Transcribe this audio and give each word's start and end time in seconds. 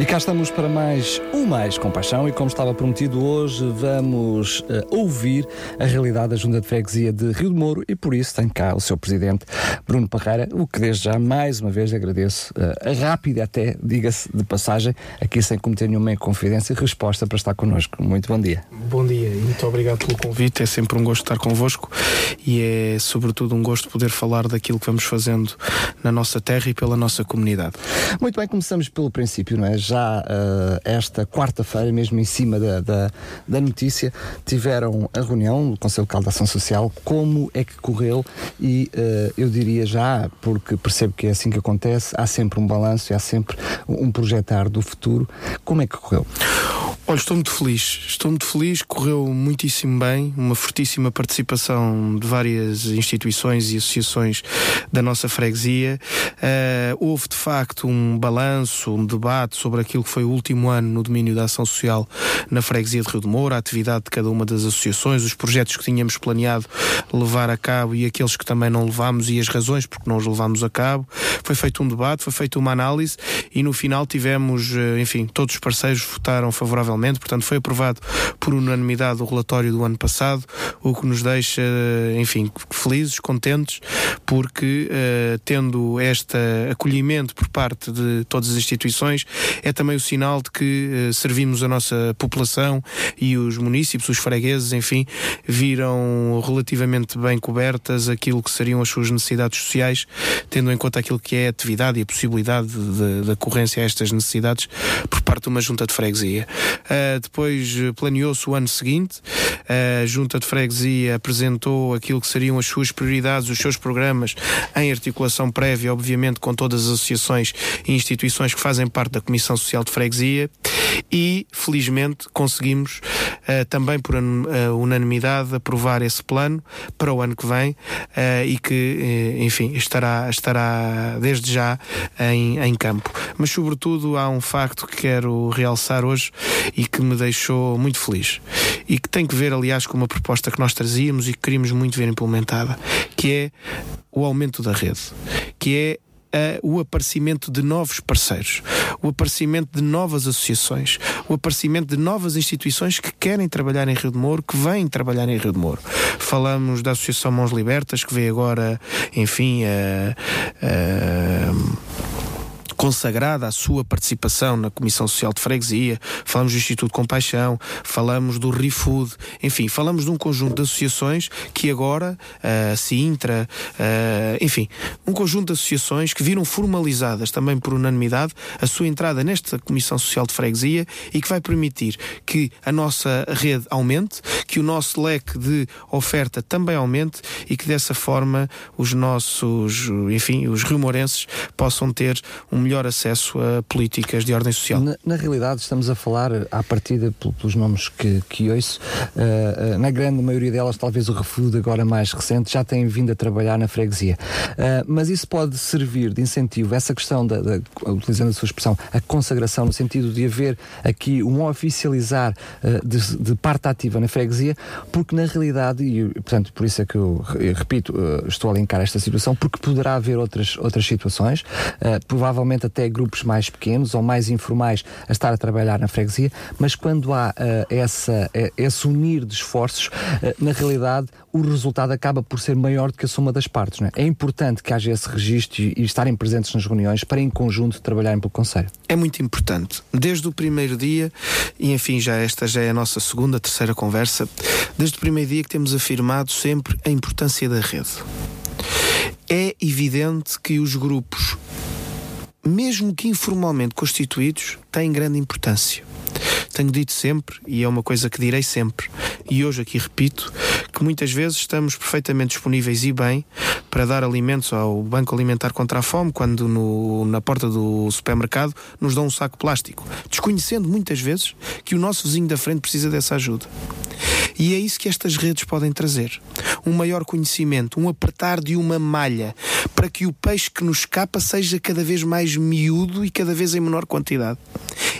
E 0.00 0.06
cá 0.06 0.16
estamos 0.16 0.50
para 0.50 0.66
mais 0.66 1.20
um 1.30 1.44
Mais 1.44 1.76
Compaixão 1.76 2.26
e 2.26 2.32
como 2.32 2.48
estava 2.48 2.72
prometido 2.72 3.22
hoje 3.22 3.68
vamos 3.68 4.60
uh, 4.60 4.96
ouvir 4.96 5.46
a 5.78 5.84
realidade 5.84 6.28
da 6.28 6.36
Junta 6.36 6.58
de 6.58 6.66
Freguesia 6.66 7.12
de 7.12 7.32
Rio 7.32 7.50
de 7.50 7.54
Moro 7.54 7.84
e 7.86 7.94
por 7.94 8.14
isso 8.14 8.34
tem 8.34 8.48
cá 8.48 8.74
o 8.74 8.80
seu 8.80 8.96
presidente 8.96 9.44
Bruno 9.86 10.08
Parreira, 10.08 10.48
o 10.52 10.66
que 10.66 10.80
desde 10.80 11.04
já 11.04 11.18
mais 11.18 11.60
uma 11.60 11.70
vez 11.70 11.92
agradeço 11.92 12.50
uh, 12.54 12.88
a 12.88 12.92
rápida 12.94 13.44
até, 13.44 13.76
diga-se 13.82 14.34
de 14.34 14.42
passagem, 14.42 14.96
aqui 15.20 15.42
sem 15.42 15.58
cometer 15.58 15.86
nenhuma 15.86 16.16
confidência, 16.16 16.74
resposta 16.74 17.26
para 17.26 17.36
estar 17.36 17.54
connosco. 17.54 18.02
Muito 18.02 18.26
bom 18.26 18.40
dia. 18.40 18.64
Bom 18.88 19.06
dia 19.06 19.28
e 19.28 19.36
muito 19.36 19.66
obrigado 19.66 19.98
pelo 19.98 20.16
convite, 20.16 20.62
é 20.62 20.66
sempre 20.66 20.98
um 20.98 21.04
gosto 21.04 21.24
estar 21.24 21.36
convosco 21.36 21.90
e 22.46 22.62
é 22.62 22.98
sobretudo 22.98 23.54
um 23.54 23.62
gosto 23.62 23.90
poder 23.90 24.08
falar 24.08 24.48
daquilo 24.48 24.80
que 24.80 24.86
vamos 24.86 25.04
fazendo 25.04 25.54
na 26.02 26.10
nossa 26.10 26.40
terra 26.40 26.70
e 26.70 26.72
pela 26.72 26.96
nossa 26.96 27.22
comunidade. 27.22 27.74
Muito 28.18 28.40
bem, 28.40 28.48
começamos 28.48 28.88
pelo 28.88 29.10
princípio, 29.10 29.58
não 29.58 29.66
é? 29.66 29.89
Já 29.90 30.20
uh, 30.20 30.80
esta 30.84 31.26
quarta-feira, 31.26 31.92
mesmo 31.92 32.18
em 32.18 32.24
cima 32.24 32.60
da, 32.60 32.80
da, 32.80 33.10
da, 33.46 33.60
notícia, 33.60 34.12
tiveram 34.46 35.10
a 35.12 35.20
reunião 35.20 35.72
do 35.72 35.78
Conselho 35.78 36.04
Local 36.04 36.22
de 36.22 36.28
Ação 36.28 36.46
Social. 36.46 36.92
Como 37.04 37.50
é 37.52 37.64
que 37.64 37.76
correu? 37.76 38.24
E 38.60 38.90
uh, 38.94 39.34
eu 39.36 39.48
diria 39.48 39.84
já, 39.84 40.30
porque 40.40 40.76
percebo 40.76 41.12
que 41.16 41.26
é 41.26 41.30
assim 41.30 41.50
que 41.50 41.58
acontece, 41.58 42.14
há 42.16 42.26
sempre 42.26 42.60
um 42.60 42.66
balanço 42.66 43.12
e 43.12 43.14
há 43.14 43.18
sempre 43.18 43.56
um 43.88 44.10
projetar 44.12 44.68
do 44.68 44.80
futuro. 44.80 45.28
Como 45.64 45.82
é 45.82 45.86
que 45.86 45.96
correu? 45.96 46.24
Olha, 47.10 47.18
estou 47.18 47.36
muito 47.36 47.50
feliz. 47.50 48.04
Estou 48.06 48.30
muito 48.30 48.46
feliz, 48.46 48.82
correu 48.82 49.26
muitíssimo 49.26 49.98
bem, 49.98 50.32
uma 50.36 50.54
fortíssima 50.54 51.10
participação 51.10 52.14
de 52.14 52.24
várias 52.24 52.86
instituições 52.86 53.72
e 53.72 53.78
associações 53.78 54.44
da 54.92 55.02
nossa 55.02 55.28
freguesia. 55.28 55.98
Uh, 56.34 56.96
houve 57.00 57.26
de 57.28 57.34
facto 57.34 57.88
um 57.88 58.16
balanço, 58.16 58.94
um 58.94 59.04
debate 59.04 59.56
sobre 59.56 59.80
aquilo 59.80 60.04
que 60.04 60.08
foi 60.08 60.22
o 60.22 60.30
último 60.30 60.68
ano 60.68 60.88
no 60.88 61.02
domínio 61.02 61.34
da 61.34 61.46
ação 61.46 61.66
social 61.66 62.08
na 62.48 62.62
freguesia 62.62 63.02
de 63.02 63.08
Rio 63.08 63.20
de 63.20 63.26
Moura, 63.26 63.56
a 63.56 63.58
atividade 63.58 64.04
de 64.04 64.10
cada 64.10 64.30
uma 64.30 64.46
das 64.46 64.60
associações, 64.60 65.24
os 65.24 65.34
projetos 65.34 65.76
que 65.76 65.82
tínhamos 65.82 66.16
planeado 66.16 66.64
levar 67.12 67.50
a 67.50 67.56
cabo 67.56 67.92
e 67.92 68.06
aqueles 68.06 68.36
que 68.36 68.44
também 68.44 68.70
não 68.70 68.84
levámos 68.84 69.28
e 69.28 69.40
as 69.40 69.48
razões 69.48 69.84
porque 69.84 70.08
não 70.08 70.16
os 70.16 70.26
levámos 70.26 70.62
a 70.62 70.70
cabo. 70.70 71.08
Foi 71.42 71.56
feito 71.56 71.82
um 71.82 71.88
debate, 71.88 72.22
foi 72.22 72.32
feita 72.32 72.56
uma 72.56 72.70
análise 72.70 73.16
e 73.52 73.64
no 73.64 73.72
final 73.72 74.06
tivemos, 74.06 74.76
eh, 74.76 75.00
enfim, 75.00 75.26
todos 75.26 75.56
os 75.56 75.60
parceiros 75.60 76.02
votaram 76.02 76.52
favoravelmente 76.52 76.99
portanto 77.18 77.44
foi 77.44 77.58
aprovado 77.58 78.00
por 78.38 78.54
unanimidade 78.54 79.22
o 79.22 79.24
relatório 79.24 79.72
do 79.72 79.84
ano 79.84 79.96
passado, 79.96 80.44
o 80.82 80.94
que 80.94 81.06
nos 81.06 81.22
deixa, 81.22 81.62
enfim, 82.18 82.50
felizes, 82.70 83.18
contentes, 83.18 83.80
porque 84.26 84.88
uh, 84.90 85.38
tendo 85.44 86.00
este 86.00 86.36
acolhimento 86.70 87.34
por 87.34 87.48
parte 87.48 87.90
de 87.90 88.24
todas 88.28 88.50
as 88.50 88.56
instituições, 88.56 89.24
é 89.62 89.72
também 89.72 89.96
o 89.96 90.00
sinal 90.00 90.42
de 90.42 90.50
que 90.50 91.08
uh, 91.10 91.14
servimos 91.14 91.62
a 91.62 91.68
nossa 91.68 92.14
população 92.18 92.82
e 93.20 93.36
os 93.36 93.56
municípios, 93.58 94.08
os 94.08 94.18
fregueses, 94.18 94.72
enfim, 94.72 95.06
viram 95.46 96.42
relativamente 96.44 97.18
bem 97.18 97.38
cobertas 97.38 98.08
aquilo 98.08 98.42
que 98.42 98.50
seriam 98.50 98.80
as 98.80 98.88
suas 98.88 99.10
necessidades 99.10 99.58
sociais, 99.58 100.06
tendo 100.48 100.70
em 100.72 100.76
conta 100.76 101.00
aquilo 101.00 101.18
que 101.18 101.36
é 101.36 101.46
a 101.46 101.50
atividade 101.50 101.98
e 101.98 102.02
a 102.02 102.06
possibilidade 102.06 102.68
de, 102.68 103.22
de 103.22 103.30
ocorrência 103.30 103.82
a 103.82 103.86
estas 103.86 104.12
necessidades 104.12 104.68
por 105.08 105.20
parte 105.22 105.44
de 105.44 105.48
uma 105.48 105.60
junta 105.60 105.86
de 105.86 105.92
freguesia. 105.92 106.46
Uh, 106.90 107.20
depois 107.20 107.76
planeou-se 107.94 108.50
o 108.50 108.54
ano 108.54 108.66
seguinte, 108.66 109.20
a 109.68 110.04
Junta 110.06 110.40
de 110.40 110.46
Freguesia 110.46 111.14
apresentou 111.14 111.94
aquilo 111.94 112.20
que 112.20 112.26
seriam 112.26 112.58
as 112.58 112.66
suas 112.66 112.90
prioridades, 112.90 113.48
os 113.48 113.58
seus 113.58 113.76
programas, 113.76 114.34
em 114.74 114.90
articulação 114.90 115.50
prévia, 115.52 115.92
obviamente, 115.92 116.40
com 116.40 116.52
todas 116.52 116.86
as 116.86 116.94
associações 116.94 117.52
e 117.86 117.92
instituições 117.92 118.52
que 118.52 118.60
fazem 118.60 118.88
parte 118.88 119.12
da 119.12 119.20
Comissão 119.20 119.56
Social 119.56 119.84
de 119.84 119.92
Freguesia 119.92 120.50
e, 121.10 121.46
felizmente, 121.52 122.28
conseguimos 122.32 123.00
uh, 123.48 123.64
também 123.68 123.98
por 123.98 124.14
uh, 124.14 124.76
unanimidade 124.76 125.54
aprovar 125.54 126.02
esse 126.02 126.22
plano 126.22 126.62
para 126.96 127.12
o 127.12 127.20
ano 127.20 127.36
que 127.36 127.46
vem 127.46 127.70
uh, 127.70 128.44
e 128.44 128.58
que, 128.58 129.38
enfim, 129.40 129.72
estará, 129.74 130.28
estará 130.30 131.18
desde 131.20 131.52
já 131.52 131.78
em, 132.18 132.58
em 132.58 132.74
campo. 132.74 133.10
Mas, 133.36 133.50
sobretudo, 133.50 134.16
há 134.16 134.28
um 134.28 134.40
facto 134.40 134.86
que 134.86 134.96
quero 134.96 135.48
realçar 135.50 136.04
hoje 136.04 136.30
e 136.76 136.86
que 136.86 137.02
me 137.02 137.16
deixou 137.16 137.78
muito 137.78 137.98
feliz 137.98 138.40
e 138.88 138.98
que 138.98 139.08
tem 139.08 139.26
que 139.26 139.34
ver, 139.34 139.52
aliás, 139.52 139.86
com 139.86 139.96
uma 139.96 140.08
proposta 140.08 140.50
que 140.50 140.58
nós 140.58 140.72
trazíamos 140.74 141.28
e 141.28 141.32
que 141.32 141.38
queríamos 141.38 141.70
muito 141.70 141.96
ver 141.96 142.08
implementada, 142.08 142.78
que 143.16 143.32
é 143.32 143.50
o 144.10 144.24
aumento 144.24 144.62
da 144.62 144.72
rede, 144.72 145.00
que 145.58 145.76
é 145.76 146.09
Uh, 146.32 146.76
o 146.76 146.78
aparecimento 146.78 147.50
de 147.50 147.60
novos 147.60 147.98
parceiros, 147.98 148.62
o 149.02 149.08
aparecimento 149.08 149.68
de 149.74 149.82
novas 149.82 150.28
associações, 150.28 150.98
o 151.28 151.34
aparecimento 151.34 151.88
de 151.88 152.00
novas 152.00 152.36
instituições 152.36 153.00
que 153.00 153.12
querem 153.12 153.48
trabalhar 153.48 153.88
em 153.88 153.94
Rio 153.94 154.12
de 154.12 154.18
Moro, 154.18 154.40
que 154.40 154.56
vêm 154.56 154.86
trabalhar 154.86 155.28
em 155.28 155.36
Rio 155.36 155.52
de 155.52 155.58
Moro. 155.58 155.80
Falamos 156.20 156.82
da 156.82 156.92
Associação 156.92 157.32
Mãos 157.32 157.50
Libertas, 157.50 158.04
que 158.04 158.14
vê 158.14 158.28
agora, 158.28 158.80
enfim, 159.16 159.64
a. 159.64 160.14
consagrada 162.80 163.46
a 163.46 163.52
sua 163.52 163.84
participação 163.84 164.56
na 164.56 164.70
Comissão 164.70 165.06
Social 165.06 165.34
de 165.34 165.40
Freguesia, 165.42 166.00
falamos 166.24 166.54
do 166.54 166.58
Instituto 166.58 166.90
Compaixão, 166.90 167.60
falamos 167.84 168.38
do 168.38 168.48
ReFood, 168.48 169.16
enfim, 169.42 169.68
falamos 169.68 170.06
de 170.06 170.10
um 170.10 170.16
conjunto 170.16 170.54
de 170.54 170.62
associações 170.62 171.28
que 171.52 171.70
agora, 171.70 172.16
uh, 172.38 172.74
Sintra, 172.78 173.46
uh, 173.74 174.42
enfim, 174.42 174.66
um 175.06 175.12
conjunto 175.12 175.48
de 175.48 175.52
associações 175.52 176.14
que 176.14 176.22
viram 176.22 176.42
formalizadas 176.42 177.30
também 177.30 177.58
por 177.58 177.74
unanimidade 177.74 178.32
a 178.58 178.66
sua 178.66 178.86
entrada 178.86 179.22
nesta 179.22 179.58
Comissão 179.58 179.98
Social 179.98 180.26
de 180.26 180.32
Freguesia 180.32 180.86
e 181.12 181.20
que 181.20 181.28
vai 181.28 181.38
permitir 181.38 181.98
que 182.24 182.50
a 182.64 182.72
nossa 182.72 183.26
rede 183.28 183.66
aumente, 183.68 184.22
que 184.46 184.58
o 184.58 184.62
nosso 184.62 185.02
leque 185.02 185.38
de 185.38 185.66
oferta 185.90 186.40
também 186.40 186.76
aumente 186.76 187.20
e 187.46 187.58
que 187.58 187.68
dessa 187.68 187.92
forma 187.92 188.48
os 188.74 188.94
nossos, 188.94 189.90
enfim, 190.10 190.48
os 190.48 190.62
riomorenses 190.62 191.26
possam 191.54 191.92
ter 191.92 192.18
um 192.50 192.69
melhor 192.69 192.69
acesso 192.78 193.38
a 193.38 193.62
políticas 193.62 194.24
de 194.24 194.34
ordem 194.34 194.52
social. 194.52 194.80
Na, 194.80 194.96
na 195.04 195.16
realidade, 195.16 195.60
estamos 195.60 195.88
a 195.90 195.94
falar, 195.94 196.30
à 196.50 196.62
partida, 196.62 197.12
pelos 197.38 197.54
nomes 197.54 197.88
que, 197.88 198.22
que 198.28 198.50
ouço, 198.50 198.80
uh, 199.16 199.74
uh, 199.74 199.78
na 199.78 199.90
grande 199.90 200.22
maioria 200.22 200.50
delas, 200.50 200.76
talvez 200.76 201.08
o 201.08 201.12
Refudo, 201.12 201.58
agora 201.58 201.84
mais 201.84 202.12
recente, 202.12 202.52
já 202.52 202.64
têm 202.64 202.86
vindo 202.86 203.12
a 203.12 203.14
trabalhar 203.14 203.58
na 203.58 203.68
freguesia. 203.68 204.16
Uh, 204.52 204.84
mas 204.86 205.08
isso 205.08 205.26
pode 205.26 205.58
servir 205.58 206.12
de 206.12 206.22
incentivo, 206.22 206.74
essa 206.74 206.94
questão, 206.94 207.26
da, 207.26 207.40
da, 207.40 207.60
utilizando 207.86 208.30
a 208.30 208.32
sua 208.32 208.46
expressão, 208.46 208.76
a 208.92 209.00
consagração, 209.00 209.66
no 209.66 209.72
sentido 209.72 210.12
de 210.12 210.24
haver 210.24 210.58
aqui 210.84 211.22
um 211.22 211.42
oficializar 211.42 212.34
de, 212.84 213.16
de, 213.16 213.34
parte 213.34 213.68
ativa 213.68 214.00
na 214.00 214.08
freguesia, 214.08 214.56
porque 214.92 215.14
na 215.14 215.24
realidade, 215.24 215.84
e 215.84 216.08
portanto, 216.14 216.52
por 216.52 216.64
isso 216.64 216.82
é 216.82 216.86
que 216.86 216.96
eu, 216.96 217.24
eu 217.38 217.54
repito, 217.54 217.94
estou 218.26 218.50
a 218.50 218.54
linkar 218.54 218.80
esta 218.80 218.98
situação, 218.98 219.34
porque 219.34 219.58
poderá 219.58 219.94
haver 219.94 220.18
outras, 220.18 220.56
outras 220.58 220.86
situações, 220.86 221.44
provavelmente 222.06 222.59
até 222.66 222.88
grupos 222.88 223.22
mais 223.22 223.48
pequenos 223.50 223.94
ou 223.94 224.02
mais 224.02 224.28
informais 224.28 224.84
a 225.08 225.12
estar 225.12 225.32
a 225.32 225.36
trabalhar 225.36 225.78
na 225.78 225.88
freguesia, 225.88 226.30
mas 226.58 226.74
quando 226.74 227.12
há 227.12 227.30
uh, 227.30 227.74
essa, 227.74 228.30
uh, 228.34 228.52
esse 228.56 228.86
unir 228.86 229.24
de 229.24 229.34
esforços, 229.34 229.86
uh, 229.88 230.44
na 230.44 230.52
realidade 230.52 231.08
o 231.32 231.40
resultado 231.40 231.92
acaba 231.92 232.22
por 232.22 232.40
ser 232.40 232.56
maior 232.56 232.90
do 232.90 232.98
que 232.98 233.04
a 233.04 233.08
soma 233.08 233.32
das 233.32 233.46
partes. 233.46 233.80
É? 233.82 234.02
é? 234.02 234.06
importante 234.06 234.62
que 234.62 234.72
haja 234.72 234.90
esse 234.90 235.08
registro 235.08 235.62
e, 235.62 235.74
e 235.76 235.84
estarem 235.84 236.16
presentes 236.16 236.52
nas 236.54 236.66
reuniões 236.66 237.04
para 237.04 237.20
em 237.20 237.30
conjunto 237.30 237.80
trabalharem 237.80 238.18
pelo 238.18 238.30
Conselho. 238.30 238.68
É 238.88 238.96
muito 238.96 239.22
importante. 239.22 239.82
Desde 239.92 240.26
o 240.26 240.32
primeiro 240.32 240.76
dia, 240.76 241.12
e 241.58 241.72
enfim, 241.72 242.00
já 242.00 242.16
esta 242.16 242.46
já 242.46 242.62
é 242.62 242.70
a 242.70 242.74
nossa 242.74 242.98
segunda, 243.00 243.38
terceira 243.38 243.74
conversa, 243.74 244.28
desde 244.76 244.96
o 244.96 245.00
primeiro 245.00 245.30
dia 245.30 245.42
que 245.42 245.48
temos 245.48 245.74
afirmado 245.74 246.30
sempre 246.30 246.76
a 246.84 246.90
importância 246.90 247.48
da 247.48 247.60
rede. 247.60 247.90
É 249.28 249.54
evidente 249.60 250.40
que 250.40 250.58
os 250.58 250.74
grupos, 250.74 251.36
mesmo 252.44 252.94
que 252.94 253.08
informalmente 253.08 253.74
constituídos, 253.74 254.58
têm 254.70 254.92
grande 254.92 255.18
importância. 255.18 255.84
Tenho 256.52 256.70
dito 256.70 256.92
sempre, 256.92 257.36
e 257.46 257.62
é 257.62 257.68
uma 257.68 257.82
coisa 257.82 258.10
que 258.10 258.20
direi 258.20 258.42
sempre, 258.42 258.90
e 259.30 259.44
hoje 259.44 259.62
aqui 259.62 259.78
repito, 259.78 260.32
que 260.72 260.82
muitas 260.84 261.12
vezes 261.12 261.38
estamos 261.38 261.76
perfeitamente 261.76 262.34
disponíveis 262.34 262.84
e 262.84 262.92
bem 262.92 263.24
para 263.70 263.86
dar 263.86 264.02
alimentos 264.02 264.52
ao 264.52 264.82
Banco 264.82 265.14
Alimentar 265.14 265.52
contra 265.52 265.78
a 265.78 265.82
Fome, 265.82 266.12
quando 266.12 266.48
no, 266.48 267.04
na 267.04 267.20
porta 267.20 267.48
do 267.48 267.90
supermercado 267.90 268.54
nos 268.80 268.94
dão 268.94 269.06
um 269.06 269.10
saco 269.10 269.38
plástico, 269.38 269.86
desconhecendo 270.10 270.68
muitas 270.68 271.00
vezes 271.00 271.34
que 271.64 271.74
o 271.74 271.78
nosso 271.78 272.06
vizinho 272.06 272.26
da 272.26 272.36
frente 272.36 272.60
precisa 272.60 272.90
dessa 272.90 273.14
ajuda. 273.14 273.46
E 274.38 274.54
é 274.54 274.58
isso 274.58 274.80
que 274.80 274.88
estas 274.88 275.16
redes 275.16 275.44
podem 275.44 275.70
trazer. 275.70 276.18
Um 276.64 276.72
maior 276.72 277.04
conhecimento, 277.04 277.78
um 277.78 277.88
apertar 277.88 278.40
de 278.40 278.56
uma 278.56 278.78
malha, 278.78 279.34
para 279.74 279.90
que 279.90 280.06
o 280.06 280.12
peixe 280.12 280.50
que 280.50 280.64
nos 280.64 280.78
escapa 280.78 281.20
seja 281.20 281.60
cada 281.60 281.84
vez 281.84 282.02
mais 282.02 282.36
miúdo 282.36 283.04
e 283.04 283.10
cada 283.10 283.34
vez 283.34 283.54
em 283.54 283.60
menor 283.60 283.84
quantidade. 283.84 284.38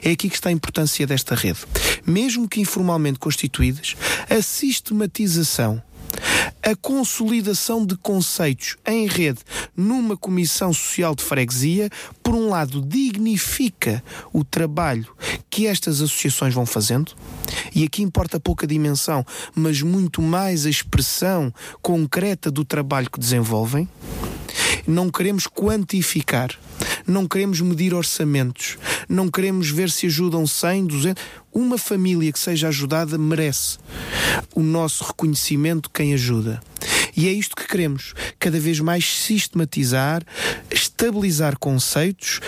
É 0.03 0.11
aqui 0.11 0.29
que 0.29 0.35
está 0.35 0.49
a 0.49 0.53
importância 0.53 1.00
desta 1.07 1.35
rede. 1.35 1.61
Mesmo 2.07 2.49
que 2.49 2.61
informalmente 2.61 3.19
constituídas, 3.19 3.97
a 4.29 4.43
sistematização 4.43 5.83
a 6.63 6.77
consolidação 6.77 7.85
de 7.85 7.97
conceitos 7.97 8.77
em 8.87 9.07
rede 9.07 9.41
numa 9.77 10.17
comissão 10.17 10.73
social 10.73 11.15
de 11.15 11.23
freguesia, 11.23 11.89
por 12.23 12.35
um 12.35 12.49
lado, 12.49 12.83
dignifica 12.83 14.03
o 14.33 14.45
trabalho 14.45 15.07
que 15.49 15.67
estas 15.67 16.01
associações 16.01 16.55
vão 16.55 16.67
fazendo, 16.67 17.13
e 17.75 17.85
aqui 17.85 18.03
importa 18.03 18.39
pouca 18.39 18.67
dimensão, 18.67 19.25
mas 19.55 19.83
muito 19.83 20.23
mais 20.23 20.67
a 20.67 20.71
expressão 20.71 21.53
concreta 21.83 22.51
do 22.51 22.65
trabalho 22.65 23.11
que 23.11 23.19
desenvolvem. 23.19 23.89
Não 24.87 25.11
queremos 25.11 25.47
quantificar, 25.47 26.51
não 27.07 27.27
queremos 27.27 27.61
medir 27.61 27.95
orçamentos, 27.95 28.79
não 29.09 29.29
queremos 29.29 29.71
ver 29.71 29.91
se 29.91 30.07
ajudam 30.07 30.47
100, 30.47 30.87
200. 30.87 31.23
Uma 31.53 31.77
família 31.77 32.33
que 32.33 32.39
seja 32.39 32.69
ajudada 32.69 33.19
merece 33.19 33.79
o 34.55 34.61
nosso 34.61 35.05
reconhecimento 35.05 35.91
quem 35.91 36.15
ajuda. 36.15 36.61
E 37.17 37.29
é 37.29 37.33
isto 37.33 37.57
que 37.57 37.67
queremos, 37.67 38.15
cada 38.39 38.59
vez 38.61 38.79
mais 38.81 39.05
sistematizar, 39.05 40.23
estabilizar 40.71 41.59
conceitos 41.59 42.41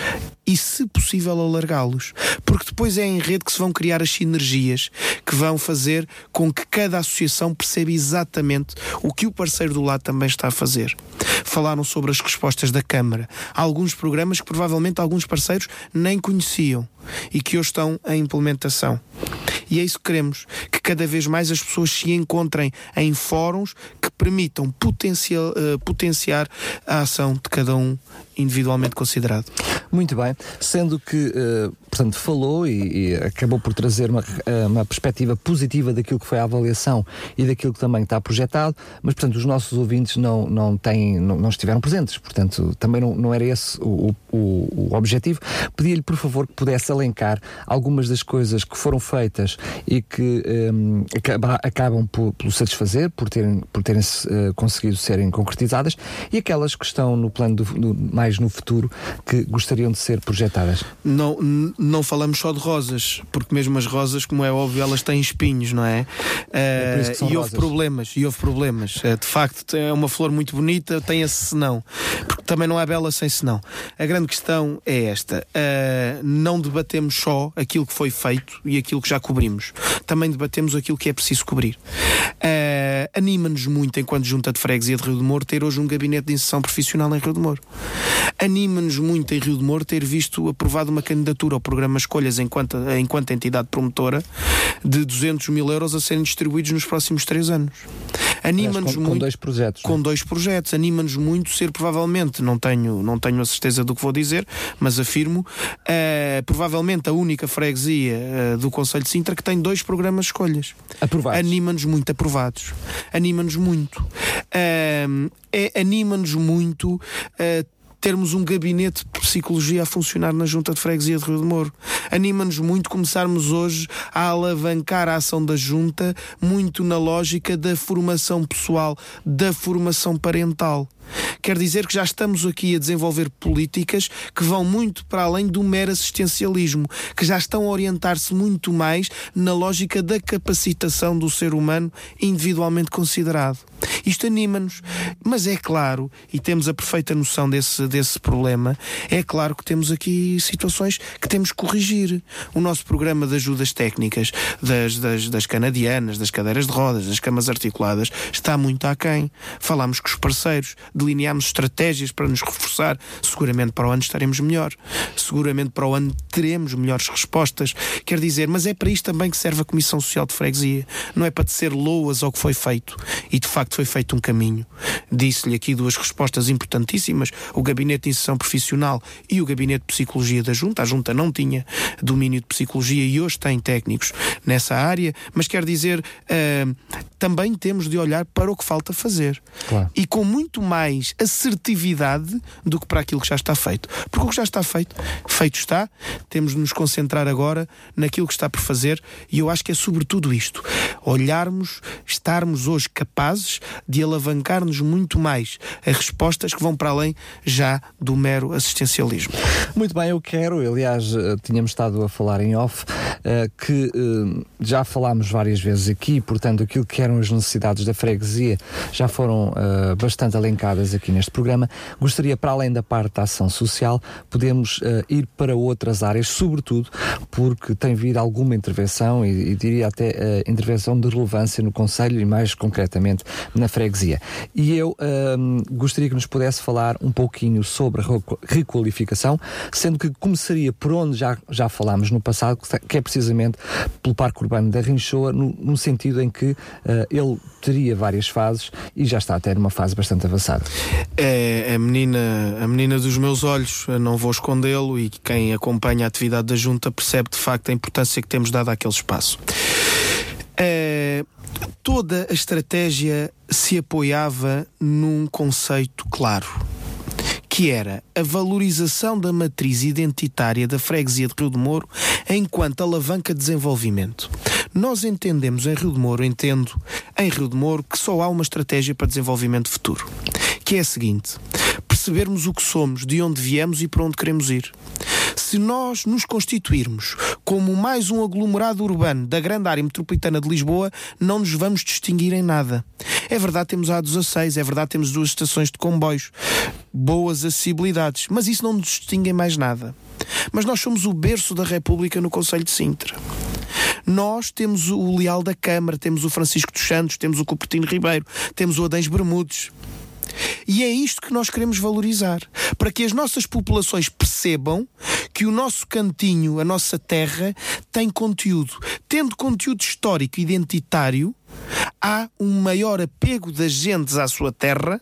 e, 0.45 0.57
se 0.57 0.85
possível, 0.87 1.39
alargá-los. 1.39 2.13
Porque 2.45 2.65
depois 2.65 2.97
é 2.97 3.05
em 3.05 3.19
rede 3.19 3.45
que 3.45 3.51
se 3.51 3.59
vão 3.59 3.71
criar 3.71 4.01
as 4.01 4.11
sinergias 4.11 4.89
que 5.25 5.35
vão 5.35 5.57
fazer 5.57 6.07
com 6.31 6.51
que 6.51 6.65
cada 6.67 6.99
associação 6.99 7.53
perceba 7.53 7.91
exatamente 7.91 8.75
o 9.01 9.13
que 9.13 9.25
o 9.25 9.31
parceiro 9.31 9.73
do 9.73 9.81
lado 9.81 10.01
também 10.01 10.27
está 10.27 10.47
a 10.47 10.51
fazer. 10.51 10.95
Falaram 11.43 11.83
sobre 11.83 12.11
as 12.11 12.19
respostas 12.19 12.71
da 12.71 12.81
Câmara. 12.81 13.27
Há 13.53 13.61
alguns 13.61 13.93
programas 13.93 14.39
que 14.39 14.47
provavelmente 14.47 14.99
alguns 14.99 15.25
parceiros 15.25 15.67
nem 15.93 16.19
conheciam 16.19 16.87
e 17.33 17.41
que 17.41 17.57
hoje 17.57 17.69
estão 17.69 17.99
em 18.07 18.21
implementação. 18.21 18.99
E 19.69 19.79
é 19.79 19.83
isso 19.83 19.97
que 19.97 20.05
queremos: 20.05 20.45
que 20.71 20.81
cada 20.81 21.07
vez 21.07 21.27
mais 21.27 21.51
as 21.51 21.61
pessoas 21.61 21.91
se 21.91 22.11
encontrem 22.11 22.71
em 22.95 23.13
fóruns 23.13 23.73
que 24.01 24.09
permitam 24.11 24.69
potencial, 24.71 25.51
uh, 25.51 25.79
potenciar 25.79 26.47
a 26.85 26.99
ação 26.99 27.33
de 27.33 27.49
cada 27.49 27.75
um 27.75 27.97
individualmente 28.37 28.95
considerado. 28.95 29.45
Muito 29.93 30.15
bem, 30.15 30.35
sendo 30.59 30.99
que, 30.99 31.27
uh, 31.27 31.77
portanto, 31.93 32.17
falou 32.17 32.65
e, 32.65 33.11
e, 33.11 33.15
acabou 33.15 33.59
por 33.59 33.71
trazer 33.71 34.09
uma, 34.09 34.21
uh, 34.21 34.67
uma 34.67 34.83
perspectiva 34.83 35.35
positiva 35.35 35.93
daquilo 35.93 36.19
que 36.19 36.25
foi 36.25 36.39
a 36.39 36.43
avaliação 36.43 37.05
e 37.37 37.45
daquilo 37.45 37.71
que 37.71 37.79
também 37.79 38.01
está 38.01 38.19
projetado, 38.19 38.75
mas, 39.03 39.13
portanto, 39.13 39.35
os 39.35 39.45
nossos 39.45 39.77
ouvintes 39.77 40.17
não, 40.17 40.47
não, 40.49 40.75
têm, 40.75 41.19
não, 41.19 41.37
não 41.37 41.49
estiveram 41.49 41.79
presentes, 41.79 42.17
portanto, 42.17 42.75
também 42.79 42.99
não, 42.99 43.15
não 43.15 43.31
era 43.31 43.43
esse 43.43 43.77
o, 43.79 44.15
o, 44.31 44.89
o 44.89 44.95
objetivo. 44.95 45.39
Pedia-lhe, 45.75 46.01
por 46.01 46.15
favor, 46.15 46.47
que 46.47 46.53
pudesse 46.53 46.91
elencar 46.91 47.39
algumas 47.67 48.09
das 48.09 48.23
coisas 48.23 48.63
que 48.63 48.75
foram 48.75 48.99
feitas 48.99 49.55
e 49.85 50.01
que 50.01 50.43
um, 50.73 51.05
acaba, 51.15 51.59
acabam 51.63 52.07
por, 52.07 52.33
por, 52.33 52.51
satisfazer, 52.51 53.11
por 53.11 53.29
terem, 53.29 53.61
por 53.71 53.83
terem 53.83 54.01
uh, 54.01 54.51
conseguido 54.55 54.97
serem 54.97 55.29
concretizadas 55.29 55.95
e 56.31 56.39
aquelas 56.39 56.75
que 56.75 56.85
estão 56.85 57.15
no 57.15 57.29
plano 57.29 57.57
do, 57.57 57.63
do, 57.65 58.15
mais 58.15 58.39
no 58.39 58.49
futuro 58.49 58.89
que 59.27 59.43
gostariam 59.43 59.91
de 59.91 59.99
ser 59.99 60.19
projetadas. 60.21 60.83
Não, 61.05 61.37
não 61.83 62.01
falamos 62.01 62.39
só 62.39 62.51
de 62.51 62.59
rosas, 62.59 63.21
porque 63.31 63.53
mesmo 63.53 63.77
as 63.77 63.85
rosas, 63.85 64.25
como 64.25 64.43
é 64.43 64.51
óbvio, 64.51 64.81
elas 64.81 65.01
têm 65.01 65.19
espinhos, 65.19 65.73
não 65.73 65.85
é? 65.85 66.01
uh, 66.01 67.23
e 67.23 67.23
houve 67.23 67.35
rosas. 67.35 67.51
problemas, 67.51 68.13
e 68.15 68.25
houve 68.25 68.37
problemas. 68.37 68.95
Uh, 68.97 69.17
de 69.19 69.27
facto, 69.27 69.75
é 69.75 69.91
uma 69.91 70.07
flor 70.07 70.31
muito 70.31 70.55
bonita, 70.55 71.01
tem 71.01 71.21
esse 71.21 71.45
senão, 71.45 71.83
porque 72.27 72.43
também 72.43 72.67
não 72.67 72.79
é 72.79 72.85
bela 72.85 73.11
sem 73.11 73.27
senão. 73.27 73.59
A 73.97 74.05
grande 74.05 74.27
questão 74.27 74.81
é 74.85 75.05
esta: 75.05 75.45
não 76.23 76.59
debatemos 76.59 77.15
só 77.15 77.51
aquilo 77.55 77.85
que 77.85 77.93
foi 77.93 78.09
feito 78.09 78.59
e 78.63 78.77
aquilo 78.77 79.01
que 79.01 79.09
já 79.09 79.19
cobrimos. 79.19 79.73
Também 80.05 80.29
debatemos 80.31 80.75
aquilo 80.75 80.97
que 80.97 81.09
é 81.09 81.13
preciso 81.13 81.45
cobrir. 81.45 81.77
Uh, 82.35 82.93
Anima-nos 83.15 83.67
muito, 83.67 83.99
enquanto 83.99 84.25
junta 84.25 84.51
de 84.51 84.59
freguesia 84.59 84.97
de 84.97 85.03
Rio 85.03 85.17
de 85.17 85.23
Moro, 85.23 85.45
ter 85.45 85.63
hoje 85.63 85.79
um 85.79 85.85
gabinete 85.85 86.27
de 86.27 86.33
inserção 86.33 86.61
profissional 86.61 87.13
em 87.15 87.19
Rio 87.19 87.33
de 87.33 87.39
Moro. 87.39 87.61
Anima-nos 88.39 88.97
muito 88.97 89.33
em 89.33 89.39
Rio 89.39 89.57
de 89.57 89.63
Moro 89.63 89.85
ter 89.85 90.03
visto 90.03 90.47
aprovado 90.47 90.89
uma 90.89 91.01
candidatura 91.01 91.55
ao 91.55 91.61
programa 91.73 91.97
Escolhas 91.97 92.37
enquanto, 92.37 92.77
enquanto 92.99 93.31
entidade 93.31 93.67
promotora 93.71 94.23
de 94.85 95.03
200 95.03 95.49
mil 95.49 95.71
euros 95.71 95.95
a 95.95 95.99
serem 95.99 96.21
distribuídos 96.21 96.71
nos 96.71 96.85
próximos 96.85 97.25
três 97.25 97.49
anos. 97.49 97.73
Anima-nos 98.43 98.95
muito. 98.95 99.09
Com 99.09 99.17
dois 99.17 99.35
projetos. 99.35 99.81
Com 99.81 99.95
é? 99.97 100.01
dois 100.01 100.21
projetos. 100.21 100.73
Anima-nos 100.75 101.15
muito 101.15 101.49
ser 101.49 101.71
provavelmente, 101.71 102.43
não 102.43 102.59
tenho, 102.59 103.01
não 103.01 103.17
tenho 103.17 103.41
a 103.41 103.45
certeza 103.45 103.83
do 103.83 103.95
que 103.95 104.01
vou 104.03 104.11
dizer, 104.11 104.45
mas 104.79 104.99
afirmo, 104.99 105.39
uh, 105.39 106.43
provavelmente 106.45 107.09
a 107.09 107.13
única 107.13 107.47
freguesia 107.47 108.19
uh, 108.53 108.57
do 108.59 108.69
Conselho 108.69 109.03
de 109.03 109.09
Sintra 109.09 109.35
que 109.35 109.43
tem 109.43 109.59
dois 109.59 109.81
programas 109.81 110.25
de 110.25 110.29
escolhas. 110.29 110.75
Aprovados. 111.01 111.39
Anima-nos 111.39 111.85
muito, 111.85 112.11
aprovados. 112.11 112.71
Anima-nos 113.11 113.55
muito. 113.55 113.99
Uh, 113.99 115.31
é, 115.51 115.71
Anima-nos 115.79 116.35
muito 116.35 117.01
termos 118.03 118.33
um 118.33 118.43
gabinete 118.43 119.05
de 119.05 119.19
psicologia 119.21 119.83
a 119.83 119.85
funcionar 119.85 120.33
na 120.33 120.45
Junta 120.45 120.73
de 120.73 120.81
Freguesia 120.81 121.17
de 121.17 121.23
Rio 121.23 121.37
de 121.37 121.45
Moro. 121.45 121.73
Anima-nos 122.11 122.59
muito 122.59 122.89
começarmos 122.89 123.49
hoje 123.49 123.87
a 124.13 124.27
alavancar 124.27 125.07
a 125.07 125.15
ação 125.15 125.43
da 125.43 125.55
Junta, 125.55 126.13
muito 126.41 126.83
na 126.83 126.97
lógica 126.97 127.55
da 127.55 127.77
formação 127.77 128.43
pessoal, 128.43 128.97
da 129.25 129.53
formação 129.53 130.17
parental. 130.17 130.85
Quer 131.41 131.57
dizer 131.57 131.85
que 131.87 131.93
já 131.93 132.03
estamos 132.03 132.45
aqui 132.45 132.75
a 132.75 132.79
desenvolver 132.79 133.29
políticas 133.29 134.09
que 134.33 134.43
vão 134.43 134.63
muito 134.63 135.05
para 135.05 135.23
além 135.23 135.47
do 135.47 135.61
mero 135.61 135.91
assistencialismo, 135.91 136.87
que 137.15 137.25
já 137.25 137.37
estão 137.37 137.63
a 137.63 137.69
orientar-se 137.69 138.33
muito 138.33 138.71
mais 138.71 139.09
na 139.35 139.53
lógica 139.53 140.01
da 140.01 140.19
capacitação 140.19 141.17
do 141.17 141.29
ser 141.29 141.53
humano 141.53 141.91
individualmente 142.21 142.89
considerado. 142.89 143.59
Isto 144.05 144.27
anima-nos, 144.27 144.81
mas 145.23 145.45
é 145.45 145.57
claro, 145.57 146.09
e 146.31 146.39
temos 146.39 146.69
a 146.69 146.73
perfeita 146.73 147.13
noção 147.13 147.49
desse, 147.49 147.87
desse 147.93 148.19
problema, 148.19 148.77
é 149.09 149.21
claro 149.21 149.55
que 149.55 149.63
temos 149.63 149.91
aqui 149.91 150.39
situações 150.39 150.99
que 151.21 151.27
temos 151.27 151.51
que 151.51 151.57
corrigir. 151.57 152.21
O 152.53 152.59
nosso 152.59 152.83
programa 152.85 153.27
de 153.27 153.35
ajudas 153.35 153.71
técnicas 153.71 154.31
das, 154.61 154.97
das, 154.97 155.29
das 155.29 155.45
canadianas, 155.45 156.17
das 156.17 156.31
cadeiras 156.31 156.65
de 156.65 156.73
rodas, 156.73 157.05
das 157.05 157.19
camas 157.19 157.47
articuladas, 157.49 158.09
está 158.31 158.57
muito 158.57 158.85
aquém. 158.85 159.31
Falámos 159.59 159.99
com 159.99 160.07
os 160.07 160.15
parceiros, 160.15 160.75
delineámos 160.93 161.45
estratégias 161.45 162.11
para 162.11 162.27
nos 162.27 162.41
reforçar. 162.41 162.97
Seguramente 163.21 163.71
para 163.71 163.87
o 163.87 163.91
ano 163.91 164.01
estaremos 164.01 164.39
melhor. 164.39 164.73
Seguramente 165.15 165.69
para 165.69 165.85
o 165.85 165.93
ano 165.93 166.15
teremos 166.31 166.73
melhores 166.73 167.07
respostas. 167.07 167.73
Quer 168.05 168.19
dizer, 168.19 168.47
mas 168.47 168.65
é 168.65 168.73
para 168.73 168.89
isto 168.89 169.05
também 169.05 169.29
que 169.29 169.37
serve 169.37 169.61
a 169.61 169.65
Comissão 169.65 170.01
Social 170.01 170.25
de 170.25 170.33
Freguesia. 170.33 170.87
Não 171.15 171.25
é 171.25 171.31
para 171.31 171.43
tecer 171.43 171.71
loas 171.71 172.23
ao 172.23 172.31
que 172.31 172.39
foi 172.39 172.53
feito. 172.53 172.97
E 173.31 173.39
de 173.39 173.47
facto 173.47 173.75
foi 173.75 173.85
feito 173.85 174.15
um 174.15 174.19
caminho. 174.19 174.65
Disse-lhe 175.11 175.55
aqui 175.55 175.75
duas 175.75 175.95
respostas 175.95 176.49
importantíssimas: 176.49 177.29
o 177.53 177.61
Gabinete 177.61 177.82
de 177.85 178.09
Inserção 178.09 178.37
Profissional 178.37 179.01
e 179.29 179.41
o 179.41 179.45
Gabinete 179.45 179.81
de 179.81 179.87
Psicologia 179.87 180.41
da 180.43 180.53
Junta. 180.53 180.81
A 180.81 180.85
Junta 180.85 181.13
não 181.13 181.31
tinha 181.31 181.65
domínio 182.01 182.39
de 182.39 182.47
psicologia 182.47 183.05
e 183.05 183.19
hoje 183.19 183.37
tem 183.37 183.59
técnicos 183.59 184.13
nessa 184.45 184.75
área, 184.75 185.13
mas 185.33 185.47
quer 185.47 185.65
dizer, 185.65 185.99
uh, 185.99 186.75
também 187.19 187.53
temos 187.55 187.89
de 187.89 187.97
olhar 187.97 188.25
para 188.25 188.51
o 188.51 188.55
que 188.55 188.63
falta 188.63 188.93
fazer. 188.93 189.41
Claro. 189.67 189.89
E 189.95 190.05
com 190.05 190.23
muito 190.23 190.61
mais 190.61 191.13
assertividade 191.21 192.39
do 192.65 192.79
que 192.79 192.85
para 192.85 193.01
aquilo 193.01 193.21
que 193.21 193.27
já 193.27 193.35
está 193.35 193.55
feito. 193.55 193.89
Porque 194.09 194.25
o 194.25 194.29
que 194.29 194.35
já 194.35 194.43
está 194.43 194.63
feito, 194.63 194.95
feito 195.27 195.55
está, 195.55 195.89
temos 196.29 196.53
de 196.53 196.57
nos 196.57 196.73
concentrar 196.73 197.27
agora 197.27 197.67
naquilo 197.95 198.27
que 198.27 198.33
está 198.33 198.49
por 198.49 198.59
fazer 198.59 199.01
e 199.31 199.39
eu 199.39 199.49
acho 199.49 199.63
que 199.63 199.71
é 199.71 199.75
sobretudo 199.75 200.33
isto: 200.33 200.63
olharmos, 201.01 201.81
estarmos 202.05 202.67
hoje 202.67 202.89
capazes 202.89 203.59
de 203.87 204.03
alavancar-nos 204.03 204.79
muito 204.81 205.19
mais 205.19 205.57
a 205.85 205.91
respostas 205.91 206.53
que 206.53 206.61
vão 206.61 206.75
para 206.75 206.89
além 206.89 207.15
já 207.45 207.72
do 207.99 208.15
mero 208.15 208.53
assistencialismo. 208.53 209.33
Muito 209.75 209.93
bem, 209.93 210.09
eu 210.09 210.21
quero, 210.21 210.59
aliás, 210.59 211.15
eh, 211.15 211.35
tínhamos 211.41 211.71
estado 211.71 212.03
a 212.03 212.09
falar 212.09 212.41
em 212.41 212.55
off, 212.55 212.85
eh, 213.23 213.49
que 213.57 213.91
eh, 213.93 214.43
já 214.59 214.83
falámos 214.83 215.31
várias 215.31 215.59
vezes 215.59 215.89
aqui, 215.89 216.21
portanto, 216.21 216.63
aquilo 216.63 216.85
que 216.85 217.01
eram 217.01 217.19
as 217.19 217.31
necessidades 217.31 217.85
da 217.85 217.93
freguesia 217.93 218.57
já 218.91 219.07
foram 219.07 219.53
bastante 219.97 220.37
elencadas 220.37 220.93
aqui 220.93 221.11
neste 221.11 221.31
programa. 221.31 221.69
Gostaria, 221.99 222.35
para 222.35 222.51
além 222.51 222.71
da 222.71 222.81
parte 222.81 223.15
da 223.15 223.23
ação 223.23 223.49
social, 223.49 224.01
podemos 224.29 224.79
ir 225.09 225.27
para 225.37 225.55
outras 225.55 226.03
áreas, 226.03 226.27
sobretudo 226.27 226.89
porque 227.29 227.75
tem 227.75 227.95
vindo 227.95 228.17
alguma 228.17 228.55
intervenção 228.55 229.25
e, 229.25 229.51
e 229.51 229.55
diria 229.55 229.87
até 229.87 230.43
intervenção 230.47 230.99
de 230.99 231.07
relevância 231.09 231.63
no 231.63 231.71
Conselho 231.71 232.19
e 232.19 232.25
mais 232.25 232.53
concretamente 232.53 233.23
na 233.55 233.67
freguesia. 233.67 234.21
E 234.55 234.75
eu 234.75 234.95
gostaria 235.71 236.09
que 236.09 236.15
nos 236.15 236.25
pudesse 236.25 236.61
falar 236.61 236.97
um 237.01 237.11
pouquinho 237.11 237.62
sobre 237.63 238.01
a 238.01 238.05
requ- 238.05 238.39
requalificação, 238.47 239.39
sendo 239.71 239.97
que 239.99 240.11
começaria 240.19 240.71
por 240.73 240.91
onde 240.93 241.17
já, 241.17 241.37
já 241.49 241.69
falámos 241.69 242.11
no 242.11 242.19
passado, 242.19 242.59
que 242.87 242.97
é 242.97 243.01
precisamente 243.01 243.57
pelo 244.01 244.15
Parque 244.15 244.41
Urbano 244.41 244.69
da 244.69 244.81
Rinchoa, 244.81 245.31
no, 245.33 245.55
no 245.59 245.77
sentido 245.77 246.21
em 246.21 246.29
que 246.29 246.55
eh, 246.85 247.07
ele 247.09 247.37
teria 247.61 247.95
várias 247.95 248.27
fases 248.27 248.71
e 248.95 249.05
já 249.05 249.17
está 249.17 249.35
até 249.35 249.53
numa 249.53 249.69
fase 249.69 249.95
bastante 249.95 250.25
avançada. 250.25 250.63
É 251.15 251.73
a 251.75 251.79
menina, 251.79 252.19
a 252.61 252.67
menina 252.67 252.99
dos 252.99 253.17
meus 253.17 253.43
olhos, 253.43 253.85
eu 253.87 253.99
não 253.99 254.17
vou 254.17 254.31
escondê-lo 254.31 254.99
e 254.99 255.09
quem 255.09 255.53
acompanha 255.53 256.05
a 256.05 256.07
atividade 256.07 256.47
da 256.47 256.55
Junta 256.55 256.91
percebe 256.91 257.29
de 257.31 257.37
facto 257.37 257.69
a 257.69 257.73
importância 257.73 258.21
que 258.21 258.27
temos 258.27 258.51
dado 258.51 258.69
àquele 258.69 258.93
espaço. 258.93 259.39
É, 260.55 261.23
toda 261.81 262.27
a 262.29 262.33
estratégia 262.33 263.31
se 263.49 263.77
apoiava 263.77 264.67
num 264.79 265.27
conceito 265.27 266.05
claro, 266.09 266.47
que 267.53 267.69
era 267.69 268.03
a 268.15 268.23
valorização 268.23 269.19
da 269.19 269.31
matriz 269.31 269.83
identitária 269.83 270.67
da 270.67 270.79
freguesia 270.79 271.27
de 271.27 271.35
Rio 271.37 271.51
de 271.51 271.57
Moro 271.59 271.87
enquanto 272.27 272.81
alavanca 272.81 273.31
de 273.31 273.39
desenvolvimento. 273.39 274.27
Nós 274.73 275.03
entendemos 275.03 275.67
em 275.67 275.75
Rio 275.75 275.91
de 275.91 275.99
Moro, 275.99 276.23
entendo 276.23 276.71
em 277.15 277.29
Rio 277.29 277.47
de 277.47 277.55
Moro, 277.55 277.83
que 277.83 277.95
só 277.95 278.23
há 278.23 278.27
uma 278.27 278.41
estratégia 278.41 278.95
para 278.95 279.05
desenvolvimento 279.05 279.69
futuro, 279.69 280.03
que 280.65 280.77
é 280.77 280.79
a 280.79 280.83
seguinte: 280.83 281.35
percebermos 281.87 282.47
o 282.47 282.53
que 282.55 282.63
somos, 282.63 283.05
de 283.05 283.21
onde 283.21 283.39
viemos 283.39 283.83
e 283.83 283.87
para 283.87 284.03
onde 284.03 284.17
queremos 284.17 284.49
ir. 284.49 284.71
Se 285.35 285.57
nós 285.57 286.05
nos 286.05 286.25
constituirmos 286.25 287.15
como 287.43 287.75
mais 287.75 288.09
um 288.09 288.23
aglomerado 288.23 288.83
urbano 288.83 289.27
da 289.27 289.39
grande 289.39 289.67
área 289.67 289.83
metropolitana 289.83 290.39
de 290.39 290.47
Lisboa, 290.47 290.91
não 291.19 291.39
nos 291.39 291.53
vamos 291.53 291.83
distinguir 291.83 292.33
em 292.33 292.41
nada. 292.41 292.83
É 293.29 293.37
verdade, 293.39 293.69
temos 293.69 293.89
a 293.89 294.01
A16, 294.01 294.57
é 294.57 294.63
verdade, 294.63 294.89
temos 294.89 295.11
duas 295.11 295.29
estações 295.29 295.69
de 295.69 295.77
comboios, 295.77 296.31
boas 296.93 297.45
acessibilidades, 297.45 298.27
mas 298.29 298.47
isso 298.47 298.63
não 298.63 298.73
nos 298.73 298.87
distingue 298.87 299.29
em 299.29 299.33
mais 299.33 299.57
nada. 299.57 299.95
Mas 300.51 300.65
nós 300.65 300.79
somos 300.79 301.05
o 301.05 301.13
berço 301.13 301.53
da 301.53 301.63
República 301.63 302.21
no 302.21 302.29
Conselho 302.29 302.63
de 302.63 302.71
Sintra. 302.71 303.15
Nós 304.05 304.51
temos 304.51 304.89
o 304.89 305.17
Leal 305.17 305.41
da 305.41 305.55
Câmara, 305.55 305.97
temos 305.97 306.25
o 306.25 306.29
Francisco 306.29 306.71
dos 306.71 306.85
Santos, 306.85 307.17
temos 307.17 307.39
o 307.39 307.45
Cupertino 307.45 307.87
Ribeiro, 307.87 308.25
temos 308.55 308.77
o 308.77 308.85
Adens 308.85 309.07
Bermudes. 309.07 309.71
E 310.67 310.83
é 310.83 310.89
isto 310.89 311.21
que 311.21 311.33
nós 311.33 311.49
queremos 311.49 311.77
valorizar, 311.77 312.41
para 312.77 312.91
que 312.91 313.03
as 313.03 313.13
nossas 313.13 313.45
populações 313.45 314.09
percebam 314.09 314.87
que 315.33 315.45
o 315.45 315.51
nosso 315.51 315.87
cantinho, 315.87 316.59
a 316.59 316.63
nossa 316.65 316.99
terra, 316.99 317.53
tem 317.91 318.09
conteúdo. 318.09 318.73
Tendo 319.09 319.35
conteúdo 319.35 319.81
histórico 319.81 320.39
e 320.39 320.43
identitário, 320.43 321.33
há 322.01 322.29
um 322.39 322.61
maior 322.61 323.01
apego 323.01 323.51
das 323.51 323.71
gentes 323.71 324.17
à 324.17 324.27
sua 324.27 324.51
terra 324.51 325.01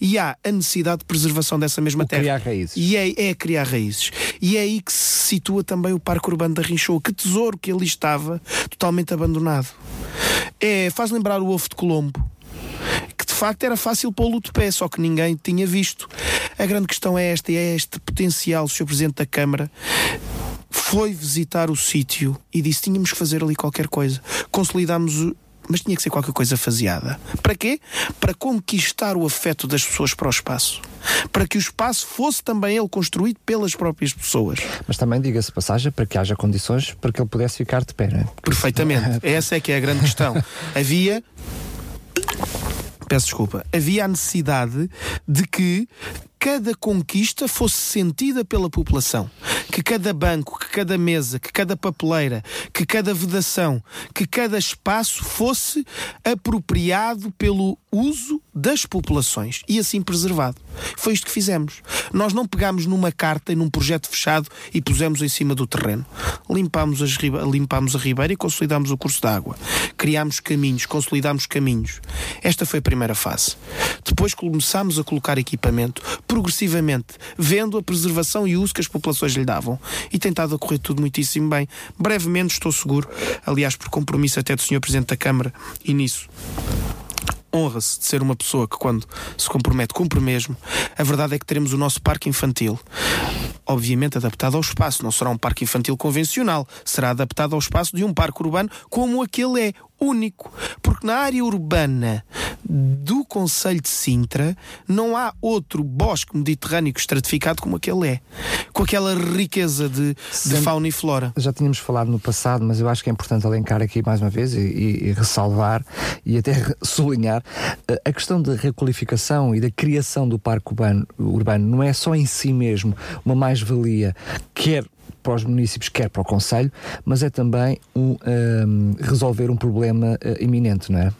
e 0.00 0.18
há 0.18 0.36
a 0.42 0.52
necessidade 0.52 1.00
de 1.00 1.04
preservação 1.04 1.58
dessa 1.58 1.80
mesma 1.80 2.04
O 2.04 2.06
terra. 2.06 2.22
criar 2.22 2.38
raízes. 2.40 2.76
E 2.76 2.96
é, 2.96 3.28
é 3.28 3.34
criar 3.34 3.64
raízes. 3.64 4.10
E 4.40 4.56
é 4.56 4.60
aí 4.60 4.80
que 4.80 4.92
se 4.92 5.28
situa 5.28 5.62
também 5.62 5.92
o 5.92 6.00
Parque 6.00 6.28
Urbano 6.30 6.54
da 6.54 6.62
Rinchoa. 6.62 7.00
Que 7.00 7.12
tesouro 7.12 7.58
que 7.58 7.70
ali 7.70 7.84
estava, 7.84 8.40
totalmente 8.70 9.12
abandonado. 9.12 9.68
É, 10.60 10.88
faz 10.90 11.10
lembrar 11.10 11.42
o 11.42 11.48
ovo 11.48 11.68
de 11.68 11.74
Colombo 11.76 12.30
facto 13.36 13.64
era 13.64 13.76
fácil 13.76 14.10
pô-lo 14.12 14.40
de 14.40 14.50
pé, 14.50 14.70
só 14.70 14.88
que 14.88 15.00
ninguém 15.00 15.38
tinha 15.40 15.66
visto. 15.66 16.08
A 16.58 16.66
grande 16.66 16.86
questão 16.86 17.18
é 17.18 17.32
esta, 17.32 17.52
e 17.52 17.56
é 17.56 17.74
este 17.74 18.00
potencial, 18.00 18.64
o 18.64 18.68
Sr. 18.68 18.84
Presidente 18.86 19.14
da 19.16 19.26
Câmara 19.26 19.70
foi 20.70 21.12
visitar 21.12 21.70
o 21.70 21.76
sítio 21.76 22.36
e 22.52 22.60
disse 22.60 22.82
tínhamos 22.82 23.12
que 23.12 23.18
fazer 23.18 23.42
ali 23.42 23.54
qualquer 23.54 23.88
coisa. 23.88 24.20
Consolidámos 24.50 25.20
o 25.20 25.36
mas 25.68 25.80
tinha 25.80 25.96
que 25.96 26.02
ser 26.02 26.10
qualquer 26.10 26.32
coisa 26.32 26.56
faseada. 26.56 27.18
Para 27.42 27.54
quê? 27.54 27.80
Para 28.20 28.32
conquistar 28.34 29.16
o 29.16 29.26
afeto 29.26 29.66
das 29.66 29.84
pessoas 29.84 30.14
para 30.14 30.28
o 30.28 30.30
espaço. 30.30 30.80
Para 31.32 31.46
que 31.46 31.56
o 31.56 31.60
espaço 31.60 32.06
fosse 32.06 32.42
também 32.42 32.76
ele 32.76 32.88
construído 32.88 33.38
pelas 33.44 33.74
próprias 33.74 34.12
pessoas. 34.12 34.60
Mas 34.86 34.96
também 34.96 35.20
diga-se 35.20 35.50
passagem 35.50 35.90
para 35.90 36.06
que 36.06 36.16
haja 36.18 36.36
condições 36.36 36.94
para 37.00 37.12
que 37.12 37.20
ele 37.20 37.28
pudesse 37.28 37.56
ficar 37.56 37.84
de 37.84 37.94
pé, 37.94 38.08
não 38.08 38.20
é? 38.20 38.26
Perfeitamente. 38.42 39.20
Essa 39.26 39.56
é 39.56 39.60
que 39.60 39.72
é 39.72 39.76
a 39.76 39.80
grande 39.80 40.00
questão. 40.00 40.34
Havia. 40.74 41.22
Peço 43.08 43.26
desculpa. 43.26 43.64
Havia 43.72 44.04
a 44.04 44.08
necessidade 44.08 44.90
de 45.26 45.46
que 45.46 45.88
cada 46.38 46.74
conquista 46.74 47.48
fosse 47.48 47.76
sentida 47.76 48.44
pela 48.44 48.70
população. 48.70 49.30
Que 49.72 49.82
cada 49.82 50.12
banco, 50.12 50.58
que 50.58 50.68
cada 50.68 50.96
mesa, 50.96 51.38
que 51.38 51.52
cada 51.52 51.76
papeleira, 51.76 52.42
que 52.72 52.86
cada 52.86 53.12
vedação, 53.12 53.82
que 54.14 54.26
cada 54.26 54.58
espaço 54.58 55.24
fosse 55.24 55.84
apropriado 56.24 57.30
pelo 57.32 57.78
uso 57.92 58.40
das 58.54 58.86
populações 58.86 59.62
e 59.68 59.78
assim 59.78 60.00
preservado. 60.00 60.56
Foi 60.96 61.12
isto 61.12 61.26
que 61.26 61.32
fizemos. 61.32 61.82
Nós 62.12 62.32
não 62.32 62.46
pegámos 62.46 62.86
numa 62.86 63.10
carta 63.10 63.52
e 63.52 63.56
num 63.56 63.68
projeto 63.68 64.08
fechado 64.08 64.48
e 64.72 64.80
pusemos 64.80 65.22
em 65.22 65.28
cima 65.28 65.54
do 65.54 65.66
terreno. 65.66 66.06
Limpámos, 66.48 67.02
as 67.02 67.16
limpámos 67.50 67.96
a 67.96 67.98
ribeira 67.98 68.32
e 68.32 68.36
consolidámos 68.36 68.90
o 68.90 68.96
curso 68.96 69.20
de 69.20 69.26
água. 69.26 69.56
Criámos 69.96 70.40
caminhos, 70.40 70.86
consolidámos 70.86 71.46
caminhos. 71.46 72.00
Esta 72.42 72.64
foi 72.64 72.78
a 72.78 72.82
primeira 72.82 73.14
fase. 73.14 73.56
Depois 74.04 74.34
começámos 74.34 74.98
a 74.98 75.04
colocar 75.04 75.38
equipamento, 75.38 76.02
progressivamente, 76.26 77.14
vendo 77.36 77.78
a 77.78 77.82
preservação 77.82 78.46
e 78.46 78.56
uso 78.56 78.74
que 78.74 78.80
as 78.80 78.88
populações 78.88 79.32
lhe 79.32 79.44
davam. 79.44 79.78
E 80.12 80.18
tem 80.18 80.30
estado 80.30 80.54
a 80.54 80.58
correr 80.58 80.78
tudo 80.78 81.00
muitíssimo 81.00 81.48
bem. 81.48 81.68
Brevemente, 81.98 82.54
estou 82.54 82.72
seguro, 82.72 83.08
aliás, 83.44 83.76
por 83.76 83.88
compromisso 83.88 84.40
até 84.40 84.54
do 84.54 84.62
Sr. 84.62 84.80
Presidente 84.80 85.08
da 85.08 85.16
Câmara, 85.16 85.52
e 85.84 85.94
nisso 85.94 86.28
honra-se 87.54 87.98
de 87.98 88.04
ser 88.04 88.20
uma 88.20 88.36
pessoa 88.36 88.68
que, 88.68 88.76
quando 88.76 89.06
se 89.38 89.48
compromete, 89.48 89.94
cumpre 89.94 90.20
mesmo. 90.20 90.54
A 90.96 91.02
verdade 91.02 91.34
é 91.34 91.38
que 91.38 91.46
teremos 91.46 91.72
o 91.72 91.78
nosso 91.78 92.02
parque 92.02 92.28
infantil. 92.28 92.78
Obviamente 93.66 94.16
adaptado 94.16 94.54
ao 94.56 94.60
espaço, 94.60 95.02
não 95.02 95.10
será 95.10 95.30
um 95.30 95.38
parque 95.38 95.64
infantil 95.64 95.96
convencional, 95.96 96.66
será 96.84 97.10
adaptado 97.10 97.54
ao 97.54 97.58
espaço 97.58 97.96
de 97.96 98.04
um 98.04 98.14
parque 98.14 98.42
urbano 98.42 98.70
como 98.88 99.22
aquele 99.22 99.60
é, 99.68 99.72
único. 100.00 100.52
Porque 100.82 101.06
na 101.06 101.16
área 101.16 101.44
urbana 101.44 102.24
do 102.68 103.24
Conselho 103.24 103.80
de 103.80 103.88
Sintra 103.88 104.56
não 104.86 105.16
há 105.16 105.32
outro 105.40 105.82
bosque 105.82 106.36
mediterrâneo 106.36 106.92
estratificado 106.96 107.62
como 107.62 107.76
aquele 107.76 108.08
é, 108.08 108.20
com 108.72 108.82
aquela 108.82 109.14
riqueza 109.14 109.88
de, 109.88 110.14
de 110.14 110.56
fauna 110.62 110.88
e 110.88 110.92
flora. 110.92 111.32
Já 111.36 111.52
tínhamos 111.52 111.78
falado 111.78 112.10
no 112.10 112.18
passado, 112.18 112.64
mas 112.64 112.80
eu 112.80 112.88
acho 112.88 113.02
que 113.02 113.10
é 113.10 113.12
importante 113.12 113.46
alencar 113.46 113.80
aqui 113.82 114.02
mais 114.04 114.20
uma 114.20 114.30
vez 114.30 114.52
e, 114.54 114.58
e- 114.60 115.08
e 115.08 115.12
ressalvar 115.12 115.84
e 116.24 116.36
até 116.38 116.52
sublinhar 116.82 117.42
eh, 117.88 118.00
a 118.04 118.12
questão 118.12 118.40
da 118.42 118.54
requalificação 118.54 119.54
e 119.54 119.60
da 119.60 119.70
criação 119.70 120.28
do 120.28 120.38
parque 120.38 120.68
urbano, 120.68 121.06
urbano 121.18 121.66
não 121.66 121.82
é 121.82 121.92
só 121.92 122.14
em 122.14 122.26
si 122.26 122.52
mesmo 122.52 122.94
uma 123.24 123.34
mais-valia, 123.56 124.14
quer 124.54 124.84
para 125.26 125.34
os 125.34 125.42
municípios, 125.42 125.88
quer 125.88 126.08
para 126.08 126.22
o 126.22 126.24
Conselho, 126.24 126.70
mas 127.04 127.20
é 127.24 127.28
também 127.28 127.80
um, 127.96 128.16
ehm, 128.24 128.94
resolver 129.00 129.50
um 129.50 129.56
problema 129.56 130.16
eh, 130.20 130.38
iminente, 130.40 130.92
não 130.92 131.00
é? 131.00 131.12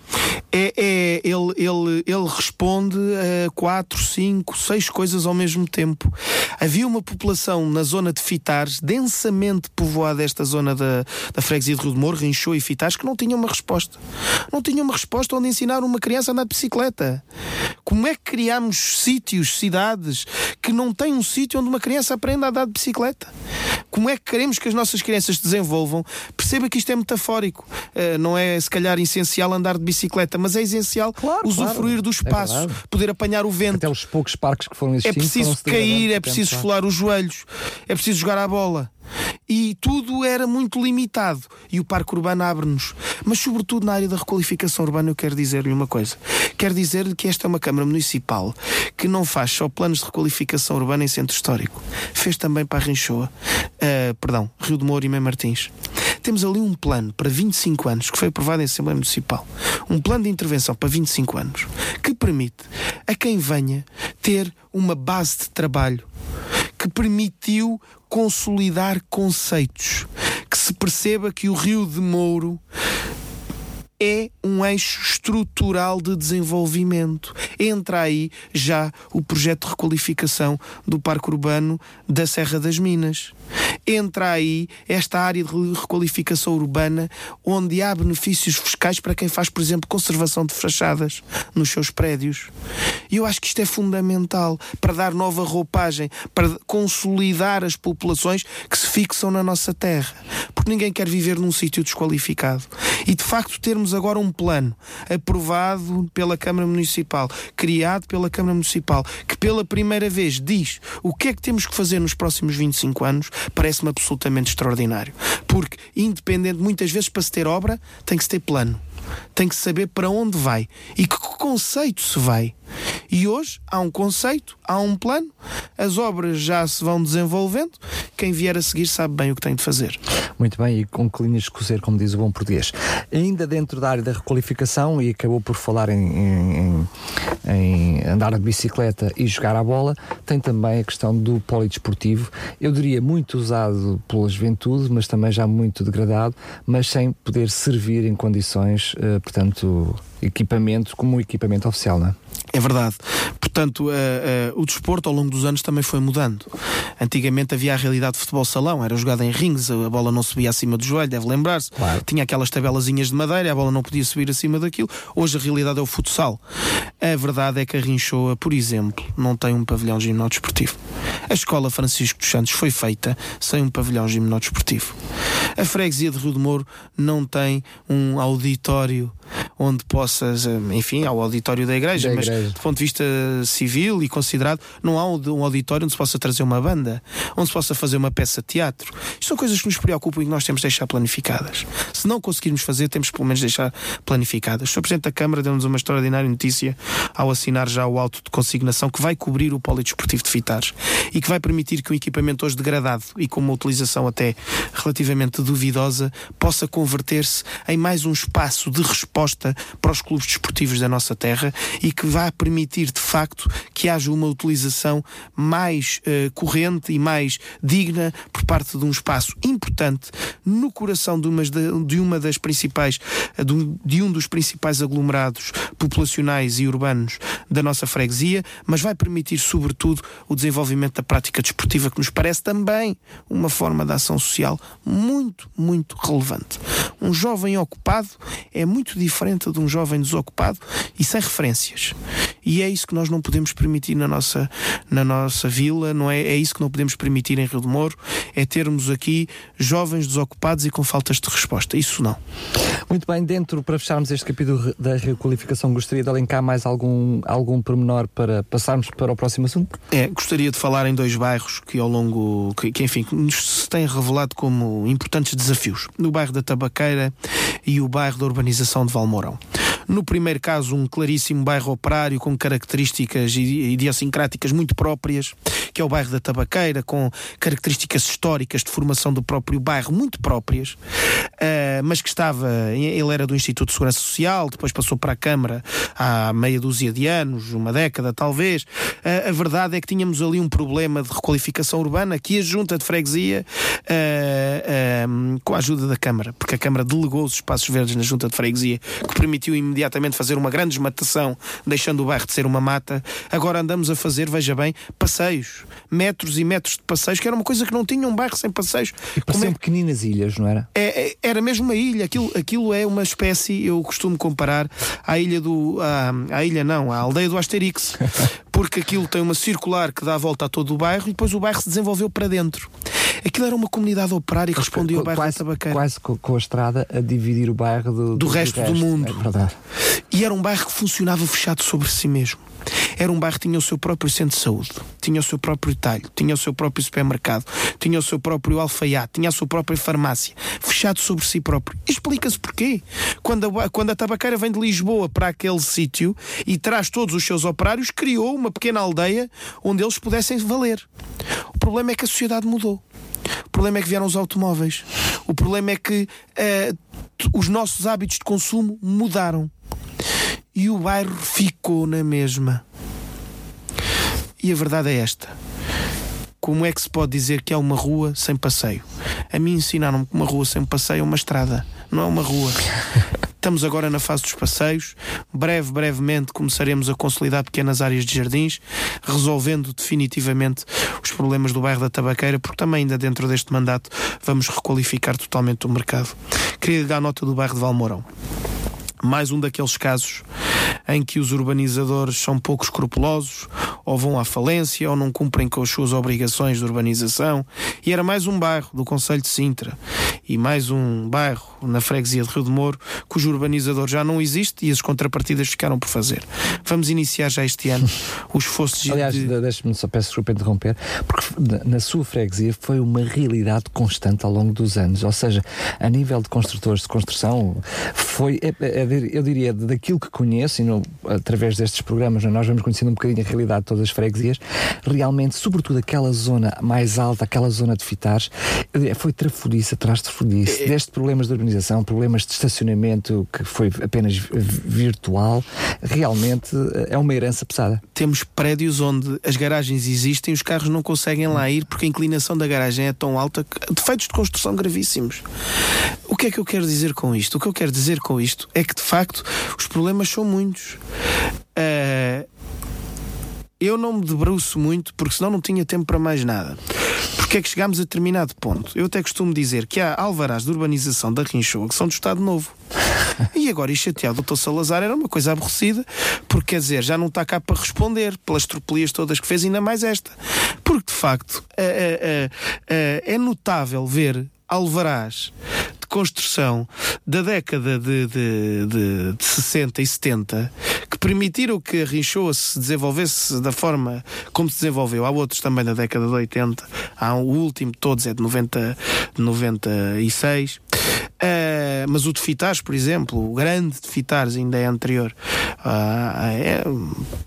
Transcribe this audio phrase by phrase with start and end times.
[0.53, 6.13] É, é- ele, ele, ele responde a quatro, cinco, seis coisas ao mesmo tempo.
[6.61, 11.83] Havia uma população na zona de Fitares, densamente povoada esta zona da, da freguesia de
[11.83, 13.99] Rio de Moro, Rinchou e Fitares, que não tinha uma resposta.
[14.53, 17.23] Não tinha uma resposta onde ensinar uma criança a andar de bicicleta.
[17.85, 20.25] Como é que criámos sítios, cidades,
[20.63, 23.27] que não tem um sítio onde uma criança aprenda a andar de bicicleta.
[23.97, 26.05] Como é que queremos que as nossas crianças se desenvolvam?
[26.37, 27.67] Perceba que isto é metafórico.
[27.95, 32.03] Uh, não é, se calhar, essencial andar de bicicleta, mas é essencial Claro, usufruir claro.
[32.03, 32.81] do É espaço, verdade.
[32.91, 33.77] poder apanhar o vento.
[33.77, 35.15] Até os poucos parques que foram É existindo.
[35.19, 37.47] preciso foram-se cair, é preciso esfolar os joelhos,
[37.89, 38.91] é preciso jogar a bola.
[39.49, 41.43] E tudo era muito limitado.
[41.71, 42.95] E o Parque Urbano abre-nos.
[43.25, 46.17] Mas, sobretudo, na área da requalificação urbana, eu quero dizer-lhe uma coisa.
[46.57, 48.55] Quero dizer-lhe que esta é uma Câmara Municipal
[48.97, 51.83] que não faz só planos de requalificação urbana em centro histórico.
[52.15, 53.31] Fez também para a Rinchoa,
[53.81, 55.71] ah, perdão, Rio de Moura e Mãe Martins.
[56.23, 59.47] Temos ali um plano para 25 anos que foi aprovado em Assembleia Municipal.
[59.89, 61.67] Um plano de intervenção para 25 anos
[62.03, 62.65] que permite
[63.07, 63.85] a quem venha
[64.21, 66.03] ter uma base de trabalho
[66.77, 70.07] que permitiu consolidar conceitos,
[70.51, 72.61] que se perceba que o Rio de Mouro
[74.01, 77.35] é um eixo estrutural de desenvolvimento.
[77.59, 83.33] Entra aí já o projeto de requalificação do Parque Urbano da Serra das Minas.
[83.87, 87.09] Entra aí esta área de requalificação urbana
[87.45, 91.23] onde há benefícios fiscais para quem faz, por exemplo, conservação de fachadas
[91.55, 92.49] nos seus prédios.
[93.11, 98.45] E eu acho que isto é fundamental para dar nova roupagem, para consolidar as populações
[98.69, 100.15] que se fixam na nossa terra.
[100.55, 102.65] Porque ninguém quer viver num sítio desqualificado.
[103.07, 104.77] E de facto termos agora um plano
[105.09, 111.29] aprovado pela Câmara Municipal, criado pela Câmara Municipal, que pela primeira vez diz o que
[111.29, 115.13] é que temos que fazer nos próximos 25 anos, parece-me absolutamente extraordinário.
[115.47, 118.81] Porque, independente, muitas vezes para se ter obra, tem que se ter plano.
[119.35, 122.55] Tem que saber para onde vai e que conceito se vai.
[123.11, 125.29] E hoje há um conceito, há um plano,
[125.79, 127.73] as obras já se vão desenvolvendo,
[128.17, 129.99] quem vier a seguir sabe bem o que tem de fazer.
[130.39, 132.73] Muito bem, e com colinas de cozer, como diz o bom português.
[133.13, 136.89] Ainda dentro da área da requalificação, e acabou por falar em, em- em-
[137.49, 139.95] em andar de bicicleta e jogar à bola,
[140.27, 142.31] tem também a questão do polidesportivo.
[142.61, 146.35] Eu diria muito usado pela juventude, mas também já muito degradado,
[146.67, 152.15] mas sem poder servir em condições, eh, portanto, equipamento como um equipamento oficial, não é?
[152.53, 152.97] É verdade.
[153.41, 156.45] Portanto, eh, eh, o desporto ao longo dos anos também foi mudando.
[157.01, 160.51] Antigamente havia a realidade de futebol salão, era jogada em rings, a bola não subia
[160.51, 161.71] acima do joelho, deve lembrar-se.
[161.71, 162.03] Claro.
[162.05, 164.89] Tinha aquelas tabelazinhas de madeira, a bola não podia subir acima daquilo.
[165.15, 166.41] Hoje a realidade é o futsal.
[167.01, 170.77] A verdade é que a Rinchoa, por exemplo, não tem um pavilhão gimnodesportivo.
[171.29, 174.95] A escola Francisco dos Santos foi feita sem um pavilhão gimnodesportivo.
[175.57, 176.67] A freguesia de Rio de Moro
[176.97, 179.11] não tem um auditório
[179.59, 183.05] onde possas, eh, enfim, há o auditório da igreja, Da mas do ponto de vista
[183.45, 187.03] civil e considerado, não há um auditório onde se possa trazer uma banda,
[187.37, 188.93] onde se possa fazer uma peça de teatro.
[189.21, 191.67] Isto são coisas que nos preocupam e que nós temos de deixar planificadas.
[191.93, 193.73] Se não conseguirmos fazer, temos pelo menos de deixar
[194.05, 194.71] planificadas.
[194.71, 194.81] O Sr.
[194.81, 196.77] Presidente da Câmara deu-nos uma extraordinária notícia
[197.15, 200.73] ao assinar já o auto de consignação que vai cobrir o polidesportivo de Fitares
[201.13, 204.35] e que vai permitir que um equipamento hoje degradado e com uma utilização até
[204.75, 210.89] relativamente duvidosa possa converter-se em mais um espaço de resposta para os clubes desportivos da
[210.89, 216.91] nossa terra e que vai permitir de facto que haja uma utilização mais eh, corrente
[216.91, 220.11] e mais digna por parte de um espaço importante
[220.43, 222.99] no coração de, umas da- de uma das principais
[223.37, 227.19] eh, de de um dos principais aglomerados populacionais e urbanos
[227.51, 232.43] da nossa freguesia, mas vai permitir sobretudo o desenvolvimento da prática desportiva que nos parece
[232.43, 232.97] também
[233.29, 236.59] uma forma de ação social muito, muito relevante.
[237.01, 238.09] Um jovem ocupado
[238.55, 240.59] é muito diferente de um jovem desocupado
[240.99, 241.93] e sem referências.
[242.47, 244.49] E é isso que nós não podemos permitir na nossa,
[244.89, 246.21] na nossa vila, não é?
[246.21, 247.97] É isso que não podemos permitir em Rio de Moro,
[248.37, 249.27] é termos aqui
[249.59, 251.77] jovens desocupados e com faltas de resposta.
[251.77, 252.17] Isso não.
[252.89, 257.61] Muito bem, dentro, para fecharmos este capítulo da requalificação, gostaria de elencar mais algum, algum
[257.61, 259.77] pormenor para passarmos para o próximo assunto?
[259.91, 263.69] É, gostaria de falar em dois bairros que ao longo, que, que, enfim, nos se
[263.69, 265.89] têm revelado como importantes desafios.
[265.99, 267.13] No bairro da Tabaqueira
[267.67, 269.37] e o bairro da urbanização de Valmourão.
[269.89, 275.33] No primeiro caso, um claríssimo bairro operário com características idi- idiosincráticas muito próprias,
[275.77, 280.19] que é o bairro da Tabaqueira, com características históricas de formação do próprio bairro muito
[280.19, 280.75] próprias,
[281.39, 285.17] eh, mas que estava, ele era do Instituto de Segurança Social, depois passou para a
[285.17, 285.63] Câmara
[285.95, 288.65] há meia dúzia de anos, uma década talvez.
[289.05, 292.79] Eh, a verdade é que tínhamos ali um problema de requalificação urbana que a Junta
[292.79, 293.45] de Freguesia,
[293.87, 295.05] eh,
[295.45, 298.35] com a ajuda da Câmara, porque a Câmara delegou os espaços verdes na Junta de
[298.35, 301.37] Freguesia, que permitiu imediatamente fazer uma grande desmatação,
[301.67, 303.05] deixando o bairro de ser uma mata.
[303.31, 307.45] Agora andamos a fazer, veja bem, passeios, metros e metros de passeios, que era uma
[307.45, 308.93] coisa que não tinha um bairro sem passeios.
[309.17, 310.69] E Como é- pequeninas ilhas, não era?
[310.75, 314.71] é- é- era mesmo uma ilha, aquilo, aquilo é uma espécie, eu costumo comparar
[315.07, 315.79] à ilha do.
[315.81, 317.97] À, à ilha não, à aldeia do Asterix.
[318.57, 321.35] porque aquilo tem uma circular que dá a volta a todo o bairro e depois
[321.35, 322.71] o bairro se desenvolveu para dentro.
[323.23, 325.75] Aquilo era uma comunidade operária que respondia ao bairro quase, da Tabaqueira.
[325.75, 329.15] Quase com, a estrada a dividir o bairro do, Do resto do mundo.
[329.15, 329.55] É verdade.
[330.11, 332.41] E era um bairro que funcionava fechado sobre si mesmo.
[332.99, 335.75] Era um bairro que tinha o seu próprio centro de saúde, tinha o seu próprio
[335.75, 337.45] talho, tinha o seu próprio supermercado,
[337.79, 341.79] tinha o seu próprio alfaiate, tinha a sua própria farmácia, fechado sobre si próprio.
[341.87, 342.83] Explica-se porquê.
[343.23, 346.17] Quando a, quando a tabaqueira vem de Lisboa para aquele sítio
[346.47, 349.31] e traz todos os seus operários, criou uma pequena aldeia
[349.63, 350.83] onde eles pudessem valer.
[351.55, 352.83] O problema é que a sociedade mudou.
[353.45, 354.85] O problema é que vieram os automóveis.
[355.27, 359.51] O problema é que t- os nossos hábitos de consumo mudaram.
[360.55, 362.65] E o bairro ficou na mesma.
[364.43, 365.29] E a verdade é esta.
[366.41, 368.83] Como é que se pode dizer que há uma rua sem passeio?
[369.33, 372.53] A mim ensinaram-me que uma rua sem passeio é uma estrada, não é uma rua.
[373.47, 374.97] Estamos agora na fase dos passeios.
[375.33, 378.61] Breve, brevemente começaremos a consolidar pequenas áreas de jardins,
[379.05, 380.65] resolvendo definitivamente
[381.01, 383.89] os problemas do bairro da Tabaqueira, porque também ainda dentro deste mandato
[384.25, 386.09] vamos requalificar totalmente o mercado.
[386.61, 388.05] Queria dar nota do bairro de Valmourão
[389.03, 390.23] mais um daqueles casos
[390.89, 393.49] em que os urbanizadores são pouco escrupulosos,
[393.85, 397.45] ou vão à falência, ou não cumprem com as suas obrigações de urbanização.
[397.85, 399.77] E era mais um bairro do Conselho de Sintra
[400.29, 404.67] e mais um bairro na freguesia de Rio de Moro cujo urbanizador já não existe
[404.67, 406.23] e as contrapartidas ficaram por fazer.
[406.65, 407.89] Vamos iniciar já este ano
[408.35, 409.27] os esforços de- Aliás, de.
[409.27, 409.41] de...
[409.41, 411.35] deixe-me só peço desculpa interromper, porque
[411.65, 415.05] na- sua freguesia foi uma realidade constante ao longo dos anos.
[415.05, 415.43] Ou seja,
[415.79, 417.57] a nível de construtores de construção,
[417.95, 420.61] foi, é- é- eu diria, daquilo que conheço,
[421.09, 422.29] através destes programas, é?
[422.29, 424.39] nós vamos conhecendo um bocadinho a realidade de todas as freguesias,
[424.85, 428.31] realmente, sobretudo aquela zona mais alta, aquela zona de fitares,
[428.97, 430.67] foi trafudice atrás de trafudice.
[430.67, 434.29] Desde problemas de urbanização, problemas de estacionamento que foi apenas vi-
[434.65, 435.45] virtual,
[435.83, 437.81] realmente eh, é uma herança pesada.
[437.95, 441.89] temos prédios onde as garagens existem e os carros não conseguem lá ir porque a
[441.89, 445.23] inclinação da garagem é tão alta que defeitos de construção gravíssimos.
[446.09, 447.37] O que é que eu quero dizer com isto?
[447.37, 449.23] O que eu quero dizer com isto é que de facto
[449.59, 450.79] os problemas são muitos.
[451.55, 452.25] Ah,
[453.59, 456.57] eu não me debruço muito porque senão não tinha tempo para mais nada.
[457.17, 458.71] Porque é que chegámos a determinado ponto?
[458.79, 462.21] Eu até costumo dizer que há alvarás de urbanização da Rinchoa que são do Estado
[462.21, 462.53] Novo.
[463.35, 464.37] E agora, e chateado, o Dr.
[464.37, 465.87] Salazar era uma coisa aborrecida,
[466.29, 469.61] porque quer dizer, já não está cá para responder pelas tropelias todas que fez, ainda
[469.61, 470.11] mais esta.
[470.63, 472.31] Porque de facto é,
[472.69, 475.33] é, é, é notável ver alvarás
[475.97, 476.69] construção
[477.07, 480.53] da década de, de, de, de 60 e 70
[480.91, 485.07] que permitiram que a Rinchoa se desenvolvesse da forma como se desenvolveu.
[485.07, 488.77] Há outros também da década de 80, há o último de todos é de 90,
[489.15, 490.57] de 96.
[490.57, 495.15] Uh, mas o de Fitares, por exemplo, o grande de Fitares ainda é anterior,
[495.65, 496.63] uh, é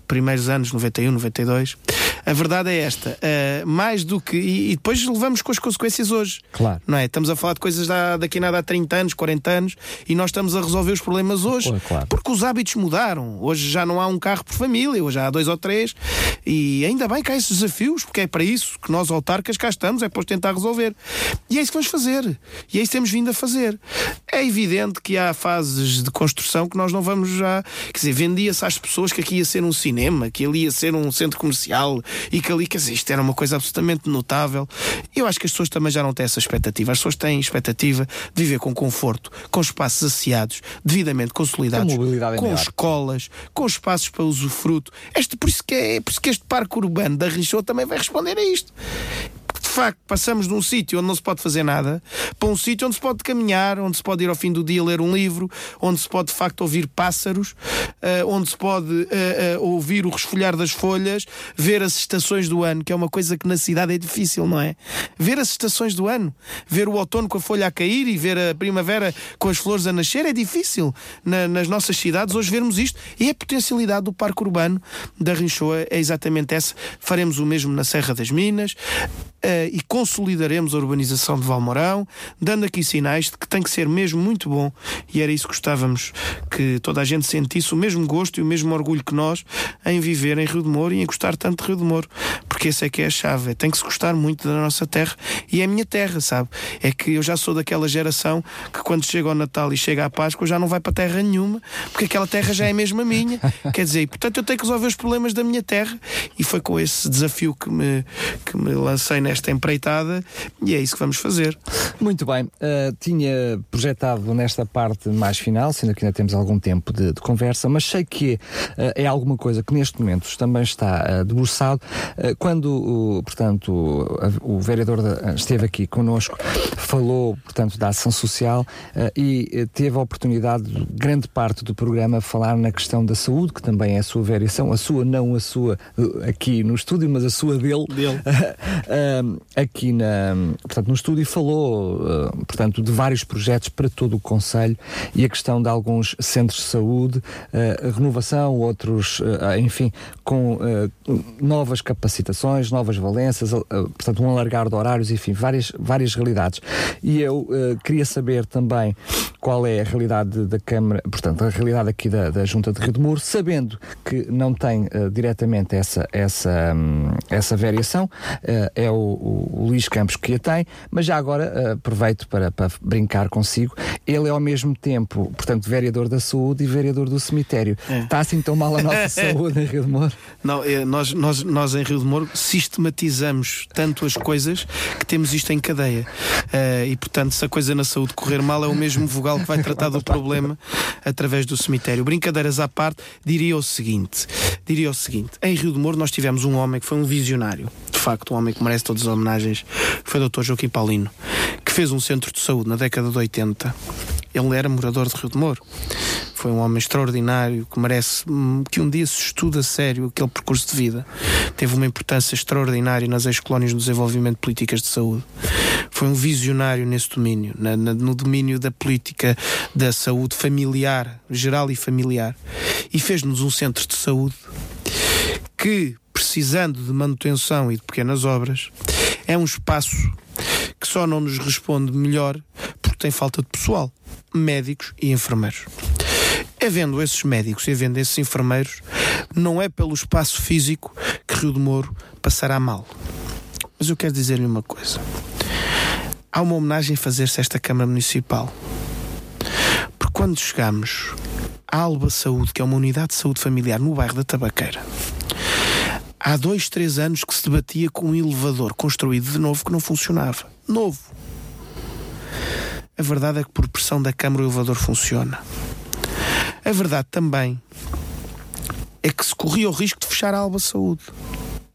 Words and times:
primeiros 0.06 0.48
anos 0.48 0.72
91, 0.72 1.10
92. 1.10 1.76
A 2.24 2.32
verdade 2.32 2.70
é 2.70 2.78
esta: 2.78 3.10
uh, 3.10 3.66
mais 3.66 4.04
do 4.04 4.20
que. 4.20 4.36
E, 4.36 4.72
e, 4.72 4.76
depois 4.76 5.04
levamos 5.06 5.42
com 5.42 5.52
as 5.52 5.58
consequências 5.58 6.10
hoje. 6.10 6.40
Claro. 6.52 6.80
Não 6.86 6.98
é? 6.98 7.06
Estamos 7.06 7.30
a 7.30 7.36
falar 7.36 7.54
de 7.54 7.60
coisas 7.60 7.86
da, 7.86 8.16
daqui 8.16 8.38
a 8.38 8.40
nada 8.40 8.58
há 8.58 8.62
30 8.62 8.96
anos, 8.96 9.14
40 9.14 9.50
anos 9.50 9.76
e 10.08 10.14
nós 10.14 10.30
estamos 10.30 10.54
a 10.54 10.60
resolver 10.60 10.92
os 10.92 11.00
problemas 11.00 11.44
hoje 11.44 11.72
Claro. 11.86 12.06
porque 12.08 12.30
os 12.30 12.42
hábitos 12.44 12.74
mudaram. 12.74 13.42
Hoje 13.42 13.70
já 13.70 13.84
não 13.84 14.00
há 14.00 14.06
um 14.06 14.18
carro 14.18 14.44
por 14.44 14.54
família, 14.54 15.02
hoje 15.02 15.18
há 15.18 15.30
dois 15.30 15.48
ou 15.48 15.56
três 15.56 15.94
e 16.46 16.84
ainda 16.84 17.06
bem 17.06 17.22
que 17.22 17.30
há 17.30 17.36
esses 17.36 17.58
desafios, 17.58 18.04
porque 18.04 18.22
é 18.22 18.26
para 18.26 18.42
isso 18.42 18.78
que 18.80 18.90
nós, 18.90 19.10
autarcas, 19.10 19.56
cá 19.56 19.68
estamos, 19.68 20.02
é 20.02 20.08
para 20.08 20.20
os 20.20 20.26
tentar 20.26 20.52
resolver. 20.52 20.94
E 21.48 21.58
é 21.58 21.62
isso 21.62 21.70
que 21.70 21.76
vamos 21.78 21.90
fazer. 21.90 22.38
E 22.72 22.78
é 22.78 22.82
isso 22.82 22.90
que 22.90 22.96
temos 22.96 23.10
vindo 23.10 23.30
a 23.30 23.34
fazer. 23.34 23.78
É 24.30 24.44
evidente 24.44 25.00
que 25.02 25.18
há 25.18 25.34
fases 25.34 26.02
de 26.02 26.10
construção 26.10 26.68
que 26.68 26.76
nós 26.76 26.92
não 26.92 27.02
vamos 27.02 27.28
já. 27.30 27.62
Quer 27.92 27.98
dizer, 27.98 28.12
vendia-se 28.12 28.64
às 28.64 28.78
pessoas 28.78 29.12
que 29.12 29.20
aqui 29.20 29.36
ia 29.36 29.44
ser 29.44 29.62
um 29.62 29.72
cinema, 29.72 30.30
que 30.30 30.44
ali 30.44 30.62
ia 30.64 30.70
ser 30.70 30.94
um 30.94 31.10
centro 31.12 31.38
comercial 31.38 32.00
e 32.30 32.40
que 32.40 32.52
ali, 32.52 32.66
quer 32.66 32.78
dizer, 32.78 32.92
isto 32.92 33.10
era 33.10 33.20
uma 33.20 33.34
coisa 33.34 33.56
absolutamente 33.56 34.08
notável. 34.08 34.68
Eu 35.14 35.26
acho 35.26 35.38
que 35.38 35.46
as 35.46 35.52
pessoas 35.52 35.68
também 35.68 35.90
já 35.90 36.02
não 36.02 36.12
têm 36.12 36.24
essa 36.24 36.38
expectativa. 36.38 36.92
As 36.92 36.98
pessoas 36.98 37.16
têm 37.16 37.38
expectativa 37.40 38.06
de 38.34 38.42
viver 38.42 38.58
com 38.58 38.74
conforto, 38.74 39.30
com 39.50 39.60
espaços 39.60 40.12
asseados, 40.12 40.62
devidamente 40.84 41.32
consolidados, 41.32 41.94
Com 41.94 42.44
maior. 42.46 42.54
escolas, 42.54 43.30
com 43.52 43.66
espaços 43.66 44.08
para 44.08 44.24
usufruto. 44.24 44.92
Este, 45.16 45.36
por, 45.36 45.48
isso 45.48 45.62
que 45.64 45.74
é, 45.74 46.00
por 46.00 46.10
isso 46.10 46.20
que 46.20 46.30
este 46.30 46.44
parque 46.46 46.78
urbano 46.78 47.16
da 47.16 47.28
Rinchot 47.28 47.62
também 47.64 47.86
vai 47.86 47.98
responder 47.98 48.36
a 48.36 48.44
isto. 48.44 48.72
Facto, 49.70 49.98
passamos 50.04 50.48
de 50.48 50.52
um 50.52 50.60
sítio 50.60 50.98
onde 50.98 51.06
não 51.06 51.14
se 51.14 51.22
pode 51.22 51.40
fazer 51.40 51.62
nada 51.62 52.02
para 52.40 52.48
um 52.48 52.56
sítio 52.56 52.88
onde 52.88 52.96
se 52.96 53.00
pode 53.00 53.22
caminhar, 53.22 53.78
onde 53.78 53.96
se 53.96 54.02
pode 54.02 54.24
ir 54.24 54.28
ao 54.28 54.34
fim 54.34 54.52
do 54.52 54.64
dia 54.64 54.82
ler 54.82 55.00
um 55.00 55.14
livro, 55.14 55.48
onde 55.80 56.00
se 56.00 56.08
pode, 56.08 56.28
de 56.28 56.34
facto, 56.34 56.62
ouvir 56.62 56.88
pássaros, 56.88 57.54
eh, 58.02 58.24
onde 58.24 58.50
se 58.50 58.56
pode 58.56 59.06
eh, 59.12 59.52
eh, 59.54 59.58
ouvir 59.58 60.06
o 60.06 60.10
resfolhar 60.10 60.56
das 60.56 60.72
folhas, 60.72 61.24
ver 61.56 61.84
as 61.84 61.96
estações 61.96 62.48
do 62.48 62.64
ano, 62.64 62.82
que 62.82 62.92
é 62.92 62.96
uma 62.96 63.08
coisa 63.08 63.38
que 63.38 63.46
na 63.46 63.56
cidade 63.56 63.94
é 63.94 63.98
difícil, 63.98 64.44
não 64.44 64.60
é? 64.60 64.74
Ver 65.16 65.38
as 65.38 65.50
estações 65.50 65.94
do 65.94 66.08
ano, 66.08 66.34
ver 66.66 66.88
o 66.88 66.94
outono 66.94 67.28
com 67.28 67.38
a 67.38 67.40
folha 67.40 67.68
a 67.68 67.70
cair 67.70 68.08
e 68.08 68.18
ver 68.18 68.36
a 68.36 68.54
primavera 68.54 69.14
com 69.38 69.48
as 69.48 69.56
flores 69.58 69.86
a 69.86 69.92
nascer 69.92 70.26
é 70.26 70.32
difícil 70.32 70.92
na- 71.24 71.46
nas 71.46 71.68
nossas 71.68 71.96
cidades 71.96 72.34
hoje 72.34 72.50
vermos 72.50 72.76
isto. 72.76 72.98
E 73.20 73.30
a 73.30 73.34
potencialidade 73.34 74.04
do 74.06 74.12
parque 74.12 74.42
urbano 74.42 74.82
da 75.18 75.32
Rinchoa 75.32 75.86
é 75.88 75.98
exatamente 76.00 76.56
essa. 76.56 76.74
Faremos 76.98 77.38
o 77.38 77.46
mesmo 77.46 77.72
na 77.72 77.84
Serra 77.84 78.14
das 78.14 78.32
Minas 78.32 78.74
e 79.72 79.80
consolidaremos 79.88 80.74
a 80.74 80.78
urbanização 80.78 81.38
de 81.38 81.46
Valmorão, 81.46 82.06
dando 82.40 82.64
aqui 82.64 82.84
sinais 82.84 83.26
de 83.26 83.38
que 83.38 83.48
tem 83.48 83.62
que 83.62 83.70
ser 83.70 83.88
mesmo 83.88 84.20
muito 84.20 84.48
bom 84.48 84.72
e 85.12 85.20
era 85.20 85.32
isso 85.32 85.44
que 85.44 85.54
gostávamos 85.54 86.12
que 86.50 86.78
toda 86.80 87.00
a 87.00 87.04
gente 87.04 87.26
sentisse 87.26 87.72
o 87.72 87.76
mesmo 87.76 88.06
gosto 88.06 88.38
e 88.38 88.42
o 88.42 88.46
mesmo 88.46 88.74
orgulho 88.74 89.02
que 89.04 89.14
nós 89.14 89.44
em 89.84 90.00
viver 90.00 90.38
em 90.38 90.46
Rio 90.46 90.62
de 90.62 90.68
Moro 90.68 90.94
e 90.94 91.00
em 91.00 91.06
gostar 91.06 91.36
tanto 91.36 91.62
de 91.62 91.68
Rio 91.68 91.76
de 91.76 91.84
Moro. 91.84 92.08
Porque 92.60 92.68
essa 92.68 92.84
é 92.84 92.90
que 92.90 93.00
é 93.00 93.06
a 93.06 93.10
chave. 93.10 93.54
Tem 93.54 93.70
que 93.70 93.78
se 93.78 93.82
gostar 93.82 94.14
muito 94.14 94.46
da 94.46 94.52
nossa 94.52 94.86
terra 94.86 95.16
e 95.50 95.62
é 95.62 95.64
a 95.64 95.66
minha 95.66 95.86
terra, 95.86 96.20
sabe? 96.20 96.50
É 96.82 96.92
que 96.92 97.14
eu 97.14 97.22
já 97.22 97.34
sou 97.34 97.54
daquela 97.54 97.88
geração 97.88 98.44
que 98.70 98.80
quando 98.80 99.02
chega 99.06 99.30
ao 99.30 99.34
Natal 99.34 99.72
e 99.72 99.78
chega 99.78 100.04
à 100.04 100.10
Páscoa 100.10 100.46
já 100.46 100.58
não 100.58 100.68
vai 100.68 100.78
para 100.78 100.92
terra 100.92 101.22
nenhuma, 101.22 101.62
porque 101.90 102.04
aquela 102.04 102.26
terra 102.26 102.52
já 102.52 102.66
é 102.66 102.72
mesmo 102.74 103.00
a 103.00 103.04
minha. 103.06 103.40
Quer 103.72 103.82
dizer, 103.82 104.06
portanto 104.08 104.36
eu 104.36 104.42
tenho 104.42 104.58
que 104.58 104.64
resolver 104.66 104.86
os 104.88 104.94
problemas 104.94 105.32
da 105.32 105.42
minha 105.42 105.62
terra 105.62 105.98
e 106.38 106.44
foi 106.44 106.60
com 106.60 106.78
esse 106.78 107.08
desafio 107.08 107.54
que 107.54 107.70
me, 107.70 108.04
que 108.44 108.58
me 108.58 108.74
lancei 108.74 109.22
nesta 109.22 109.50
empreitada 109.50 110.22
e 110.62 110.74
é 110.74 110.80
isso 110.80 110.92
que 110.92 111.00
vamos 111.00 111.16
fazer. 111.16 111.58
Muito 111.98 112.26
bem. 112.26 112.44
Uh, 112.44 112.94
tinha 113.00 113.58
projetado 113.70 114.34
nesta 114.34 114.66
parte 114.66 115.08
mais 115.08 115.38
final, 115.38 115.72
sendo 115.72 115.94
que 115.94 116.04
ainda 116.04 116.14
temos 116.14 116.34
algum 116.34 116.58
tempo 116.58 116.92
de, 116.92 117.14
de 117.14 117.20
conversa, 117.22 117.70
mas 117.70 117.86
sei 117.86 118.04
que 118.04 118.34
uh, 118.34 118.92
é 118.94 119.06
alguma 119.06 119.38
coisa 119.38 119.62
que 119.62 119.72
neste 119.72 119.98
momento 119.98 120.28
também 120.36 120.62
está 120.62 121.22
uh, 121.22 121.24
debruçado. 121.24 121.80
Uh, 122.18 122.36
quando, 122.50 123.18
o, 123.18 123.22
portanto, 123.22 123.70
o, 124.42 124.58
vereador 124.58 124.98
esteve 125.36 125.66
aqui 125.66 125.86
connosco, 125.86 126.36
falou, 126.76 127.38
portanto, 127.44 127.78
da 127.78 127.88
ação 127.88 128.10
social 128.10 128.66
e 129.16 129.68
teve 129.72 129.96
a 129.96 130.00
oportunidade, 130.00 130.64
grande 130.90 131.28
parte 131.28 131.62
do 131.62 131.76
programa, 131.76 132.20
falar 132.20 132.56
na 132.56 132.72
questão 132.72 133.06
da 133.06 133.14
saúde, 133.14 133.52
que 133.52 133.62
também 133.62 133.94
é 133.94 134.00
a 134.00 134.02
sua 134.02 134.22
variação, 134.22 134.72
a 134.72 134.76
sua, 134.76 135.04
não 135.04 135.36
a 135.36 135.40
sua 135.40 135.78
aqui 136.28 136.64
no 136.64 136.74
estúdio, 136.74 137.08
mas 137.08 137.24
a 137.24 137.30
sua 137.30 137.56
dele, 137.56 137.86
dele. 137.86 138.20
aqui 139.54 139.92
na, 139.92 140.34
portanto, 140.62 140.88
no 140.88 140.94
estúdio, 140.94 141.22
e 141.22 141.24
falou, 141.24 142.32
portanto, 142.48 142.82
de 142.82 142.90
vários 142.90 143.22
projetos 143.22 143.68
para 143.68 143.88
todo 143.88 144.16
o 144.16 144.20
Conselho 144.20 144.76
e 145.14 145.24
a 145.24 145.28
questão 145.28 145.62
de 145.62 145.68
alguns 145.68 146.16
centros 146.18 146.58
de 146.58 146.66
saúde, 146.66 147.22
renovação, 147.94 148.56
outros, 148.56 149.22
enfim, 149.56 149.92
com 150.24 150.58
novas 151.40 151.80
capacitações, 151.80 152.39
novas 152.70 152.96
valências, 152.96 153.50
portanto, 153.50 154.22
um 154.22 154.30
alargar 154.30 154.68
de 154.68 154.74
horários, 154.74 155.10
enfim, 155.10 155.32
várias, 155.32 155.72
várias 155.78 156.14
realidades. 156.14 156.60
E 157.02 157.20
eu 157.20 157.48
queria 157.84 158.04
saber 158.04 158.46
também 158.46 158.96
qual 159.40 159.66
é 159.66 159.80
a 159.80 159.84
realidade 159.84 160.46
da 160.46 160.58
Câmara, 160.58 161.02
portanto, 161.10 161.42
a 161.44 161.48
realidade 161.48 161.88
aqui 161.88 162.08
da, 162.08 162.30
da 162.30 162.44
Junta 162.44 162.72
de 162.72 162.80
Rio 162.80 162.92
de 162.92 163.00
Muro, 163.00 163.20
sabendo 163.20 163.78
que 164.04 164.30
não 164.30 164.52
tem 164.52 164.88
diretamente 165.12 165.74
essa, 165.74 166.06
essa, 166.12 166.74
um, 166.74 167.10
essa 167.30 167.56
variação, 167.56 168.08
é 168.74 168.90
o, 168.90 168.94
o, 168.94 169.50
o 169.52 169.66
Luís 169.68 169.88
Campos 169.88 170.16
que 170.16 170.34
a 170.34 170.38
tem, 170.38 170.66
mas 170.90 171.06
já 171.06 171.16
agora 171.16 171.72
aproveito 171.72 172.28
para, 172.28 172.50
para 172.50 172.70
brincar 172.80 173.28
consigo, 173.28 173.74
ele 174.06 174.28
é 174.28 174.30
ao 174.30 174.40
mesmo 174.40 174.74
tempo, 174.76 175.32
portanto, 175.36 175.68
vereador 175.68 176.08
da 176.08 176.20
saúde 176.20 176.64
e 176.64 176.66
vereador 176.66 177.08
do 177.08 177.18
cemitério. 177.18 177.76
É. 177.88 178.00
Está 178.00 178.20
assim 178.20 178.40
tão 178.42 178.56
mal 178.56 178.76
a 178.76 178.82
nossa 178.82 179.08
saúde 179.32 179.60
em 179.60 179.64
Rio 179.64 179.84
de 179.84 179.90
Moro? 179.90 180.12
Não, 180.42 180.64
é, 180.64 180.84
nós, 180.84 181.12
nós, 181.12 181.42
nós 181.42 181.74
em 181.74 181.82
Rio 181.82 181.98
de 181.98 182.04
Moro 182.04 182.28
sistematizamos 182.34 183.66
tanto 183.74 184.04
as 184.04 184.14
coisas 184.14 184.66
que 184.98 185.06
temos 185.06 185.34
isto 185.34 185.52
em 185.52 185.58
cadeia. 185.58 186.06
Uh, 186.46 186.86
e, 186.86 186.96
portanto, 186.96 187.32
se 187.32 187.44
a 187.44 187.48
coisa 187.48 187.74
na 187.74 187.84
saúde 187.84 188.14
correr 188.14 188.42
mal, 188.42 188.64
é 188.64 188.66
o 188.66 188.74
mesmo 188.74 189.06
vogal 189.06 189.38
que 189.38 189.46
vai 189.46 189.62
tratar 189.62 189.88
do 189.88 190.02
problema 190.02 190.58
através 191.04 191.46
do 191.46 191.56
cemitério. 191.56 192.04
Brincadeiras 192.04 192.60
à 192.60 192.68
parte, 192.68 193.02
diria 193.24 193.56
o 193.56 193.62
seguinte: 193.62 194.26
diria 194.66 194.90
o 194.90 194.94
seguinte: 194.94 195.32
em 195.42 195.54
Rio 195.54 195.72
de 195.72 195.78
Moro 195.78 195.96
nós 195.96 196.10
tivemos 196.10 196.44
um 196.44 196.56
homem 196.56 196.80
que 196.80 196.86
foi 196.86 196.98
um 196.98 197.04
visionário, 197.04 197.70
de 197.90 197.98
facto, 197.98 198.34
um 198.34 198.36
homem 198.36 198.54
que 198.54 198.62
merece 198.62 198.84
todas 198.84 199.02
as 199.02 199.08
homenagens, 199.08 199.64
foi 200.04 200.20
o 200.20 200.28
Dr. 200.28 200.42
Joaquim 200.42 200.68
Paulino, 200.68 201.10
que 201.64 201.69
fez 201.80 201.92
um 201.92 201.98
centro 201.98 202.30
de 202.30 202.38
saúde 202.38 202.68
na 202.68 202.76
década 202.76 203.08
de 203.10 203.16
80 203.16 203.74
ele 204.34 204.54
era 204.54 204.68
morador 204.68 205.08
de 205.08 205.16
Rio 205.16 205.30
de 205.30 205.38
Moro. 205.38 205.62
Foi 206.34 206.50
um 206.50 206.58
homem 206.58 206.76
extraordinário 206.76 207.66
que 207.66 207.80
merece 207.80 208.22
hum, 208.30 208.62
que 208.70 208.82
um 208.82 208.90
dia 208.90 209.06
se 209.06 209.18
estude 209.18 209.60
a 209.60 209.62
sério 209.62 210.08
aquele 210.08 210.28
percurso 210.28 210.68
de 210.68 210.76
vida. 210.76 211.06
Teve 211.56 211.74
uma 211.74 211.86
importância 211.86 212.34
extraordinária 212.34 213.08
nas 213.08 213.24
ex-colónias 213.24 213.72
no 213.72 213.78
desenvolvimento 213.78 214.34
de 214.34 214.40
políticas 214.40 214.82
de 214.82 214.88
saúde. 214.88 215.24
Foi 215.90 216.06
um 216.06 216.12
visionário 216.12 216.84
nesse 216.84 217.08
domínio, 217.08 217.54
na, 217.58 217.74
na, 217.78 217.94
no 217.94 218.14
domínio 218.14 218.60
da 218.60 218.70
política 218.70 219.34
da 219.74 219.90
saúde 219.90 220.36
familiar, 220.36 221.18
geral 221.30 221.70
e 221.70 221.76
familiar. 221.76 222.36
E 222.92 223.00
fez-nos 223.00 223.40
um 223.40 223.50
centro 223.50 223.86
de 223.86 223.94
saúde 223.94 224.34
que, 225.56 225.96
precisando 226.12 226.78
de 226.78 226.92
manutenção 226.92 227.72
e 227.72 227.76
de 227.76 227.82
pequenas 227.82 228.26
obras, 228.26 228.68
é 229.26 229.38
um 229.38 229.44
espaço 229.44 229.96
que 230.78 230.86
só 230.86 231.06
não 231.06 231.20
nos 231.20 231.38
responde 231.38 231.92
melhor 231.92 232.40
porque 232.80 232.98
tem 232.98 233.10
falta 233.10 233.42
de 233.42 233.48
pessoal 233.48 233.92
médicos 234.34 234.92
e 235.00 235.10
enfermeiros. 235.10 235.64
Havendo 236.62 237.02
esses 237.02 237.22
médicos 237.24 237.66
e 237.66 237.72
havendo 237.72 237.98
esses 237.98 238.16
enfermeiros, 238.18 238.82
não 239.34 239.60
é 239.60 239.68
pelo 239.68 239.94
espaço 239.94 240.40
físico 240.40 240.94
que 241.26 241.34
Rio 241.34 241.52
de 241.52 241.58
Moro 241.58 241.94
passará 242.20 242.60
mal. 242.60 242.86
Mas 243.78 243.88
eu 243.88 243.96
quero 243.96 244.12
dizer-lhe 244.12 244.44
uma 244.44 244.62
coisa. 244.62 245.00
Há 246.30 246.42
uma 246.42 246.54
homenagem 246.54 246.94
a 246.94 246.98
fazer-se 246.98 247.40
a 247.40 247.42
esta 247.42 247.58
Câmara 247.58 247.86
Municipal. 247.86 248.52
Porque 249.98 250.12
quando 250.12 250.38
chegamos 250.38 251.14
à 251.66 251.78
Alba 251.78 252.10
Saúde, 252.10 252.52
que 252.52 252.60
é 252.60 252.64
uma 252.64 252.76
unidade 252.76 253.08
de 253.08 253.14
saúde 253.14 253.40
familiar 253.40 253.80
no 253.80 253.94
bairro 253.94 254.14
da 254.14 254.24
Tabaqueira, 254.24 254.80
há 256.20 256.36
dois, 256.36 256.68
três 256.68 256.98
anos 256.98 257.24
que 257.24 257.34
se 257.34 257.44
debatia 257.44 257.90
com 257.90 258.10
um 258.10 258.14
elevador 258.14 258.74
construído 258.74 259.32
de 259.32 259.38
novo 259.38 259.64
que 259.64 259.72
não 259.72 259.80
funcionava. 259.80 260.46
Novo. 260.68 261.00
A 262.96 263.02
verdade 263.02 263.40
é 263.40 263.44
que 263.44 263.50
por 263.50 263.66
pressão 263.66 264.00
da 264.00 264.12
Câmara 264.12 264.42
o 264.42 264.46
elevador 264.46 264.76
funciona. 264.76 265.40
A 266.62 266.70
verdade 266.70 267.08
também 267.10 267.60
é 269.02 269.10
que 269.10 269.24
se 269.24 269.34
corria 269.34 269.68
o 269.68 269.72
risco 269.72 269.98
de 269.98 270.06
fechar 270.06 270.34
a 270.34 270.38
Alba 270.38 270.58
Saúde. 270.58 271.02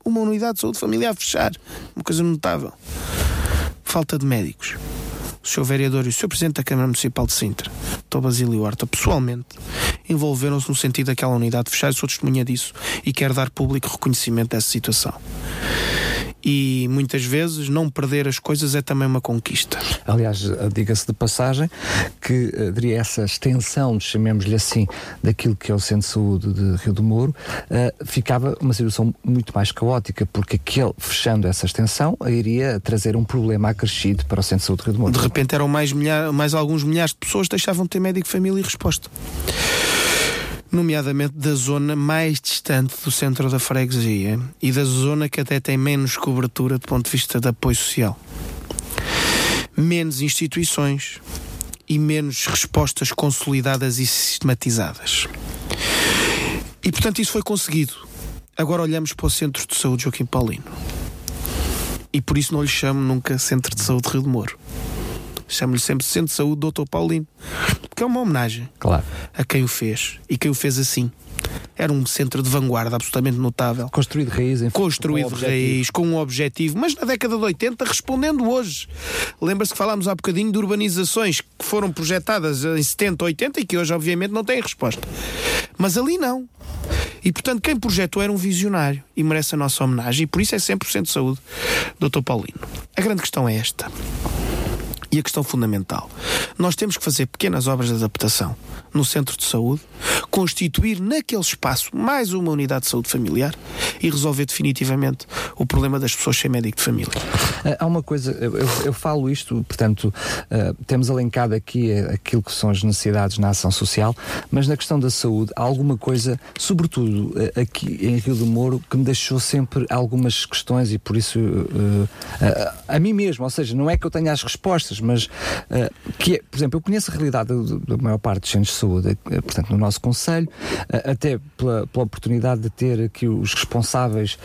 Uma 0.05 0.21
unidade 0.21 0.55
de 0.55 0.61
saúde 0.61 0.77
familiar 0.77 1.15
fechar. 1.15 1.51
Uma 1.95 2.03
coisa 2.03 2.21
notável. 2.21 2.71
Falta 3.83 4.19
de 4.19 4.25
médicos. 4.25 4.75
O 5.45 5.47
Sr. 5.47 5.63
Vereador 5.63 6.07
e 6.07 6.09
o 6.09 6.11
Sr. 6.11 6.27
Presidente 6.27 6.55
da 6.55 6.63
Câmara 6.63 6.87
Municipal 6.87 7.27
de 7.27 7.33
Sintra, 7.33 7.71
Dr. 8.09 8.19
Basílio 8.19 8.63
Horta, 8.63 8.87
pessoalmente, 8.87 9.45
envolveram-se 10.09 10.67
no 10.67 10.75
sentido 10.75 11.05
daquela 11.07 11.35
unidade 11.35 11.69
fechar. 11.69 11.87
Eu 11.87 11.93
sou 11.93 12.09
testemunha 12.09 12.43
disso 12.43 12.73
e 13.05 13.13
quero 13.13 13.35
dar 13.35 13.51
público 13.51 13.87
reconhecimento 13.87 14.49
dessa 14.49 14.67
situação 14.67 15.13
e 16.45 16.87
muitas 16.91 17.25
vezes 17.25 17.67
não 17.69 17.89
perder 17.89 18.27
as 18.27 18.37
coisas 18.37 18.75
é 18.75 18.81
também 18.81 19.07
uma 19.07 19.19
conquista. 19.19 19.79
Aliás, 20.05 20.43
diga-se 20.71 21.07
de 21.07 21.13
passagem 21.13 21.69
que 22.21 22.51
diria 22.71 22.99
essa 22.99 23.25
extensão, 23.25 23.99
chamemos-lhe 23.99 24.53
assim, 24.53 24.87
daquilo 25.23 25.55
que 25.55 25.71
é 25.71 25.75
o 25.75 25.79
Centro 25.79 26.07
de 26.07 26.13
Saúde 26.13 26.53
de 26.53 26.75
Rio 26.83 26.93
do 26.93 27.01
Moro, 27.01 27.35
uh, 27.71 28.05
ficava 28.05 28.55
uma 28.61 28.73
situação 28.73 29.13
muito 29.23 29.51
mais 29.55 29.71
caótica, 29.71 30.25
porque 30.27 30.57
aquele, 30.57 30.93
fechando 30.97 31.47
essa 31.47 31.65
extensão, 31.65 32.15
iria 32.27 32.79
trazer 32.79 33.15
um 33.15 33.23
problema 33.23 33.69
acrescido 33.69 34.23
para 34.25 34.39
o 34.39 34.43
Centro 34.43 34.61
de 34.61 34.65
Saúde 34.67 34.83
de 34.83 34.85
Rio 34.85 34.93
do 34.93 34.99
Moro. 34.99 35.13
De 35.13 35.19
repente 35.19 35.55
eram 35.55 35.67
mais, 35.67 35.91
milhar, 35.91 36.31
mais 36.31 36.53
alguns 36.53 36.83
milhares 36.83 37.11
de 37.11 37.17
pessoas 37.17 37.47
que 37.47 37.55
deixavam 37.55 37.85
de 37.85 37.89
ter 37.89 37.99
médico, 37.99 38.27
família 38.27 38.59
e 38.59 38.63
resposta 38.63 39.09
nomeadamente 40.75 41.33
da 41.35 41.55
zona 41.55 41.95
mais 41.95 42.39
distante 42.41 42.93
do 43.03 43.09
centro 43.09 43.49
da 43.49 43.57
freguesia 43.57 44.37
e 44.61 44.71
da 44.71 44.83
zona 44.83 45.29
que 45.29 45.39
até 45.39 45.59
tem 45.59 45.77
menos 45.77 46.17
cobertura 46.17 46.77
do 46.77 46.85
ponto 46.85 47.05
de 47.05 47.11
vista 47.11 47.39
de 47.39 47.47
apoio 47.47 47.75
social. 47.75 48.19
Menos 49.75 50.21
instituições 50.21 51.21
e 51.87 51.97
menos 51.97 52.45
respostas 52.45 53.11
consolidadas 53.11 53.99
e 53.99 54.05
sistematizadas. 54.05 55.27
E 56.83 56.91
portanto 56.91 57.21
isso 57.21 57.31
foi 57.31 57.41
conseguido. 57.41 57.93
Agora 58.57 58.81
olhamos 58.81 59.13
para 59.13 59.27
o 59.27 59.29
Centro 59.29 59.65
de 59.65 59.75
Saúde 59.75 60.03
Joaquim 60.03 60.25
Paulino. 60.25 60.65
E 62.11 62.21
por 62.21 62.37
isso 62.37 62.53
não 62.53 62.61
lhe 62.61 62.67
chamo 62.67 62.99
nunca 62.99 63.37
Centro 63.37 63.73
de 63.73 63.81
Saúde 63.81 64.09
Rio 64.09 64.23
de 64.23 64.27
Moro 64.27 64.57
chamo-lhe 65.47 65.79
sempre 65.79 66.05
Centro 66.05 66.27
de 66.27 66.33
Saúde 66.33 66.59
Doutor 66.59 66.87
Paulino, 66.87 67.27
porque 67.89 68.03
é 68.03 68.05
uma 68.05 68.19
homenagem 68.21 68.69
claro. 68.79 69.03
a 69.33 69.43
quem 69.43 69.63
o 69.63 69.67
fez 69.67 70.19
e 70.29 70.37
quem 70.37 70.51
o 70.51 70.53
fez 70.53 70.77
assim. 70.77 71.11
Era 71.77 71.91
um 71.91 72.05
centro 72.05 72.41
de 72.41 72.49
vanguarda 72.49 72.95
absolutamente 72.95 73.37
notável. 73.37 73.89
Construído 73.89 74.31
de 74.31 74.37
raiz, 74.37 74.61
enfim, 74.61 74.71
Construído 74.71 75.35
de 75.35 75.45
raiz, 75.45 75.89
com 75.89 76.07
um 76.07 76.17
objetivo, 76.17 76.77
mas 76.77 76.95
na 76.95 77.05
década 77.05 77.37
de 77.37 77.43
80, 77.43 77.83
respondendo 77.85 78.49
hoje. 78.49 78.87
Lembra-se 79.41 79.73
que 79.73 79.77
falámos 79.77 80.07
há 80.07 80.15
bocadinho 80.15 80.51
de 80.51 80.57
urbanizações 80.57 81.41
que 81.41 81.65
foram 81.65 81.91
projetadas 81.91 82.63
em 82.63 82.81
70, 82.81 83.25
80 83.25 83.59
e 83.59 83.65
que 83.65 83.77
hoje, 83.77 83.93
obviamente, 83.93 84.31
não 84.31 84.43
têm 84.43 84.61
resposta. 84.61 85.01
Mas 85.77 85.97
ali 85.97 86.17
não. 86.17 86.47
E, 87.23 87.31
portanto, 87.31 87.61
quem 87.61 87.75
projetou 87.75 88.21
era 88.21 88.31
um 88.31 88.37
visionário 88.37 89.03
e 89.15 89.23
merece 89.23 89.55
a 89.55 89.57
nossa 89.57 89.83
homenagem, 89.83 90.23
e 90.23 90.27
por 90.27 90.41
isso 90.41 90.55
é 90.55 90.59
100% 90.59 91.03
de 91.03 91.09
saúde, 91.09 91.39
Dr. 91.99 92.21
Paulino. 92.23 92.59
A 92.95 93.01
grande 93.01 93.21
questão 93.21 93.49
é 93.49 93.55
esta. 93.55 93.91
E 95.11 95.19
a 95.19 95.23
questão 95.23 95.43
fundamental: 95.43 96.09
nós 96.57 96.75
temos 96.75 96.97
que 96.97 97.03
fazer 97.03 97.25
pequenas 97.27 97.67
obras 97.67 97.89
de 97.89 97.95
adaptação 97.95 98.55
no 98.93 99.03
centro 99.03 99.37
de 99.37 99.43
saúde, 99.43 99.81
constituir 100.31 101.01
naquele 101.01 101.41
espaço 101.41 101.95
mais 101.95 102.31
uma 102.31 102.51
unidade 102.51 102.85
de 102.85 102.89
saúde 102.89 103.09
familiar 103.09 103.53
e 104.01 104.09
resolver 104.09 104.45
definitivamente 104.45 105.27
o 105.57 105.65
problema 105.65 105.99
das 105.99 106.15
pessoas 106.15 106.37
sem 106.37 106.49
médico 106.49 106.77
de 106.77 106.83
família. 106.83 107.13
Uh, 107.65 107.75
há 107.79 107.85
uma 107.85 108.01
coisa, 108.01 108.31
eu, 108.31 108.55
eu, 108.85 108.93
falo 108.93 109.29
isto, 109.29 109.65
portanto, 109.67 110.13
uh, 110.51 110.73
temos 110.85 111.09
elencado 111.09 111.53
aqui 111.53 111.91
aquilo 111.93 112.41
que 112.41 112.51
são 112.51 112.69
as 112.69 112.83
necessidades 112.83 113.37
na 113.37 113.49
ação 113.49 113.69
social, 113.69 114.15
mas 114.49 114.67
na 114.67 114.77
questão 114.77 114.99
da 114.99 115.09
saúde, 115.09 115.51
há 115.55 115.61
alguma 115.61 115.97
coisa, 115.97 116.39
sobretudo 116.57 117.29
uh, 117.29 117.59
aqui 117.59 117.99
em 118.01 118.17
Rio 118.17 118.35
do 118.35 118.45
Moro, 118.45 118.81
que 118.89 118.95
me 118.95 119.03
deixou 119.03 119.39
sempre 119.39 119.85
algumas 119.89 120.45
questões 120.45 120.91
e 120.93 120.97
por 120.97 121.17
isso 121.17 121.39
a 122.87 122.99
mim 122.99 123.13
mesmo, 123.13 123.43
ou 123.43 123.49
seja, 123.49 123.75
não 123.75 123.89
é 123.89 123.97
que 123.97 124.05
eu 124.05 124.11
tenha 124.11 124.31
as 124.31 124.41
respostas, 124.43 124.94
mas 124.99 125.29
que 126.17 126.35
é, 126.35 126.41
por 126.49 126.57
exemplo, 126.57 126.77
eu 126.77 126.81
conheço 126.81 127.11
a 127.11 127.13
realidade 127.13 127.49
da 127.87 127.97
maior 127.97 128.17
parte 128.17 128.41
dos 128.41 128.51
centros 128.51 128.73
de 128.73 128.79
saúde, 128.79 129.17
portanto, 129.23 129.69
no 129.71 129.77
nosso 129.77 129.99
Conselho, 130.01 130.49
até 130.89 131.39
pela, 131.57 131.87
pela 131.87 132.05
oportunidade 132.05 132.61
de 132.61 132.69
ter 132.69 133.01
aqui 133.01 133.27
os 133.27 133.53
responsáveis 133.53 134.37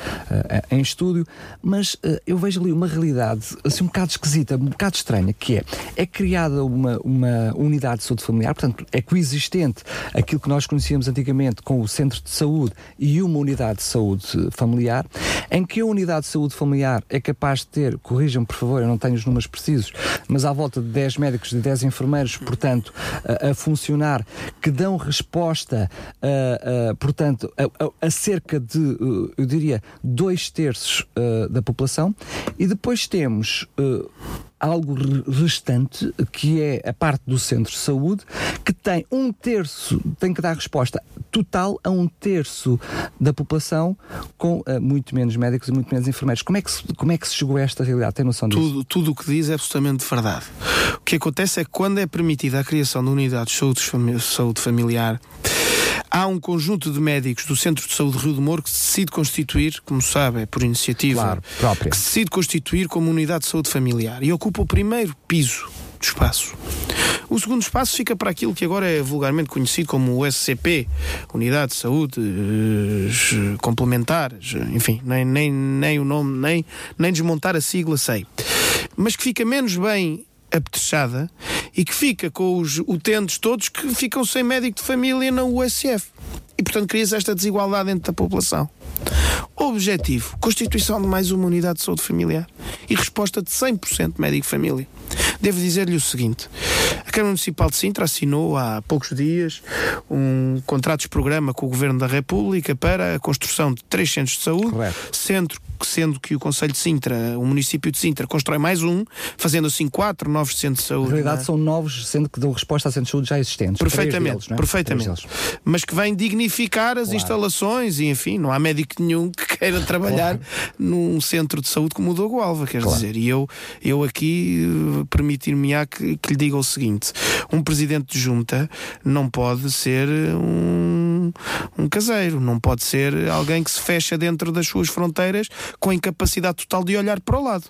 em 0.71 0.81
estúdio, 0.81 1.27
mas 1.63 1.97
eu 2.27 2.37
vejo 2.37 2.61
ali 2.61 2.73
uma 2.73 2.87
realidade 2.87 3.57
assim 3.65 3.85
um 3.85 3.87
bocado 3.87 4.11
esquisita, 4.11 4.57
um 4.57 4.67
bocado 4.67 4.97
estranha, 4.97 5.33
que 5.33 5.59
é, 5.59 5.65
é 5.97 6.07
criada 6.07 6.65
uma, 6.65 6.99
uma 6.99 7.53
unidade 7.57 7.99
de 7.99 8.05
saúde 8.05 8.25
familiar, 8.25 8.55
portanto, 8.55 8.85
é 8.93 9.01
coexistente 9.01 9.83
aquilo 10.15 10.41
que 10.41 10.49
nós 10.49 10.67
conhecíamos 10.67 11.09
antigamente 11.09 11.63
com 11.63 11.81
o 11.81 11.89
centro 11.89 12.21
de 12.23 12.31
saúde 12.31 12.73
e 12.99 13.23
uma 13.23 13.39
unidade 13.39 13.79
de 13.79 13.85
saúde 13.85 14.27
familiar, 14.51 15.07
em 15.51 15.65
que 15.65 15.81
a 15.81 15.87
unidade 15.87 16.27
de 16.27 16.33
saúde 16.33 16.55
familiar 16.55 17.03
é 17.09 17.21
capaz 17.21 17.61
de 17.61 17.69
ter, 17.69 17.99
corrijam 17.99 18.45
por 18.45 18.57
favor, 18.57 18.83
eu 18.83 18.89
não 18.89 18.99
tenho 18.99 19.15
os 19.15 19.25
números 19.25 19.47
precisos, 19.47 19.93
mas 20.29 20.40
à 20.45 20.53
volta 20.53 20.81
de 20.81 20.89
10 20.89 21.19
médicos 21.19 21.53
e 21.53 21.57
10 21.57 21.85
enfermeiros, 21.85 22.37
portanto, 22.37 22.93
a, 23.25 23.51
a 23.51 23.55
funcionar, 23.55 24.25
que 24.61 24.71
dão 24.71 24.97
resposta, 24.97 25.91
a, 26.23 26.91
a 26.91 26.95
portanto, 26.95 27.53
a, 28.01 28.11
cerca 28.11 28.59
de, 28.59 28.97
eu 29.37 29.47
diria, 29.47 29.83
dois 30.03 30.51
terços 30.51 31.07
da 31.51 31.63
população, 31.63 32.15
e 32.59 32.67
depois 32.67 33.07
temos 33.07 33.67
uh, 33.79 34.11
algo 34.61 34.95
restante, 35.31 36.13
que 36.31 36.61
é 36.61 36.83
a 36.87 36.93
parte 36.93 37.23
do 37.27 37.39
centro 37.39 37.73
de 37.73 37.79
saúde, 37.79 38.25
que 38.65 38.73
tem 38.73 39.07
um 39.11 39.33
terço, 39.33 40.01
tem 40.19 40.35
que 40.35 40.43
dar 40.43 40.55
resposta 40.55 41.03
total 41.31 41.81
a 41.83 41.91
um 41.91 42.07
terço 42.07 42.79
da 43.19 43.33
população 43.33 43.97
com 44.37 44.59
uh, 44.61 44.81
muito 44.81 45.15
menos 45.15 45.35
médicos 45.37 45.69
e 45.69 45.73
muito 45.73 45.93
menos 45.93 46.07
enfermeiros. 46.07 46.43
Como 46.43 46.59
é 46.59 46.63
que 46.63 46.71
se, 46.71 46.83
como 46.95 47.11
é 47.13 47.19
que 47.19 47.27
se 47.27 47.35
chegou 47.35 47.57
a 47.57 47.63
esta 47.63 47.83
realidade? 47.83 48.15
Tem 48.15 48.25
noção 48.25 48.49
disso? 48.49 48.61
Tudo, 48.61 48.85
tudo 48.85 49.11
o 49.13 49.15
que 49.15 49.25
diz 49.25 49.49
é 49.49 49.55
absolutamente 49.55 50.05
verdade. 50.09 50.45
O 50.97 51.01
que 51.01 51.17
acontece 51.17 51.61
é 51.61 51.65
que 51.65 51.71
quando 51.71 51.99
é 51.99 52.07
permitida 52.07 52.61
a 52.61 52.65
criação 52.65 53.03
de 53.03 53.11
unidades 53.11 53.55
de 53.55 54.21
saúde, 54.21 54.61
familiar, 54.61 55.21
Há 56.13 56.27
um 56.27 56.41
conjunto 56.41 56.91
de 56.91 56.99
médicos 56.99 57.45
do 57.45 57.55
Centro 57.55 57.87
de 57.87 57.95
Saúde 57.95 58.19
Rio 58.19 58.35
de 58.35 58.41
Moro 58.41 58.65
que 58.65 58.69
se 58.69 58.81
decide 58.81 59.13
constituir, 59.13 59.81
como 59.85 60.03
sabe, 60.03 60.43
é 60.43 60.47
por 60.47 60.65
iniciativa 60.65 61.23
claro, 61.23 61.43
própria, 61.61 61.91
que 61.91 61.97
se 61.97 62.07
decide 62.07 62.31
constituir 62.31 62.89
como 62.89 63.09
unidade 63.09 63.45
de 63.45 63.51
saúde 63.51 63.71
familiar 63.71 64.21
e 64.21 64.33
ocupa 64.33 64.50
o 64.59 64.67
primeiro 64.67 65.15
piso 65.29 65.71
do 65.99 66.05
espaço. 66.05 66.55
O 67.29 67.39
segundo 67.39 67.63
espaço 67.63 67.97
fica 67.97 68.17
para 68.17 68.31
aquilo 68.31 68.55
que 68.55 68.65
agora 68.65 68.89
é 68.89 69.01
vulgarmente 69.01 69.49
conhecido 69.49 69.87
como 69.89 70.19
o 70.19 70.31
SCP, 70.31 70.89
Unidade 71.33 71.73
de 71.73 71.79
Saúde 71.79 72.19
uh, 72.19 73.59
Complementares, 73.59 74.55
enfim, 74.73 75.01
nem, 75.05 75.25
nem, 75.25 75.53
nem 75.53 76.01
o 76.01 76.05
nome, 76.05 76.39
nem, 76.39 76.65
nem 76.99 77.13
desmontar 77.13 77.55
a 77.55 77.61
sigla 77.61 77.97
sei. 77.97 78.27
Mas 78.97 79.15
que 79.15 79.23
fica 79.23 79.45
menos 79.45 79.77
bem 79.77 80.27
apetechada 80.51 81.31
e 81.77 81.85
que 81.85 81.95
fica 81.95 82.31
com 82.31 82.59
os 82.59 82.79
utentes 82.81 83.39
todos 83.39 83.69
que 83.69 83.95
ficam 83.95 84.25
sem 84.25 84.43
médico 84.43 84.81
de 84.81 84.83
família 84.83 85.31
na 85.31 85.45
USF. 85.45 86.09
E, 86.59 86.63
portanto, 86.63 86.89
cria-se 86.89 87.15
esta 87.15 87.35
desigualdade 87.35 87.87
dentro 87.87 88.13
da 88.13 88.13
população. 88.13 88.69
Objetivo: 89.57 90.37
constituição 90.41 91.01
de 91.01 91.07
mais 91.07 91.31
uma 91.31 91.47
unidade 91.47 91.79
de 91.79 91.85
saúde 91.85 92.03
familiar 92.03 92.47
e 92.89 92.95
resposta 92.95 93.43
de 93.43 93.51
100% 93.51 94.15
médico 94.19 94.43
de 94.43 94.49
família. 94.49 94.87
Devo 95.41 95.59
dizer-lhe 95.59 95.97
o 95.97 96.01
seguinte: 96.01 96.49
a 97.07 97.11
Câmara 97.11 97.29
Municipal 97.29 97.71
de 97.71 97.77
Sintra 97.77 98.05
assinou 98.05 98.57
há 98.57 98.83
poucos 98.83 99.17
dias 99.17 99.63
um 100.11 100.63
contrato 100.67 101.01
de 101.01 101.09
programa 101.09 101.53
com 101.53 101.67
o 101.67 101.69
Governo 101.69 101.99
da 101.99 102.07
República 102.07 102.75
para 102.75 103.17
a 103.17 103.19
construção 103.19 103.73
de 103.73 103.83
três 103.85 104.11
centros 104.11 104.39
de 104.39 104.45
saúde, 104.45 104.71
Correto. 104.71 105.17
centro 105.17 105.61
sendo 105.87 106.19
que 106.21 106.35
o 106.35 106.39
Conselho 106.39 106.73
de 106.73 106.79
Sintra, 106.79 107.39
o 107.39 107.45
município 107.45 107.91
de 107.91 107.99
Sintra, 107.99 108.27
constrói 108.27 108.59
mais 108.59 108.83
um, 108.83 109.05
fazendo 109.37 109.67
assim 109.67 109.89
quatro 109.89 110.31
novos 110.31 110.57
centros 110.59 110.85
de 110.85 110.89
saúde. 110.89 111.09
Na 111.09 111.15
realidade, 111.17 111.43
é? 111.43 111.45
são 111.45 111.57
novos, 111.57 112.07
sendo 112.07 112.29
que 112.29 112.41
dão 112.41 112.53
resposta 112.53 112.89
a 112.89 112.93
centros 112.93 113.09
de 113.09 113.13
saúde 113.13 113.29
já 113.29 113.39
existentes. 113.39 113.79
Perfeitamente, 113.79 114.49
deles, 114.49 114.51
é? 114.51 114.57
perfeitamente. 114.57 115.27
Mas 115.65 115.85
que 115.85 115.95
vêm 115.95 116.15
dignificar 116.15 116.99
as 116.99 117.05
claro. 117.05 117.17
instalações 117.17 117.99
e, 117.99 118.07
enfim, 118.07 118.39
não 118.39 118.53
há 118.53 118.59
médico 118.59 119.03
nenhum 119.03 119.31
que 119.31 119.59
queira 119.59 119.81
trabalhar 119.81 120.39
claro. 120.39 120.41
num 120.79 121.21
centro 121.21 121.61
de 121.61 121.69
saúde 121.69 121.95
como 121.95 122.11
o 122.11 122.15
Dogo 122.15 122.41
Alva, 122.41 122.67
quer 122.67 122.83
claro. 122.83 122.97
dizer. 122.97 123.17
E 123.17 123.29
eu, 123.29 123.49
eu 123.83 124.03
aqui 124.03 124.67
uh, 124.67 125.07
permitir-me-á 125.07 125.87
que, 125.87 126.17
que 126.17 126.31
lhe 126.31 126.37
diga 126.37 126.57
o 126.57 126.65
seguinte: 126.65 127.13
um 127.53 127.63
presidente 127.63 128.13
de 128.13 128.19
junta 128.19 128.69
não 129.05 129.29
pode 129.29 129.71
ser 129.71 130.09
um, 130.09 131.20
um 131.79 131.89
caseiro, 131.89 132.41
não 132.41 132.59
pode 132.59 132.83
ser 132.85 133.29
alguém 133.29 133.63
que 133.63 133.71
se 133.71 133.81
fecha 133.81 134.17
dentro 134.17 134.53
das 134.53 134.67
suas 134.67 134.89
fronteiras 134.89 135.49
com 135.79 135.91
a 135.91 135.95
incapacidade 135.95 136.59
total 136.59 136.85
de 136.85 136.97
olhar 136.97 137.21
para 137.21 137.39
o 137.39 137.43
lado. 137.43 137.65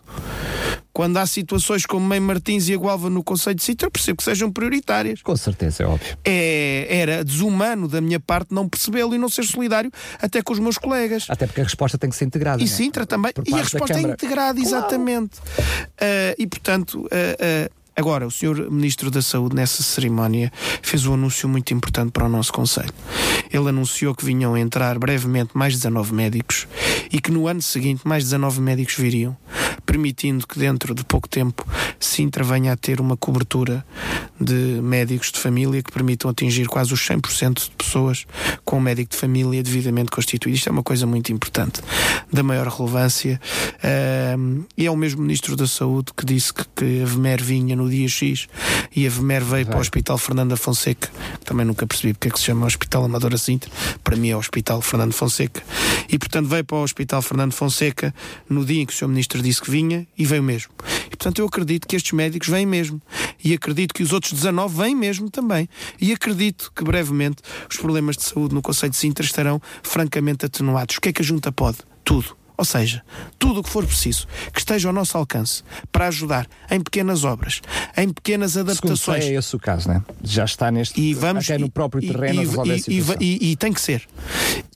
Quando 0.93 1.17
há 1.19 1.27
situações 1.27 1.87
como 1.87 2.05
Mãe 2.05 2.19
Martins 2.19 2.69
e 2.69 2.75
a 2.75 2.77
Gualva 2.77 3.09
no 3.09 3.23
Conselho 3.23 3.55
de 3.55 3.63
Sintra, 3.63 3.87
eu 3.87 3.91
percebo 3.91 4.19
que 4.19 4.25
sejam 4.25 4.51
prioritárias. 4.51 5.23
Com 5.23 5.37
certeza, 5.37 5.85
é 5.85 5.87
óbvio. 5.87 6.19
É, 6.25 6.87
era 6.91 7.25
desumano 7.25 7.87
da 7.87 8.01
minha 8.01 8.19
parte 8.19 8.53
não 8.53 8.69
percebê-lo 8.69 9.15
e 9.15 9.19
não 9.19 9.29
ser 9.29 9.45
solidário 9.45 9.91
até 10.21 10.43
com 10.43 10.53
os 10.53 10.59
meus 10.59 10.77
colegas. 10.77 11.27
Até 11.29 11.47
porque 11.47 11.61
a 11.61 11.65
resposta 11.65 11.97
tem 11.97 12.11
que 12.11 12.17
ser 12.17 12.25
integrada. 12.25 12.61
E 12.61 12.65
é? 12.65 12.69
Sintra 12.69 13.07
também. 13.07 13.33
E 13.47 13.55
a 13.55 13.59
resposta 13.59 13.99
é 13.99 14.03
integrada, 14.03 14.61
exatamente. 14.61 15.39
Claro. 15.41 15.71
Uh, 15.93 16.35
e 16.39 16.47
portanto. 16.47 17.01
Uh, 17.03 17.69
uh, 17.69 17.80
Agora, 17.97 18.27
o 18.27 18.31
Sr. 18.31 18.71
Ministro 18.71 19.11
da 19.11 19.21
Saúde, 19.21 19.55
nessa 19.55 19.83
cerimónia, 19.83 20.53
fez 20.83 21.07
um 21.07 21.15
anúncio 21.15 21.49
muito 21.49 21.75
importante 21.75 22.13
para 22.13 22.25
o 22.25 22.29
nosso 22.29 22.53
Conselho. 22.53 22.93
Ele 23.53 23.69
anunciou 23.69 24.15
que 24.15 24.25
vinham 24.25 24.57
entrar 24.57 24.99
brevemente 24.99 25.51
mais 25.55 25.75
19 25.75 26.15
médicos 26.15 26.67
e 27.13 27.21
que 27.21 27.31
no 27.31 27.47
ano 27.47 27.61
seguinte 27.61 28.07
mais 28.07 28.25
19 28.25 28.61
médicos 28.61 28.95
viriam, 28.95 29.37
permitindo 29.85 30.47
que 30.47 30.59
dentro 30.59 30.95
de 30.95 31.05
pouco 31.05 31.29
tempo 31.29 31.67
Sintra 31.99 32.43
venha 32.43 32.73
a 32.73 32.77
ter 32.77 33.01
uma 33.01 33.17
cobertura 33.17 33.85
de 34.41 34.81
médicos 34.83 35.31
de 35.31 35.39
família 35.39 35.83
que 35.83 35.93
permitam 35.93 36.31
atingir 36.31 36.67
quase 36.67 36.95
os 36.95 37.01
100% 37.01 37.65
de 37.65 37.71
pessoas 37.77 38.27
com 38.65 38.79
um 38.79 38.81
médico 38.81 39.13
de 39.13 39.19
família 39.19 39.63
devidamente 39.63 40.11
constituído. 40.11 40.57
Isto 40.57 40.71
é 40.71 40.73
uma 40.73 40.83
coisa 40.83 41.07
muito 41.07 41.31
importante, 41.31 41.83
da 42.33 42.43
maior 42.43 42.69
relevância. 42.69 43.39
e 44.79 44.87
é 44.87 44.91
o 44.91 44.97
mesmo 44.97 45.21
Ministro 45.21 45.57
da 45.57 45.67
Saúde 45.67 46.13
que 46.17 46.25
disse 46.25 46.55
que, 46.55 46.65
que 46.75 47.03
a 47.03 47.07
VMER 47.07 47.43
vinha 47.43 47.77
no 47.77 47.90
dia 47.91 48.09
X 48.09 48.49
e 48.95 49.07
a 49.07 49.11
VMER 49.11 49.45
veio 49.45 49.65
Vai. 49.65 49.65
para 49.67 49.79
o 49.79 49.81
Hospital 49.81 50.19
Fernando 50.19 50.57
Fonseca, 50.57 51.11
também 51.45 51.67
nunca 51.67 51.87
percebi 51.87 52.13
porque 52.15 52.29
é 52.29 52.31
que 52.31 52.39
se 52.39 52.47
chama 52.47 52.67
Hospital 52.67 53.05
Amadora 53.05 53.37
Sintra, 53.37 53.71
para 54.03 54.17
mim 54.17 54.31
é 54.31 54.37
o 54.37 54.39
Hospital 54.39 54.81
Fernando 54.81 55.13
Fonseca, 55.13 55.63
e 56.09 56.19
portanto 56.19 56.49
veio 56.49 56.65
para 56.65 56.77
o 56.77 56.83
Hospital 56.83 57.23
Fernando 57.23 57.53
Fonseca 57.53 58.15
no 58.49 58.65
dia 58.65 58.83
em 58.83 58.87
que 58.87 58.93
o 58.93 58.97
Sr. 58.97 59.09
Ministro 59.09 59.43
disse 59.43 59.61
que 59.61 59.71
vinha 59.71 60.07
e 60.17 60.25
veio 60.25 60.43
mesmo. 60.43 60.73
E 61.07 61.11
portanto 61.11 61.41
eu 61.41 61.47
acredito 61.47 61.87
que 61.87 61.97
estes 61.97 62.13
médicos 62.13 62.49
vêm 62.49 62.67
mesmo 62.67 63.01
e 63.43 63.53
acredito 63.53 63.95
que 63.95 64.03
os 64.03 64.13
outros 64.13 64.33
19 64.33 64.77
vêm 64.77 64.95
mesmo 64.95 65.31
também. 65.31 65.69
E 66.01 66.13
acredito 66.13 66.73
que 66.75 66.85
brevemente 66.85 67.43
os 67.69 67.77
problemas 67.77 68.17
de 68.17 68.23
saúde 68.23 68.55
no 68.55 68.63
Conselho 68.63 68.91
de 68.91 68.97
Sintra 68.97 69.25
estarão 69.25 69.61
francamente 69.83 70.47
atenuados. 70.47 70.97
O 70.97 71.01
que 71.01 71.09
é 71.09 71.13
que 71.13 71.23
a 71.23 71.25
Junta 71.25 71.51
pode? 71.51 71.79
Tudo 72.05 72.40
ou 72.61 72.65
seja, 72.65 73.03
tudo 73.39 73.61
o 73.61 73.63
que 73.63 73.71
for 73.71 73.87
preciso 73.87 74.29
que 74.53 74.59
esteja 74.59 74.91
ao 74.91 74.93
nosso 74.93 75.17
alcance 75.17 75.63
para 75.91 76.09
ajudar 76.09 76.47
em 76.71 76.79
pequenas 76.79 77.25
obras, 77.25 77.63
em 77.97 78.11
pequenas 78.11 78.55
adaptações. 78.55 79.25
Sei, 79.25 79.35
é 79.35 79.39
esse 79.39 79.57
o 79.57 79.59
caso, 79.59 79.89
né? 79.89 80.03
Já 80.23 80.45
está 80.45 80.71
neste 80.71 81.01
e 81.01 81.15
vamos, 81.15 81.47
até 81.47 81.57
no 81.57 81.71
próprio 81.71 82.07
terreno 82.07 82.43
e, 82.67 82.99
e, 82.99 83.03
e, 83.19 83.53
e, 83.53 83.57
tem 83.57 83.73
que 83.73 83.81
ser. 83.81 84.07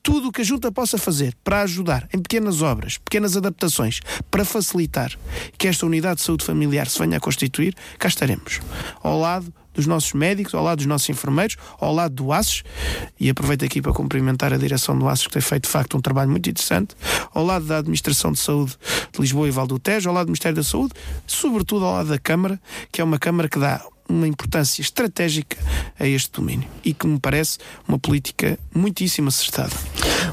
Tudo 0.02 0.28
o 0.28 0.32
que 0.32 0.40
a 0.40 0.44
Junta 0.44 0.72
possa 0.72 0.96
fazer 0.96 1.36
para 1.44 1.60
ajudar 1.60 2.08
em 2.10 2.22
pequenas 2.22 2.62
obras, 2.62 2.96
pequenas 2.96 3.36
adaptações, 3.36 4.00
para 4.30 4.46
facilitar 4.46 5.12
que 5.58 5.68
esta 5.68 5.84
unidade 5.84 6.20
de 6.20 6.22
saúde 6.22 6.42
familiar 6.42 6.88
se 6.88 6.98
venha 6.98 7.18
a 7.18 7.20
constituir, 7.20 7.74
cá 7.98 8.08
estaremos. 8.08 8.60
Ao 9.02 9.20
lado 9.20 9.52
dos 9.74 9.86
nossos 9.86 10.12
médicos, 10.12 10.54
ao 10.54 10.62
lado 10.62 10.78
dos 10.78 10.86
nossos 10.86 11.08
enfermeiros, 11.08 11.56
ao 11.78 11.92
lado 11.92 12.14
do 12.14 12.32
ASES, 12.32 12.62
e 13.18 13.28
aproveito 13.28 13.64
aqui 13.64 13.82
para 13.82 13.92
cumprimentar 13.92 14.52
a 14.52 14.56
direção 14.56 14.98
do 14.98 15.08
ASES, 15.08 15.26
que 15.26 15.32
tem 15.32 15.42
feito 15.42 15.64
de 15.64 15.70
facto 15.70 15.96
um 15.96 16.00
trabalho 16.00 16.30
muito 16.30 16.48
interessante, 16.48 16.94
ao 17.32 17.44
lado 17.44 17.64
da 17.66 17.78
Administração 17.78 18.32
de 18.32 18.38
Saúde 18.38 18.76
de 19.12 19.20
Lisboa 19.20 19.48
e 19.48 19.50
Val 19.50 19.66
do 19.66 19.78
Tejo, 19.78 20.08
ao 20.08 20.14
lado 20.14 20.26
do 20.26 20.30
Ministério 20.30 20.56
da 20.56 20.62
Saúde, 20.62 20.94
sobretudo 21.26 21.84
ao 21.84 21.92
lado 21.94 22.08
da 22.08 22.18
Câmara, 22.18 22.60
que 22.90 23.00
é 23.00 23.04
uma 23.04 23.18
Câmara 23.18 23.48
que 23.48 23.58
dá 23.58 23.84
uma 24.08 24.28
importância 24.28 24.82
estratégica 24.82 25.56
a 25.98 26.06
este 26.06 26.32
domínio 26.32 26.68
e 26.84 26.92
que 26.92 27.06
me 27.06 27.18
parece 27.18 27.58
uma 27.86 27.98
política 27.98 28.58
muitíssimo 28.74 29.28
acertada. 29.28 29.72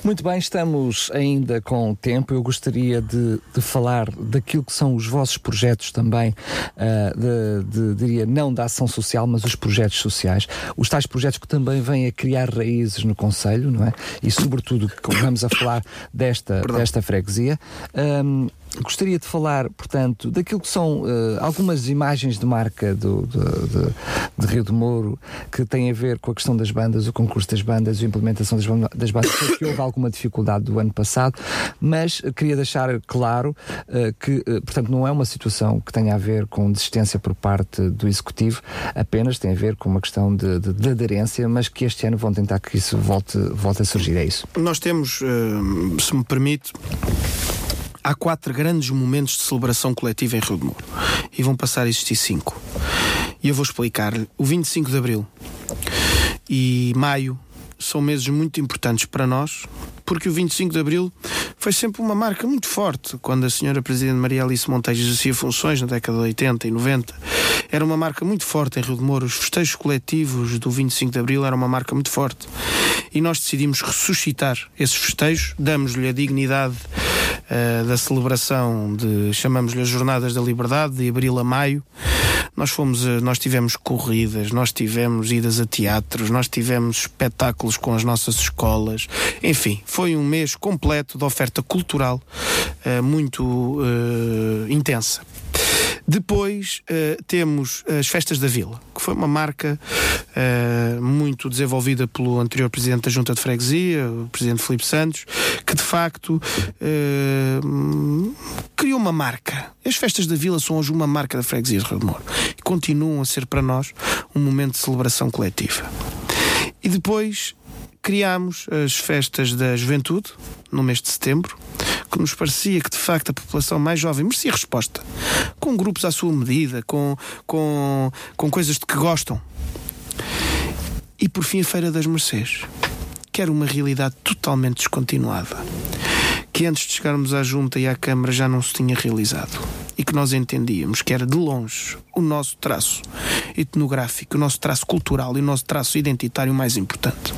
Muito 0.03 0.23
bem, 0.23 0.37
estamos 0.37 1.09
ainda 1.13 1.61
com 1.61 1.93
tempo. 1.95 2.33
Eu 2.33 2.41
gostaria 2.41 3.01
de, 3.01 3.39
de 3.53 3.61
falar 3.61 4.09
daquilo 4.11 4.63
que 4.63 4.73
são 4.73 4.95
os 4.95 5.05
vossos 5.05 5.37
projetos 5.37 5.91
também, 5.91 6.29
uh, 6.31 7.19
de, 7.19 7.63
de, 7.69 7.95
diria, 7.95 8.25
não 8.25 8.53
da 8.53 8.65
ação 8.65 8.87
social, 8.87 9.27
mas 9.27 9.43
os 9.43 9.55
projetos 9.55 9.99
sociais. 9.99 10.47
Os 10.75 10.89
tais 10.89 11.05
projetos 11.05 11.37
que 11.37 11.47
também 11.47 11.81
vêm 11.81 12.07
a 12.07 12.11
criar 12.11 12.49
raízes 12.49 13.03
no 13.03 13.15
Conselho, 13.15 13.71
não 13.71 13.85
é? 13.85 13.93
E 14.23 14.31
sobretudo, 14.31 14.91
como 15.01 15.19
vamos 15.19 15.43
a 15.43 15.49
falar 15.49 15.83
desta, 16.13 16.61
desta 16.61 17.01
freguesia. 17.01 17.59
Um, 17.93 18.47
Gostaria 18.79 19.19
de 19.19 19.27
falar, 19.27 19.69
portanto, 19.69 20.31
daquilo 20.31 20.59
que 20.59 20.67
são 20.67 21.01
uh, 21.01 21.07
algumas 21.41 21.89
imagens 21.89 22.39
de 22.39 22.45
marca 22.45 22.95
do, 22.95 23.27
de, 23.27 23.37
de, 23.37 23.93
de, 24.37 24.47
Rio 24.47 24.63
de 24.63 24.71
Moro 24.71 25.19
que 25.51 25.65
têm 25.65 25.91
a 25.91 25.93
ver 25.93 26.17
com 26.19 26.31
a 26.31 26.35
questão 26.35 26.55
das 26.55 26.71
bandas, 26.71 27.05
o 27.05 27.11
concurso 27.11 27.49
das 27.49 27.61
bandas, 27.61 28.01
a 28.01 28.05
implementação 28.05 28.57
das, 28.57 28.65
das 28.95 29.11
bandas. 29.11 29.31
Que 29.57 29.65
houve 29.65 29.79
alguma 29.81 30.09
dificuldade 30.09 30.65
do 30.65 30.79
ano 30.79 30.93
passado, 30.93 31.37
mas 31.79 32.21
queria 32.35 32.55
deixar 32.55 33.01
claro 33.01 33.55
uh, 33.89 34.13
que, 34.17 34.37
uh, 34.37 34.61
portanto, 34.61 34.89
não 34.89 35.05
é 35.05 35.11
uma 35.11 35.25
situação 35.25 35.79
que 35.81 35.91
tenha 35.91 36.15
a 36.15 36.17
ver 36.17 36.47
com 36.47 36.71
desistência 36.71 37.19
por 37.19 37.35
parte 37.35 37.81
do 37.89 38.07
Executivo, 38.07 38.61
apenas 38.95 39.37
tem 39.37 39.51
a 39.51 39.55
ver 39.55 39.75
com 39.75 39.89
uma 39.89 39.99
questão 39.99 40.33
de, 40.33 40.59
de, 40.59 40.73
de 40.73 40.89
aderência, 40.89 41.47
mas 41.49 41.67
que 41.67 41.83
este 41.83 42.07
ano 42.07 42.15
vão 42.15 42.33
tentar 42.33 42.59
que 42.59 42.77
isso 42.77 42.97
volte, 42.97 43.37
volte 43.37 43.81
a 43.81 43.85
surgir. 43.85 44.15
É 44.15 44.23
isso. 44.23 44.47
Nós 44.55 44.79
temos, 44.79 45.21
se 45.99 46.15
me 46.15 46.23
permite, 46.23 46.71
há 48.03 48.15
quatro 48.15 48.53
grandes 48.53 48.89
momentos 48.89 49.37
de 49.37 49.43
celebração 49.43 49.93
coletiva 49.93 50.37
em 50.37 50.39
Rio 50.39 50.57
de 50.57 50.65
Moro 50.65 50.83
e 51.37 51.43
vão 51.43 51.55
passar 51.55 51.83
a 51.83 51.89
existir 51.89 52.15
cinco. 52.15 52.59
E 53.43 53.49
eu 53.49 53.55
vou 53.55 53.63
explicar-lhe. 53.63 54.27
O 54.37 54.43
25 54.43 54.89
de 54.89 54.97
Abril 54.97 55.27
e 56.49 56.93
Maio 56.95 57.39
são 57.79 58.01
meses 58.01 58.27
muito 58.27 58.59
importantes 58.61 59.05
para 59.05 59.25
nós, 59.25 59.65
porque 60.05 60.29
o 60.29 60.31
25 60.31 60.73
de 60.73 60.79
Abril 60.79 61.11
foi 61.57 61.71
sempre 61.71 62.01
uma 62.01 62.13
marca 62.13 62.45
muito 62.45 62.67
forte. 62.67 63.17
Quando 63.17 63.45
a 63.45 63.49
senhora 63.49 63.81
Presidente 63.81 64.15
Maria 64.15 64.43
Alice 64.43 64.69
Monteiro 64.69 64.99
exercia 64.99 65.33
funções 65.33 65.81
na 65.81 65.87
década 65.87 66.17
de 66.19 66.23
80 66.25 66.67
e 66.67 66.71
90, 66.71 67.13
era 67.71 67.83
uma 67.83 67.97
marca 67.97 68.23
muito 68.23 68.45
forte 68.45 68.79
em 68.79 68.83
Rio 68.83 68.97
de 68.97 69.03
Moro. 69.03 69.25
Os 69.25 69.33
festejos 69.33 69.75
coletivos 69.75 70.59
do 70.59 70.69
25 70.69 71.11
de 71.11 71.19
Abril 71.19 71.45
eram 71.45 71.57
uma 71.57 71.67
marca 71.67 71.95
muito 71.95 72.11
forte. 72.11 72.47
E 73.13 73.19
nós 73.21 73.39
decidimos 73.39 73.81
ressuscitar 73.81 74.57
esses 74.77 74.95
festejos, 74.95 75.55
damos-lhe 75.57 76.07
a 76.07 76.13
dignidade 76.13 76.75
uh, 77.51 77.85
da 77.85 77.97
celebração 77.97 78.95
de, 78.95 79.33
chamamos-lhe 79.33 79.81
as 79.81 79.89
Jornadas 79.89 80.33
da 80.33 80.41
Liberdade, 80.41 80.95
de 80.95 81.09
abril 81.09 81.37
a 81.37 81.43
maio. 81.43 81.83
Nós 82.55 82.69
fomos, 82.69 83.03
uh, 83.03 83.21
nós 83.21 83.37
tivemos 83.37 83.75
corridas, 83.75 84.51
nós 84.51 84.71
tivemos 84.71 85.31
idas 85.31 85.59
a 85.59 85.65
teatros, 85.65 86.29
nós 86.29 86.47
tivemos 86.47 86.99
espetáculos 87.01 87.75
com 87.75 87.93
as 87.93 88.03
nossas 88.03 88.35
escolas. 88.35 89.07
Enfim, 89.43 89.81
foi 89.85 90.15
um 90.15 90.23
mês 90.23 90.55
completo 90.55 91.17
de 91.17 91.23
oferta 91.25 91.61
cultural 91.61 92.21
uh, 92.85 93.03
muito 93.03 93.79
intensa. 94.69 95.21
Depois 96.07 96.81
uh, 96.89 97.23
temos 97.23 97.83
as 97.87 98.07
Festas 98.07 98.37
da 98.39 98.47
Vila, 98.47 98.79
que 98.93 99.01
foi 99.01 99.13
uma 99.13 99.27
marca 99.27 99.79
uh, 99.79 101.01
muito 101.01 101.49
desenvolvida 101.49 102.07
pelo 102.07 102.39
anterior 102.39 102.69
presidente 102.69 103.03
da 103.03 103.09
Junta 103.09 103.33
de 103.33 103.41
Freguesia, 103.41 104.09
o 104.09 104.27
presidente 104.29 104.61
Felipe 104.61 104.85
Santos, 104.85 105.25
que 105.65 105.75
de 105.75 105.81
facto 105.81 106.41
uh, 106.81 108.35
criou 108.75 108.99
uma 108.99 109.11
marca. 109.11 109.71
As 109.85 109.95
Festas 109.95 110.27
da 110.27 110.35
Vila 110.35 110.59
são 110.59 110.77
hoje 110.77 110.91
uma 110.91 111.07
marca 111.07 111.37
da 111.37 111.43
Freguesia 111.43 111.79
de 111.79 111.85
Rio 111.85 111.99
de 111.99 112.05
e 112.57 112.61
continuam 112.61 113.21
a 113.21 113.25
ser 113.25 113.45
para 113.45 113.61
nós 113.61 113.93
um 114.35 114.39
momento 114.39 114.73
de 114.73 114.79
celebração 114.79 115.29
coletiva. 115.31 115.89
E 116.83 116.89
depois 116.89 117.53
criámos 118.01 118.67
as 118.83 118.95
festas 118.95 119.53
da 119.53 119.75
juventude, 119.75 120.31
no 120.71 120.81
mês 120.81 121.01
de 121.01 121.09
setembro, 121.09 121.57
que 122.11 122.19
nos 122.19 122.33
parecia 122.33 122.81
que 122.81 122.89
de 122.89 122.97
facto 122.97 123.29
a 123.29 123.33
população 123.33 123.79
mais 123.79 123.99
jovem 123.99 124.23
merecia 124.23 124.51
resposta, 124.51 125.01
com 125.59 125.77
grupos 125.77 126.03
à 126.03 126.11
sua 126.11 126.31
medida, 126.31 126.81
com, 126.83 127.15
com, 127.45 128.11
com 128.35 128.49
coisas 128.49 128.75
de 128.75 128.85
que 128.85 128.95
gostam. 128.95 129.39
E 131.19 131.29
por 131.29 131.43
fim 131.43 131.61
a 131.61 131.63
Feira 131.63 131.91
das 131.91 132.05
Mercês, 132.05 132.61
que 133.31 133.41
era 133.41 133.51
uma 133.51 133.65
realidade 133.65 134.15
totalmente 134.23 134.77
descontinuada, 134.77 135.57
que 136.51 136.65
antes 136.65 136.87
de 136.87 136.93
chegarmos 136.93 137.33
à 137.33 137.43
Junta 137.43 137.79
e 137.79 137.87
à 137.87 137.95
Câmara 137.95 138.31
já 138.31 138.47
não 138.47 138.61
se 138.61 138.73
tinha 138.73 138.95
realizado 138.95 139.59
e 139.97 140.03
que 140.03 140.13
nós 140.13 140.33
entendíamos 140.33 141.01
que 141.01 141.13
era 141.13 141.25
de 141.25 141.37
longe 141.37 141.97
o 142.15 142.21
nosso 142.21 142.57
traço 142.57 143.01
etnográfico, 143.57 144.35
o 144.35 144.39
nosso 144.39 144.59
traço 144.59 144.85
cultural 144.85 145.37
e 145.37 145.39
o 145.39 145.43
nosso 145.43 145.65
traço 145.65 145.97
identitário 145.97 146.53
mais 146.53 146.77
importante 146.77 147.33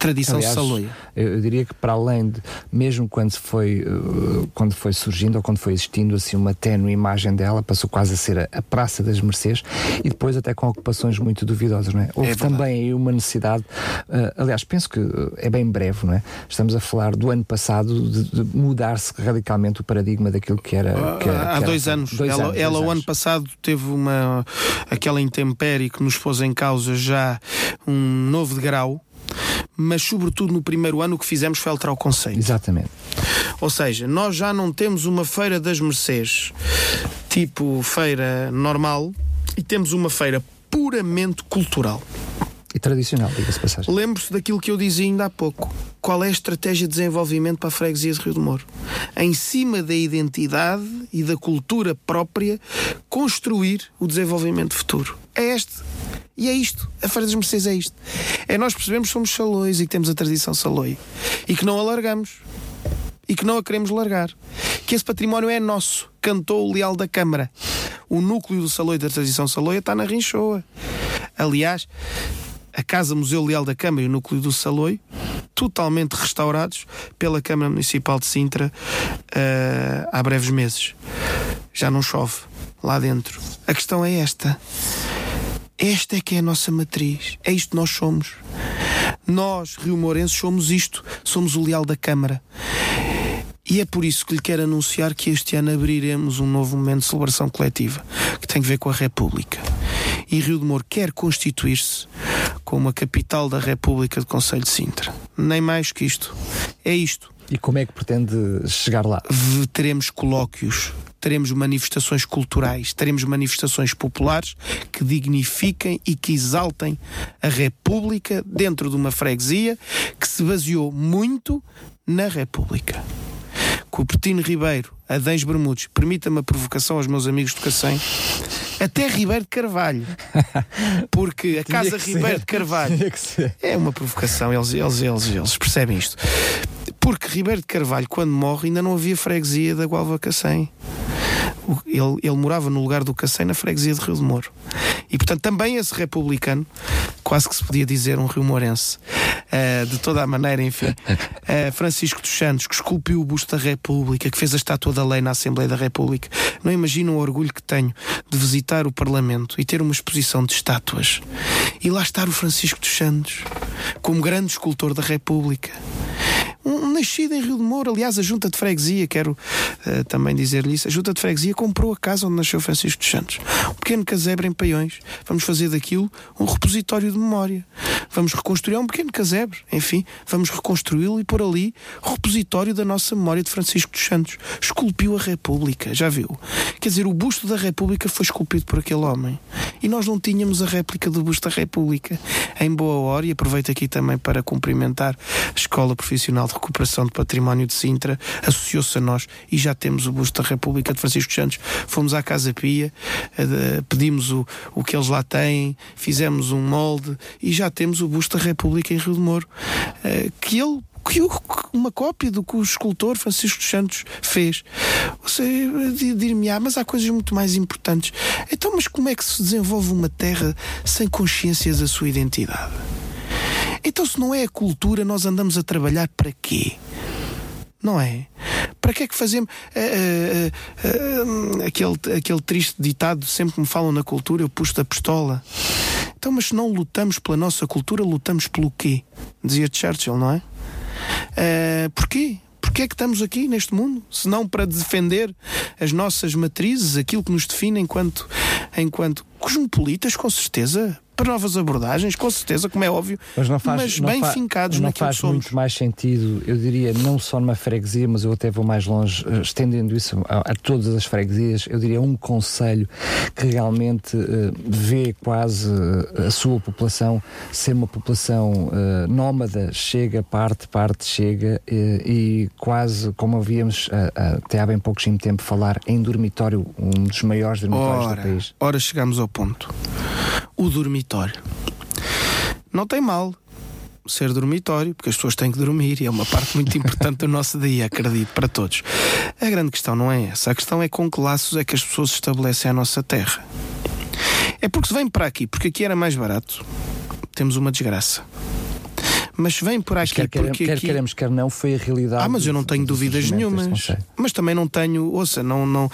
tradição 0.00 0.36
Aliás, 0.36 0.54
saloia. 0.54 0.88
Eu 1.14 1.40
diria 1.40 1.64
que 1.64 1.74
para 1.74 1.92
além 1.92 2.30
de, 2.30 2.40
mesmo 2.72 3.06
quando 3.06 3.32
foi, 3.32 3.82
uh, 3.82 4.48
quando 4.54 4.74
foi 4.74 4.94
surgindo 4.94 5.36
ou 5.36 5.42
quando 5.42 5.58
foi 5.58 5.74
existindo 5.74 6.14
assim 6.14 6.36
uma 6.36 6.54
ténue 6.54 6.90
imagem 6.90 7.36
dela, 7.36 7.62
passou 7.62 7.88
quase 7.88 8.14
a 8.14 8.16
ser 8.16 8.48
a, 8.50 8.62
Praça 8.70 9.02
das 9.02 9.20
Mercês 9.20 9.62
e 10.02 10.08
depois 10.08 10.36
até 10.36 10.54
com 10.54 10.68
ocupações 10.68 11.18
muito 11.18 11.44
duvidosas, 11.44 11.92
não 11.92 12.00
é? 12.00 12.08
Houve 12.14 12.30
é 12.30 12.34
também 12.34 12.84
aí 12.84 12.94
uma 12.94 13.12
necessidade, 13.12 13.62
uh, 14.08 14.32
aliás, 14.36 14.64
penso 14.64 14.88
que 14.88 15.00
uh, 15.00 15.34
é 15.36 15.50
bem 15.50 15.70
breve, 15.70 16.06
não 16.06 16.14
é? 16.14 16.22
Estamos 16.48 16.74
a 16.74 16.80
falar 16.80 17.14
do 17.14 17.30
ano 17.30 17.44
passado 17.44 18.08
de 18.08 18.39
mudar-se 18.44 19.12
radicalmente 19.20 19.80
o 19.80 19.84
paradigma 19.84 20.30
daquilo 20.30 20.60
que 20.60 20.76
era. 20.76 21.18
Que 21.18 21.28
era 21.28 21.56
há 21.56 21.58
que 21.58 21.66
dois 21.66 21.86
era, 21.86 21.94
anos. 21.94 22.12
Dois 22.12 22.30
ela, 22.30 22.44
anos, 22.44 22.56
ela 22.56 22.70
dois 22.72 22.80
o 22.80 22.90
anos. 22.90 22.92
ano 22.92 23.02
passado 23.04 23.50
teve 23.62 23.84
uma 23.86 24.44
aquela 24.90 25.20
intempérie 25.20 25.90
que 25.90 26.02
nos 26.02 26.16
pôs 26.16 26.40
em 26.40 26.52
causa 26.52 26.94
já 26.94 27.40
um 27.86 28.28
novo 28.30 28.54
degrau 28.54 29.00
mas 29.76 30.02
sobretudo 30.02 30.52
no 30.52 30.60
primeiro 30.60 31.00
ano 31.00 31.14
o 31.14 31.18
que 31.18 31.24
fizemos 31.24 31.58
foi 31.58 31.72
alterar 31.72 31.94
o 31.94 31.96
conceito. 31.96 32.38
Exatamente. 32.38 32.90
Ou 33.60 33.70
seja, 33.70 34.06
nós 34.06 34.36
já 34.36 34.52
não 34.52 34.70
temos 34.70 35.06
uma 35.06 35.24
feira 35.24 35.58
das 35.58 35.80
Mercês 35.80 36.52
tipo 37.30 37.80
feira 37.82 38.50
normal 38.50 39.12
e 39.56 39.62
temos 39.62 39.92
uma 39.92 40.10
feira 40.10 40.42
puramente 40.70 41.42
cultural. 41.44 42.02
E 42.72 42.78
tradicional, 42.78 43.28
diga-se 43.30 43.58
passagem. 43.58 43.92
Lembro-se 43.92 44.32
daquilo 44.32 44.60
que 44.60 44.70
eu 44.70 44.76
dizia 44.76 45.04
ainda 45.04 45.24
há 45.24 45.30
pouco. 45.30 45.74
Qual 46.00 46.22
é 46.22 46.28
a 46.28 46.30
estratégia 46.30 46.86
de 46.86 46.92
desenvolvimento 46.92 47.58
para 47.58 47.68
a 47.68 47.72
freguesia 47.72 48.12
de 48.12 48.20
Rio 48.20 48.34
de 48.34 48.40
Moro? 48.40 48.64
Em 49.16 49.34
cima 49.34 49.82
da 49.82 49.94
identidade 49.94 50.86
e 51.12 51.24
da 51.24 51.36
cultura 51.36 51.94
própria, 51.94 52.60
construir 53.08 53.82
o 53.98 54.06
desenvolvimento 54.06 54.74
futuro. 54.74 55.18
É 55.34 55.54
este 55.54 55.72
e 56.36 56.48
é 56.48 56.52
isto. 56.52 56.90
A 57.02 57.08
Feira 57.08 57.26
das 57.26 57.34
Mercês 57.34 57.66
é 57.66 57.74
isto. 57.74 57.94
É 58.48 58.56
nós 58.56 58.72
percebemos 58.72 59.08
que 59.08 59.12
somos 59.12 59.30
salões 59.30 59.78
e 59.80 59.84
que 59.84 59.90
temos 59.90 60.08
a 60.08 60.14
tradição 60.14 60.54
saloi. 60.54 60.96
E 61.46 61.54
que 61.54 61.66
não 61.66 61.78
a 61.78 61.82
largamos. 61.82 62.38
E 63.28 63.34
que 63.34 63.44
não 63.44 63.58
a 63.58 63.62
queremos 63.62 63.90
largar. 63.90 64.30
Que 64.86 64.94
esse 64.94 65.04
património 65.04 65.50
é 65.50 65.60
nosso. 65.60 66.10
Cantou 66.20 66.68
o 66.68 66.72
Leal 66.72 66.96
da 66.96 67.06
Câmara. 67.06 67.50
O 68.08 68.20
núcleo 68.20 68.62
do 68.62 68.68
saloi 68.68 68.96
da 68.96 69.10
tradição 69.10 69.46
saloia 69.46 69.80
está 69.80 69.94
na 69.94 70.04
Rinchoa. 70.04 70.64
Aliás, 71.36 71.86
a 72.72 72.82
Casa 72.82 73.14
Museu 73.14 73.44
Leal 73.44 73.64
da 73.64 73.74
Câmara 73.74 74.04
e 74.04 74.06
o 74.06 74.10
núcleo 74.10 74.40
do 74.40 74.52
Saloi, 74.52 75.00
totalmente 75.54 76.14
restaurados 76.14 76.86
pela 77.18 77.42
Câmara 77.42 77.70
Municipal 77.70 78.18
de 78.18 78.26
Sintra 78.26 78.72
uh, 79.32 80.08
há 80.12 80.22
breves 80.22 80.50
meses. 80.50 80.94
Já 81.72 81.90
não 81.90 82.02
chove 82.02 82.34
lá 82.82 82.98
dentro. 82.98 83.40
A 83.66 83.74
questão 83.74 84.04
é 84.04 84.14
esta. 84.14 84.58
Esta 85.78 86.16
é 86.16 86.20
que 86.20 86.34
é 86.34 86.38
a 86.38 86.42
nossa 86.42 86.70
matriz. 86.70 87.38
É 87.44 87.52
isto 87.52 87.70
que 87.70 87.76
nós 87.76 87.90
somos. 87.90 88.34
Nós, 89.26 89.76
Rio 89.76 89.96
Mourenses, 89.96 90.36
somos 90.36 90.70
isto. 90.70 91.04
Somos 91.24 91.56
o 91.56 91.62
leal 91.62 91.84
da 91.84 91.96
Câmara. 91.96 92.42
E 93.70 93.80
é 93.80 93.84
por 93.84 94.04
isso 94.04 94.26
que 94.26 94.34
lhe 94.34 94.40
quero 94.40 94.64
anunciar 94.64 95.14
que 95.14 95.30
este 95.30 95.54
ano 95.54 95.72
abriremos 95.72 96.40
um 96.40 96.46
novo 96.46 96.76
momento 96.76 97.02
de 97.02 97.06
celebração 97.06 97.48
coletiva 97.48 98.04
que 98.40 98.46
tem 98.48 98.60
a 98.60 98.64
ver 98.64 98.78
com 98.78 98.90
a 98.90 98.92
República. 98.92 99.60
E 100.28 100.40
Rio 100.40 100.58
de 100.58 100.64
Moro 100.64 100.84
quer 100.88 101.12
constituir-se 101.12 102.08
como 102.64 102.88
a 102.88 102.92
capital 102.92 103.48
da 103.48 103.60
República 103.60 104.18
de 104.18 104.26
Conselho 104.26 104.64
de 104.64 104.70
Sintra. 104.70 105.14
Nem 105.36 105.60
mais 105.60 105.92
que 105.92 106.04
isto. 106.04 106.34
É 106.84 106.92
isto. 106.92 107.32
E 107.48 107.56
como 107.56 107.78
é 107.78 107.86
que 107.86 107.92
pretende 107.92 108.36
chegar 108.68 109.06
lá? 109.06 109.22
Teremos 109.72 110.10
colóquios 110.10 110.92
teremos 111.20 111.52
manifestações 111.52 112.24
culturais, 112.24 112.94
teremos 112.94 113.24
manifestações 113.24 113.92
populares 113.92 114.56
que 114.90 115.04
dignifiquem 115.04 116.00
e 116.06 116.16
que 116.16 116.32
exaltem 116.32 116.98
a 117.42 117.48
República 117.48 118.42
dentro 118.46 118.88
de 118.88 118.96
uma 118.96 119.10
freguesia 119.10 119.78
que 120.18 120.26
se 120.26 120.42
baseou 120.42 120.90
muito 120.90 121.62
na 122.06 122.26
República. 122.26 123.04
Cupertino 123.90 124.40
Ribeiro, 124.40 124.94
Adães 125.08 125.42
Bermudes, 125.42 125.88
permita-me 125.92 126.38
a 126.38 126.42
provocação 126.42 126.96
aos 126.96 127.06
meus 127.06 127.26
amigos 127.26 127.52
do 127.52 127.60
Cacém, 127.60 128.00
até 128.78 129.08
Ribeiro 129.08 129.42
de 129.42 129.48
Carvalho, 129.48 130.06
porque 131.10 131.60
a 131.60 131.64
Casa 131.64 131.96
Ribeiro 131.96 132.38
de 132.38 132.46
Carvalho 132.46 132.96
é 133.60 133.76
uma 133.76 133.92
provocação, 133.92 134.54
eles, 134.54 134.72
eles, 134.72 135.02
eles, 135.02 135.26
eles 135.28 135.58
percebem 135.58 135.98
isto. 135.98 136.16
Porque 137.00 137.26
Ribeiro 137.26 137.60
de 137.60 137.66
Carvalho, 137.66 138.06
quando 138.08 138.30
morre, 138.30 138.68
ainda 138.68 138.80
não 138.80 138.94
havia 138.94 139.16
freguesia 139.16 139.74
da 139.74 139.84
Gualva 139.84 140.18
Cacém 140.18 140.70
ele, 141.86 142.18
ele 142.22 142.36
morava 142.36 142.70
no 142.70 142.82
lugar 142.82 143.04
do 143.04 143.14
Cacém, 143.14 143.46
na 143.46 143.54
freguesia 143.54 143.94
de 143.94 144.00
Rio 144.00 144.14
de 144.14 144.22
Moro. 144.22 144.50
E, 145.10 145.18
portanto, 145.18 145.40
também 145.40 145.76
esse 145.76 145.94
republicano, 145.94 146.66
quase 147.22 147.48
que 147.48 147.54
se 147.54 147.64
podia 147.64 147.84
dizer 147.84 148.18
um 148.18 148.26
rio 148.26 148.44
morense, 148.44 148.96
uh, 148.96 149.86
de 149.86 149.98
toda 149.98 150.22
a 150.22 150.26
maneira, 150.26 150.62
enfim. 150.62 150.86
Uh, 150.88 151.72
Francisco 151.74 152.20
dos 152.20 152.30
Santos, 152.30 152.66
que 152.66 152.74
esculpiu 152.74 153.20
o 153.20 153.24
busto 153.24 153.56
da 153.56 153.62
República, 153.62 154.30
que 154.30 154.38
fez 154.38 154.54
a 154.54 154.56
estátua 154.56 154.92
da 154.92 155.04
lei 155.04 155.20
na 155.20 155.30
Assembleia 155.30 155.68
da 155.68 155.76
República. 155.76 156.28
Não 156.62 156.70
imagino 156.70 157.14
o 157.14 157.18
orgulho 157.18 157.52
que 157.52 157.62
tenho 157.62 157.92
de 158.28 158.38
visitar 158.38 158.86
o 158.86 158.92
Parlamento 158.92 159.56
e 159.58 159.64
ter 159.64 159.82
uma 159.82 159.92
exposição 159.92 160.44
de 160.44 160.52
estátuas. 160.52 161.20
E 161.82 161.90
lá 161.90 162.02
estar 162.02 162.28
o 162.28 162.32
Francisco 162.32 162.80
dos 162.80 162.96
Santos, 162.96 163.44
como 164.00 164.20
grande 164.20 164.52
escultor 164.52 164.94
da 164.94 165.02
República 165.02 165.70
um, 166.64 166.92
nascido 166.92 167.34
em 167.34 167.40
Rio 167.40 167.56
de 167.56 167.62
Moura. 167.62 167.90
Aliás, 167.90 168.18
a 168.18 168.22
Junta 168.22 168.50
de 168.50 168.58
Freguesia, 168.58 169.06
quero 169.06 169.36
uh, 169.86 170.04
também 170.04 170.34
dizer-lhe 170.34 170.74
isso, 170.74 170.88
a 170.88 170.90
Junta 170.90 171.12
de 171.12 171.20
Freguesia 171.20 171.54
comprou 171.54 171.92
a 171.92 171.96
casa 171.96 172.26
onde 172.26 172.36
nasceu 172.36 172.60
Francisco 172.60 173.00
dos 173.00 173.10
Santos. 173.10 173.38
Um 173.70 173.74
pequeno 173.74 174.04
casebre 174.04 174.46
em 174.46 174.52
Paiões. 174.52 175.00
Vamos 175.26 175.44
fazer 175.44 175.68
daquilo 175.68 176.10
um 176.38 176.44
repositório 176.44 177.10
de 177.10 177.18
memória. 177.18 177.66
Vamos 178.12 178.34
reconstruir 178.34 178.76
um 178.76 178.86
pequeno 178.86 179.12
casebre, 179.12 179.58
enfim, 179.70 180.04
vamos 180.26 180.50
reconstruí-lo 180.50 181.20
e 181.20 181.24
pôr 181.24 181.42
ali 181.42 181.72
repositório 182.02 182.74
da 182.74 182.84
nossa 182.84 183.14
memória 183.14 183.42
de 183.42 183.50
Francisco 183.50 183.92
dos 183.92 184.04
Santos. 184.04 184.36
Esculpiu 184.60 185.16
a 185.16 185.20
República, 185.20 185.94
já 185.94 186.08
viu? 186.08 186.28
Quer 186.80 186.88
dizer, 186.88 187.06
o 187.06 187.14
busto 187.14 187.46
da 187.46 187.56
República 187.56 188.08
foi 188.08 188.24
esculpido 188.24 188.64
por 188.64 188.80
aquele 188.80 189.02
homem. 189.02 189.38
E 189.82 189.88
nós 189.88 190.06
não 190.06 190.18
tínhamos 190.18 190.60
a 190.60 190.66
réplica 190.66 191.08
do 191.08 191.22
busto 191.22 191.48
da 191.48 191.54
República. 191.54 192.18
Em 192.60 192.74
boa 192.74 192.96
hora, 192.96 193.26
e 193.26 193.30
aproveito 193.30 193.70
aqui 193.70 193.86
também 193.86 194.18
para 194.18 194.42
cumprimentar 194.42 195.16
a 195.48 195.58
Escola 195.58 195.94
Profissional 195.94 196.48
de 196.50 196.54
Recuperação 196.54 197.06
de 197.06 197.12
Património 197.12 197.66
de 197.66 197.74
Sintra, 197.74 198.18
associou-se 198.46 198.98
a 198.98 199.00
nós 199.00 199.26
e 199.50 199.56
já 199.56 199.74
temos 199.74 200.06
o 200.06 200.12
busto 200.12 200.42
da 200.42 200.48
República 200.48 200.92
de 200.92 201.00
Francisco 201.00 201.32
Santos. 201.32 201.58
Fomos 201.86 202.14
à 202.14 202.22
Casa 202.22 202.52
Pia, 202.52 202.92
eh, 203.38 203.82
pedimos 203.88 204.30
o, 204.30 204.46
o 204.74 204.84
que 204.84 204.96
eles 204.96 205.08
lá 205.08 205.22
têm, 205.22 205.76
fizemos 205.96 206.52
um 206.52 206.60
molde 206.60 207.16
e 207.42 207.52
já 207.52 207.70
temos 207.70 208.00
o 208.00 208.08
busto 208.08 208.36
da 208.36 208.44
República 208.44 208.92
em 208.92 208.98
Rio 208.98 209.14
de 209.14 209.20
Moro, 209.20 209.48
eh, 210.04 210.30
que 210.40 210.58
ele 210.58 210.80
uma 211.72 211.90
cópia 211.90 212.30
do 212.30 212.44
que 212.44 212.56
o 212.56 212.62
escultor 212.62 213.16
Francisco 213.16 213.62
Santos 213.62 214.04
fez. 214.22 214.62
Você 215.22 215.42
dir-me, 216.14 216.48
ah, 216.48 216.60
mas 216.60 216.76
há 216.76 216.84
coisas 216.84 217.08
muito 217.08 217.34
mais 217.34 217.56
importantes. 217.56 218.12
Então, 218.52 218.72
mas 218.76 218.86
como 218.86 219.08
é 219.08 219.14
que 219.14 219.24
se 219.24 219.42
desenvolve 219.42 219.92
uma 219.92 220.08
terra 220.08 220.54
sem 220.84 221.08
consciência 221.08 221.74
da 221.74 221.88
sua 221.88 222.08
identidade? 222.08 222.72
Então, 223.82 224.04
se 224.04 224.20
não 224.20 224.34
é 224.34 224.44
a 224.44 224.48
cultura, 224.48 225.04
nós 225.04 225.24
andamos 225.24 225.56
a 225.56 225.62
trabalhar 225.62 226.08
para 226.16 226.32
quê? 226.32 226.76
Não 227.82 228.00
é? 228.00 228.26
Para 228.80 228.92
que 228.92 229.04
é 229.04 229.08
que 229.08 229.14
fazemos 229.14 229.48
uh, 229.74 230.48
uh, 230.86 231.58
uh, 231.58 231.66
aquele, 231.66 232.16
aquele 232.16 232.40
triste 232.40 232.74
ditado 232.78 233.24
sempre 233.24 233.54
que 233.54 233.60
me 233.60 233.66
falam 233.66 233.90
na 233.90 234.02
cultura, 234.02 234.42
eu 234.42 234.48
puxo 234.48 234.74
da 234.74 234.84
pistola. 234.84 235.42
Então, 236.16 236.30
mas 236.30 236.46
se 236.46 236.54
não 236.54 236.68
lutamos 236.68 237.18
pela 237.18 237.36
nossa 237.36 237.66
cultura, 237.66 238.04
lutamos 238.04 238.46
pelo 238.46 238.70
quê? 238.70 239.02
Dizia 239.42 239.68
Churchill, 239.72 240.18
não 240.18 240.32
é? 240.32 240.42
Uh, 241.32 241.90
porquê? 241.94 242.38
Porquê 242.60 242.82
é 242.82 242.88
que 242.88 242.94
estamos 242.94 243.22
aqui 243.22 243.48
neste 243.48 243.74
mundo? 243.74 244.02
Se 244.10 244.28
não 244.28 244.46
para 244.46 244.66
defender 244.66 245.34
as 245.80 245.92
nossas 245.92 246.34
matrizes, 246.34 246.96
aquilo 246.96 247.24
que 247.24 247.32
nos 247.32 247.46
define 247.46 247.80
enquanto, 247.80 248.28
enquanto 248.76 249.24
cosmopolitas, 249.38 250.14
com 250.14 250.28
certeza, 250.28 250.98
para 251.20 251.32
novas 251.32 251.56
abordagens, 251.56 252.16
com 252.16 252.30
certeza, 252.30 252.68
como 252.68 252.82
é 252.82 252.90
óbvio, 252.90 253.18
mas, 253.36 253.48
não 253.48 253.58
faz, 253.58 254.00
mas 254.00 254.12
bem 254.12 254.20
fa 254.20 254.32
fincados 254.32 254.80
não 254.80 254.88
naquilo 254.88 255.06
faz 255.06 255.16
que 255.16 255.20
somos. 255.20 255.36
muito 255.36 255.54
mais 255.54 255.74
sentido, 255.74 256.42
eu 256.46 256.56
diria, 256.56 256.94
não 256.94 257.18
só 257.18 257.38
numa 257.38 257.54
freguesia, 257.54 258.08
mas 258.08 258.24
eu 258.24 258.32
até 258.32 258.50
vou 258.50 258.64
mais 258.64 258.86
longe, 258.86 259.24
eh, 259.28 259.42
estendendo 259.42 259.94
isso 259.94 260.22
a, 260.26 260.38
a 260.38 260.54
todas 260.54 260.94
as 260.94 261.04
freguesias, 261.04 261.66
eu 261.68 261.78
diria 261.78 262.00
um 262.00 262.16
conselho 262.16 262.88
que 263.34 263.46
realmente 263.46 264.16
uh, 264.16 264.52
vê 264.64 265.14
quase 265.22 265.68
uh, 265.68 266.26
a 266.26 266.30
sua 266.30 266.58
população 266.58 267.22
ser 267.52 267.74
uma 267.74 267.86
população 267.86 268.68
uh, 268.68 269.06
nómada, 269.06 269.70
chega, 269.72 270.22
parte, 270.22 270.68
parte, 270.68 271.04
chega, 271.04 271.60
e 271.70 272.48
quase, 272.58 273.12
como 273.12 273.36
ouvíamos 273.36 273.90
até 274.14 274.58
há 274.58 274.66
bem 274.66 274.78
pouquinho 274.78 275.18
tempo 275.18 275.42
falar, 275.42 275.78
em 275.86 276.00
dormitório, 276.00 276.66
um 276.78 277.04
dos 277.04 277.22
maiores 277.22 277.60
dormitórios 277.60 278.06
ora, 278.06 278.16
do 278.16 278.22
país. 278.22 278.54
Ora, 278.58 278.78
chegamos 278.78 279.18
ao 279.18 279.28
ponto. 279.28 279.72
O 280.56 280.68
dormitório 280.68 281.09
dormitório. 281.10 281.34
Não 282.72 282.86
tem 282.86 283.00
mal 283.00 283.34
ser 284.06 284.32
dormitório, 284.32 284.92
porque 284.94 285.08
as 285.08 285.14
pessoas 285.14 285.36
têm 285.36 285.52
que 285.52 285.58
dormir 285.58 286.00
e 286.00 286.06
é 286.06 286.10
uma 286.10 286.26
parte 286.26 286.56
muito 286.56 286.76
importante 286.78 287.18
do 287.18 287.28
nosso 287.28 287.58
dia, 287.58 287.86
acredito, 287.86 288.32
para 288.32 288.48
todos. 288.48 288.82
A 289.40 289.48
grande 289.48 289.70
questão 289.70 289.94
não 289.94 290.10
é 290.10 290.24
essa. 290.24 290.50
A 290.50 290.54
questão 290.54 290.82
é 290.82 290.88
com 290.88 291.08
que 291.08 291.20
laços 291.20 291.56
é 291.56 291.64
que 291.64 291.74
as 291.74 291.84
pessoas 291.84 292.10
estabelecem 292.10 292.70
a 292.70 292.74
nossa 292.74 293.02
terra. 293.02 293.44
É 294.60 294.68
porque 294.68 294.88
se 294.88 294.94
vem 294.94 295.08
para 295.08 295.26
aqui, 295.26 295.46
porque 295.46 295.68
aqui 295.68 295.84
era 295.84 295.94
mais 295.94 296.16
barato, 296.16 296.64
temos 297.34 297.56
uma 297.56 297.70
desgraça 297.70 298.24
mas 299.40 299.58
vem 299.60 299.80
por 299.80 299.98
aqui 299.98 300.14
quer, 300.14 300.28
porque 300.28 300.66
quer 300.66 300.72
aqui... 300.74 300.86
queremos, 300.86 301.14
quer 301.14 301.30
não, 301.30 301.50
foi 301.50 301.74
a 301.74 301.78
realidade. 301.78 302.24
Ah, 302.24 302.28
mas 302.28 302.46
eu 302.46 302.52
não 302.52 302.64
tenho 302.64 302.84
dúvidas 302.84 303.30
nenhumas. 303.30 303.90
Mas 304.16 304.32
também 304.32 304.54
não 304.54 304.68
tenho, 304.68 305.12
ouça, 305.12 305.42
não, 305.42 305.66
não, 305.66 305.90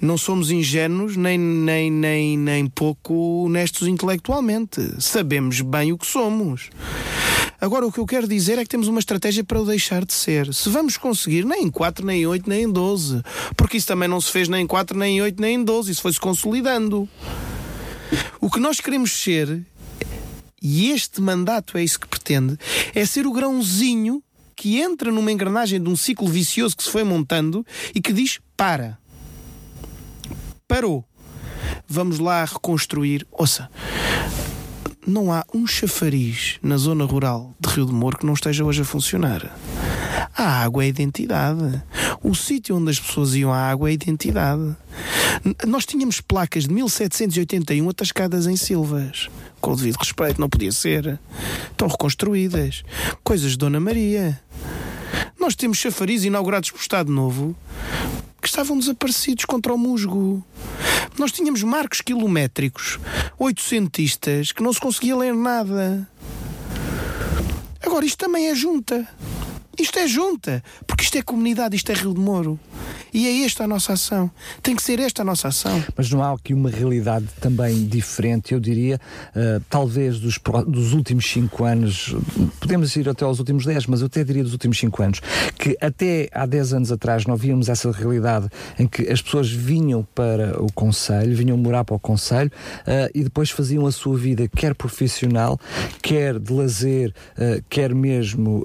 não 0.00 0.16
somos 0.16 0.50
ingênuos 0.50 1.16
nem, 1.16 1.38
nem, 1.38 1.90
nem, 1.90 2.36
nem 2.38 2.66
pouco 2.66 3.44
honestos 3.44 3.86
intelectualmente. 3.86 4.80
Sabemos 4.98 5.60
bem 5.60 5.92
o 5.92 5.98
que 5.98 6.06
somos. 6.06 6.70
Agora, 7.60 7.84
o 7.84 7.90
que 7.90 7.98
eu 7.98 8.06
quero 8.06 8.28
dizer 8.28 8.56
é 8.58 8.62
que 8.62 8.68
temos 8.68 8.86
uma 8.86 9.00
estratégia 9.00 9.42
para 9.42 9.60
o 9.60 9.66
deixar 9.66 10.04
de 10.04 10.12
ser. 10.12 10.54
Se 10.54 10.68
vamos 10.68 10.96
conseguir, 10.96 11.44
nem 11.44 11.64
em 11.64 11.70
4, 11.70 12.06
nem 12.06 12.22
em 12.22 12.26
8, 12.26 12.48
nem 12.48 12.62
em 12.62 12.70
12. 12.70 13.20
Porque 13.56 13.76
isso 13.76 13.86
também 13.86 14.08
não 14.08 14.20
se 14.20 14.30
fez 14.30 14.48
nem 14.48 14.62
em 14.62 14.66
4, 14.66 14.96
nem 14.96 15.16
em 15.16 15.22
8, 15.22 15.40
nem 15.40 15.54
em 15.56 15.64
12. 15.64 15.90
Isso 15.90 16.02
foi-se 16.02 16.20
consolidando. 16.20 17.08
O 18.40 18.48
que 18.48 18.60
nós 18.60 18.80
queremos 18.80 19.10
ser 19.10 19.66
e 20.60 20.90
este 20.90 21.20
mandato 21.20 21.78
é 21.78 21.84
isso 21.84 22.00
que 22.00 22.08
pretende, 22.08 22.58
é 22.94 23.04
ser 23.04 23.26
o 23.26 23.32
grãozinho 23.32 24.22
que 24.56 24.80
entra 24.80 25.12
numa 25.12 25.30
engrenagem 25.30 25.80
de 25.80 25.88
um 25.88 25.94
ciclo 25.94 26.26
vicioso 26.26 26.76
que 26.76 26.82
se 26.82 26.90
foi 26.90 27.04
montando 27.04 27.64
e 27.94 28.00
que 28.00 28.12
diz 28.12 28.40
para. 28.56 28.98
Parou. 30.66 31.04
Vamos 31.86 32.18
lá 32.18 32.44
reconstruir. 32.44 33.26
Ouça, 33.30 33.70
não 35.06 35.32
há 35.32 35.44
um 35.54 35.66
chafariz 35.66 36.58
na 36.60 36.76
zona 36.76 37.04
rural 37.04 37.54
de 37.58 37.68
Rio 37.68 37.86
de 37.86 37.92
Moro 37.92 38.18
que 38.18 38.26
não 38.26 38.34
esteja 38.34 38.64
hoje 38.64 38.82
a 38.82 38.84
funcionar. 38.84 39.56
A 40.36 40.62
água 40.62 40.84
é 40.84 40.88
identidade. 40.88 41.82
O 42.22 42.34
sítio 42.34 42.76
onde 42.76 42.90
as 42.90 43.00
pessoas 43.00 43.34
iam 43.34 43.52
à 43.52 43.58
água 43.58 43.90
é 43.90 43.92
identidade. 43.92 44.76
Nós 45.66 45.84
tínhamos 45.84 46.20
placas 46.20 46.64
de 46.64 46.72
1781 46.72 47.88
atascadas 47.88 48.46
em 48.46 48.56
silvas. 48.56 49.28
Com 49.60 49.72
o 49.72 49.76
devido 49.76 49.96
respeito, 49.96 50.40
não 50.40 50.48
podia 50.48 50.72
ser. 50.72 51.18
Estão 51.70 51.88
reconstruídas. 51.88 52.82
Coisas 53.24 53.52
de 53.52 53.58
Dona 53.58 53.80
Maria. 53.80 54.40
Nós 55.38 55.54
temos 55.54 55.78
chafariz 55.78 56.24
inaugurados 56.24 56.70
por 56.70 56.80
Estado 56.80 57.10
Novo 57.10 57.56
que 58.40 58.48
estavam 58.48 58.78
desaparecidos 58.78 59.44
contra 59.44 59.74
o 59.74 59.78
musgo. 59.78 60.44
Nós 61.18 61.32
tínhamos 61.32 61.62
marcos 61.62 62.00
quilométricos, 62.00 62.98
oitocentistas, 63.38 64.52
que 64.52 64.62
não 64.62 64.72
se 64.72 64.80
conseguia 64.80 65.16
ler 65.16 65.34
nada. 65.34 66.08
Agora, 67.84 68.06
isto 68.06 68.18
também 68.18 68.48
é 68.48 68.54
junta. 68.54 69.06
Isto 69.78 69.98
é 70.00 70.08
junta, 70.08 70.62
porque 70.86 71.04
isto 71.04 71.16
é 71.16 71.22
comunidade, 71.22 71.76
isto 71.76 71.90
é 71.92 71.94
Rio 71.94 72.12
de 72.12 72.20
Moro. 72.20 72.58
E 73.14 73.26
é 73.26 73.44
esta 73.44 73.64
a 73.64 73.66
nossa 73.66 73.92
ação. 73.92 74.30
Tem 74.62 74.74
que 74.74 74.82
ser 74.82 74.98
esta 75.00 75.22
a 75.22 75.24
nossa 75.24 75.48
ação. 75.48 75.82
Mas 75.96 76.10
não 76.10 76.22
há 76.22 76.32
aqui 76.32 76.52
uma 76.52 76.68
realidade 76.68 77.26
também 77.40 77.86
diferente, 77.86 78.52
eu 78.52 78.60
diria, 78.60 79.00
uh, 79.34 79.62
talvez 79.70 80.18
dos, 80.18 80.38
dos 80.66 80.92
últimos 80.92 81.26
cinco 81.26 81.64
anos, 81.64 82.14
podemos 82.60 82.94
ir 82.96 83.08
até 83.08 83.24
aos 83.24 83.38
últimos 83.38 83.64
dez, 83.64 83.86
mas 83.86 84.00
eu 84.00 84.06
até 84.06 84.24
diria 84.24 84.42
dos 84.42 84.52
últimos 84.52 84.78
cinco 84.78 85.02
anos, 85.02 85.20
que 85.58 85.76
até 85.80 86.28
há 86.32 86.44
dez 86.44 86.72
anos 86.72 86.92
atrás 86.92 87.24
não 87.24 87.36
víamos 87.36 87.68
essa 87.68 87.90
realidade 87.90 88.48
em 88.78 88.86
que 88.86 89.02
as 89.10 89.22
pessoas 89.22 89.50
vinham 89.50 90.06
para 90.14 90.60
o 90.62 90.70
Conselho, 90.72 91.36
vinham 91.36 91.56
morar 91.56 91.84
para 91.84 91.94
o 91.96 92.00
Conselho 92.00 92.50
uh, 92.80 93.10
e 93.14 93.22
depois 93.22 93.50
faziam 93.50 93.86
a 93.86 93.92
sua 93.92 94.18
vida, 94.18 94.48
quer 94.48 94.74
profissional, 94.74 95.58
quer 96.02 96.38
de 96.38 96.52
lazer, 96.52 97.14
uh, 97.38 97.62
quer 97.68 97.94
mesmo 97.94 98.64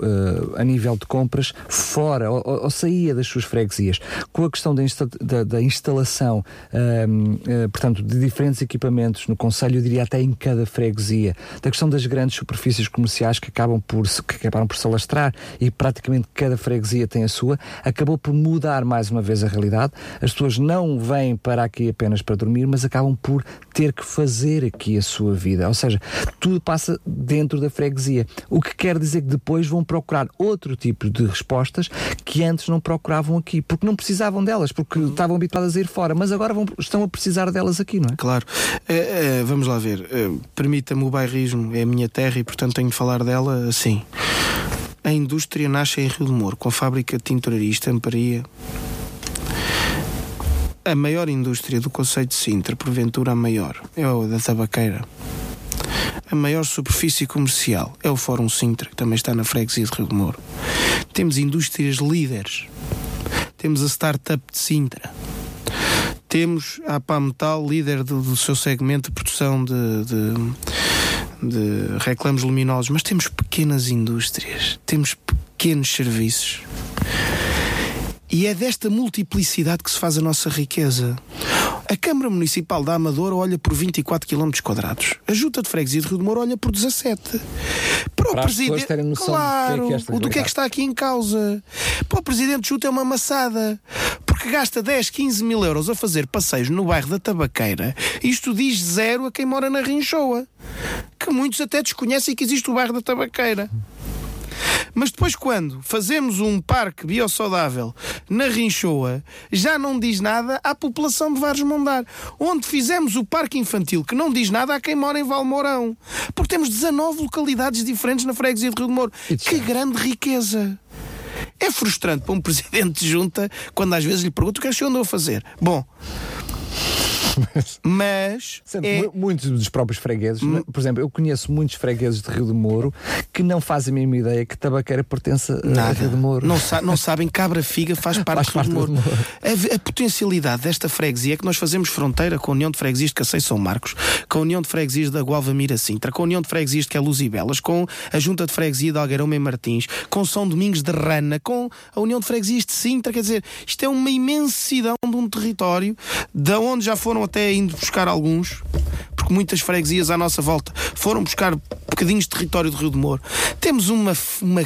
a 0.55 0.64
nível 0.64 0.97
de 1.03 1.07
compras, 1.07 1.53
fora, 1.67 2.29
ou, 2.29 2.43
ou 2.45 2.69
saía 2.69 3.15
das 3.15 3.27
suas 3.27 3.45
freguesias 3.45 3.99
com 4.31 4.45
a 4.45 4.51
questão 4.51 4.75
da, 4.75 4.83
insta 4.83 5.07
da, 5.21 5.43
da 5.43 5.61
instalação, 5.61 6.43
um, 6.73 7.33
uh, 7.33 7.39
eh, 7.47 7.67
portanto, 7.67 8.03
de 8.03 8.19
diferentes 8.19 8.61
equipamentos 8.61 9.27
no 9.27 9.35
Conselho, 9.35 9.77
eu 9.77 9.81
diria 9.81 10.03
até 10.03 10.21
em 10.21 10.31
cada 10.33 10.65
freguesia, 10.65 11.35
da 11.61 11.69
questão 11.69 11.89
das 11.89 12.05
grandes 12.05 12.35
superfícies 12.35 12.87
comerciais 12.87 13.39
que 13.39 13.49
acabam 13.49 13.81
por, 13.81 14.07
que 14.07 14.35
acabaram 14.35 14.67
por 14.67 14.75
se 14.75 14.85
alastrar 14.87 15.33
e 15.59 15.71
praticamente 15.71 16.27
cada 16.33 16.57
freguesia 16.57 16.73
freguesia 16.83 17.07
tem 17.07 17.23
a 17.23 17.27
sua, 17.27 17.57
acabou 17.83 18.17
por 18.17 18.33
mudar 18.33 18.83
mais 18.83 19.09
uma 19.09 19.21
vez 19.21 19.43
a 19.43 19.47
realidade. 19.47 19.93
As 20.21 20.31
pessoas 20.31 20.57
não 20.57 20.99
vêm 20.99 21.35
para 21.35 21.63
aqui 21.63 21.89
apenas 21.89 22.21
para 22.21 22.35
dormir, 22.35 22.65
mas 22.65 22.83
acabam 22.83 23.15
por 23.15 23.43
ter 23.73 23.93
que 23.93 24.03
fazer 24.05 24.65
aqui 24.65 24.97
a 24.97 25.01
sua 25.01 25.33
vida. 25.33 25.67
Ou 25.67 25.73
seja, 25.73 25.99
tudo 26.39 26.59
passa 26.59 26.99
dentro 27.05 27.59
da 27.59 27.69
freguesia. 27.69 28.25
O 28.49 28.61
que 28.61 28.75
quer 28.75 28.99
dizer 28.99 29.21
que 29.21 29.27
depois 29.27 29.67
vão 29.67 29.83
procurar 29.83 30.27
outro 30.37 30.75
tipo 30.75 30.92
de 30.93 31.25
respostas 31.25 31.89
que 32.23 32.43
antes 32.43 32.67
não 32.67 32.79
procuravam 32.79 33.37
aqui, 33.37 33.61
porque 33.61 33.85
não 33.85 33.95
precisavam 33.95 34.43
delas, 34.43 34.71
porque 34.71 34.99
estavam 34.99 35.35
habituadas 35.35 35.75
a 35.75 35.79
ir 35.79 35.87
fora, 35.87 36.15
mas 36.15 36.31
agora 36.31 36.53
vão, 36.53 36.65
estão 36.79 37.03
a 37.03 37.07
precisar 37.07 37.51
delas 37.51 37.79
aqui, 37.79 37.99
não 37.99 38.09
é? 38.11 38.15
Claro. 38.15 38.45
É, 38.87 39.39
é, 39.39 39.43
vamos 39.43 39.67
lá 39.67 39.77
ver. 39.77 40.07
É, 40.11 40.29
Permita-me 40.55 41.03
o 41.03 41.09
bairrismo, 41.09 41.75
é 41.75 41.81
a 41.81 41.85
minha 41.85 42.09
terra 42.09 42.39
e, 42.39 42.43
portanto, 42.43 42.73
tenho 42.73 42.89
de 42.89 42.95
falar 42.95 43.23
dela 43.23 43.67
assim. 43.67 44.01
A 45.03 45.11
indústria 45.11 45.67
nasce 45.67 45.99
em 45.99 46.07
Rio 46.07 46.27
de 46.27 46.31
Moro, 46.31 46.55
com 46.55 46.69
a 46.69 46.71
fábrica 46.71 47.17
de 47.17 47.23
tinturaria 47.23 47.67
e 47.67 47.71
estamparia. 47.71 48.43
A 50.85 50.95
maior 50.95 51.29
indústria 51.29 51.79
do 51.79 51.89
Conceito 51.89 52.29
de 52.29 52.35
Sintra, 52.35 52.75
porventura 52.75 53.31
a 53.31 53.35
maior, 53.35 53.81
é 53.95 54.03
a 54.03 54.27
da 54.27 54.39
tabaqueira. 54.39 55.03
A 56.29 56.36
maior 56.36 56.65
superfície 56.65 57.27
comercial 57.27 57.95
é 58.03 58.09
o 58.09 58.15
Fórum 58.15 58.49
Sintra, 58.49 58.89
que 58.89 58.95
também 58.95 59.15
está 59.15 59.36
na 59.36 59.43
freguesia 59.43 59.86
de 59.86 59.91
Rio 59.91 60.07
de 60.07 60.15
Moro. 60.15 60.39
Temos 61.13 61.38
indústrias 61.38 61.97
líderes. 61.97 62.65
Temos 63.57 63.84
a 63.84 63.88
startup 63.88 64.43
de 64.51 64.57
Sintra. 64.57 65.11
Temos 66.27 66.81
a 66.88 66.99
Pametal, 66.99 67.67
líder 67.67 68.03
do, 68.03 68.21
do 68.21 68.36
seu 68.36 68.55
segmento 68.55 69.09
de 69.09 69.13
produção 69.13 69.63
de, 69.63 69.73
de, 70.05 71.49
de 71.49 71.97
reclamos 71.99 72.41
luminosos, 72.41 72.89
mas 72.89 73.03
temos 73.03 73.27
pequenas 73.27 73.89
indústrias, 73.89 74.79
temos 74.86 75.13
pequenos 75.13 75.89
serviços. 75.93 76.61
E 78.31 78.47
é 78.47 78.55
desta 78.55 78.89
multiplicidade 78.89 79.84
que 79.84 79.91
se 79.91 79.99
faz 79.99 80.17
a 80.17 80.21
nossa 80.21 80.49
riqueza. 80.49 81.15
A 81.89 81.97
Câmara 81.97 82.29
Municipal 82.29 82.84
da 82.84 82.95
Amadora 82.95 83.36
olha 83.36 83.57
por 83.57 83.73
24 83.73 84.27
km. 84.27 84.51
A 85.27 85.34
Junta 85.34 85.61
de 85.61 85.69
Freguesia 85.69 86.01
de 86.01 86.07
Rio 86.07 86.17
de 86.17 86.23
Moro 86.23 86.41
olha 86.41 86.57
por 86.57 86.71
17. 86.71 87.41
Para 88.15 88.29
o 88.29 88.34
Para 88.34 88.45
pessoas 88.45 88.84
Presidente, 88.84 89.03
noção 89.03 89.25
claro, 89.25 89.81
do 89.84 89.88
que 89.88 89.93
é 89.93 89.99
que 89.99 90.11
é 90.11 90.15
o 90.15 90.19
do 90.19 90.29
que 90.29 90.39
é 90.39 90.41
que 90.43 90.47
está 90.47 90.65
aqui 90.65 90.84
em 90.84 90.93
causa. 90.93 91.63
Para 92.07 92.19
o 92.19 92.23
Presidente 92.23 92.61
de 92.61 92.69
Junta 92.69 92.88
é 92.88 92.89
uma 92.89 93.03
maçada. 93.03 93.79
Porque 94.25 94.49
gasta 94.49 94.81
10, 94.81 95.09
15 95.09 95.43
mil 95.43 95.63
euros 95.63 95.89
a 95.89 95.95
fazer 95.95 96.27
passeios 96.27 96.69
no 96.69 96.86
bairro 96.86 97.09
da 97.09 97.19
Tabaqueira. 97.19 97.95
Isto 98.23 98.53
diz 98.53 98.79
zero 98.79 99.25
a 99.25 99.31
quem 99.31 99.45
mora 99.45 99.69
na 99.69 99.81
Rinchoa. 99.81 100.47
Que 101.19 101.31
muitos 101.31 101.61
até 101.61 101.81
desconhecem 101.81 102.36
que 102.36 102.43
existe 102.43 102.69
o 102.69 102.73
bairro 102.73 102.93
da 102.93 103.01
Tabaqueira. 103.01 103.69
Mas 104.93 105.11
depois, 105.11 105.35
quando 105.35 105.81
fazemos 105.81 106.39
um 106.39 106.61
parque 106.61 107.05
biosaudável 107.05 107.93
na 108.29 108.47
Rinchoa, 108.47 109.23
já 109.51 109.77
não 109.77 109.99
diz 109.99 110.19
nada 110.19 110.59
à 110.63 110.75
população 110.75 111.33
de 111.33 111.39
Vares 111.39 111.61
Mondar. 111.61 112.05
Onde 112.39 112.67
fizemos 112.67 113.15
o 113.15 113.25
parque 113.25 113.57
infantil, 113.57 114.03
que 114.03 114.15
não 114.15 114.31
diz 114.31 114.49
nada 114.49 114.75
a 114.75 114.81
quem 114.81 114.95
mora 114.95 115.19
em 115.19 115.23
Valmourão. 115.23 115.97
Porque 116.35 116.49
temos 116.49 116.69
19 116.69 117.23
localidades 117.23 117.83
diferentes 117.83 118.25
na 118.25 118.33
freguesia 118.33 118.69
de 118.69 118.75
Rio 118.75 118.87
de 118.87 118.93
Moro. 118.93 119.11
De 119.27 119.37
Que 119.37 119.59
grande 119.59 119.97
riqueza! 119.97 120.79
É 121.59 121.71
frustrante 121.71 122.25
para 122.25 122.33
um 122.33 122.39
presidente 122.41 122.99
de 122.99 123.09
junta 123.09 123.49
quando 123.73 123.93
às 123.93 124.03
vezes 124.03 124.21
lhe 124.21 124.31
pergunto 124.31 124.59
o 124.59 124.61
que 124.61 124.67
é 124.67 124.71
que 124.71 124.83
andou 124.83 125.01
a 125.01 125.05
fazer. 125.05 125.43
Bom, 125.61 125.83
mas 127.84 128.61
é, 128.81 129.01
mu- 129.03 129.11
muitos 129.13 129.49
dos 129.49 129.69
próprios 129.69 129.99
fregueses, 130.01 130.41
né? 130.41 130.61
por 130.71 130.79
exemplo, 130.79 131.01
eu 131.01 131.09
conheço 131.09 131.51
muitos 131.51 131.75
fregueses 131.75 132.21
de 132.21 132.29
Rio 132.29 132.45
de 132.45 132.53
Moro 132.53 132.93
que 133.31 133.43
não 133.43 133.59
fazem 133.61 133.91
a 133.91 133.95
mesma 133.95 134.17
ideia 134.17 134.45
que 134.45 134.57
Tabaqueira 134.57 135.03
pertence 135.03 135.51
a- 135.51 135.55
a 135.55 135.67
Nada. 135.67 135.99
Rio 135.99 136.09
de 136.09 136.15
Moro. 136.15 136.45
Não, 136.47 136.59
sa- 136.59 136.81
não 136.81 136.97
sabem 136.97 137.27
que 137.27 137.34
Cabra 137.34 137.63
Figa 137.63 137.95
faz 137.95 138.17
parte, 138.23 138.51
Faz 138.51 138.67
do 138.67 138.75
parte 138.75 138.88
Rio 138.91 139.01
de 139.01 139.09
Moro. 139.09 139.19
A, 139.71 139.75
a 139.75 139.79
potencialidade 139.79 140.63
desta 140.63 140.88
freguesia 140.89 141.34
é 141.34 141.38
que 141.38 141.45
nós 141.45 141.57
fazemos 141.57 141.89
fronteira 141.89 142.38
com 142.39 142.51
a 142.51 142.53
União 142.55 142.71
de 142.71 142.77
Freguesias 142.77 143.09
de 143.09 143.15
Cacém 143.15 143.39
São 143.39 143.57
Marcos, 143.57 143.95
com 144.29 144.39
a 144.39 144.41
União 144.41 144.61
de 144.61 144.67
Freguesias 144.67 145.09
da 145.11 145.21
Gualva 145.21 145.53
Mira 145.53 145.77
Sintra, 145.77 146.11
com 146.11 146.21
a 146.23 146.25
União 146.25 146.41
de 146.41 146.47
Freguesias 146.47 146.86
de 146.86 146.89
Queluz 146.91 147.19
e 147.21 147.29
Belas, 147.29 147.59
com 147.59 147.86
a 148.11 148.19
Junta 148.19 148.45
de 148.45 148.53
Freguesia 148.53 148.91
de 148.91 148.97
Algueirão 148.97 149.31
e 149.34 149.39
Martins, 149.39 149.88
com 150.09 150.23
São 150.25 150.47
Domingos 150.47 150.81
de 150.81 150.91
Rana, 150.91 151.39
com 151.39 151.69
a 151.95 151.99
União 151.99 152.19
de 152.19 152.25
Freguesias 152.25 152.65
de 152.65 152.73
Sintra. 152.73 153.11
Quer 153.13 153.21
dizer, 153.21 153.43
isto 153.65 153.84
é 153.84 153.88
uma 153.89 154.09
imensidão 154.09 154.95
de 155.09 155.15
um 155.15 155.29
território, 155.29 155.95
da 156.34 156.59
onde 156.59 156.86
já 156.86 156.95
foram 156.95 157.22
até 157.26 157.53
indo 157.53 157.76
buscar 157.76 158.07
alguns, 158.07 158.63
porque 159.15 159.34
muitas 159.34 159.59
freguesias 159.59 160.09
à 160.09 160.17
nossa 160.17 160.41
volta 160.41 160.74
foram 160.95 161.24
buscar 161.24 161.55
bocadinhos 161.89 162.26
de 162.26 162.30
território 162.30 162.71
do 162.71 162.78
Rio 162.78 162.89
de 162.89 162.97
Moro. 162.97 163.21
Temos 163.59 163.89
uma, 163.89 164.13
uma 164.41 164.63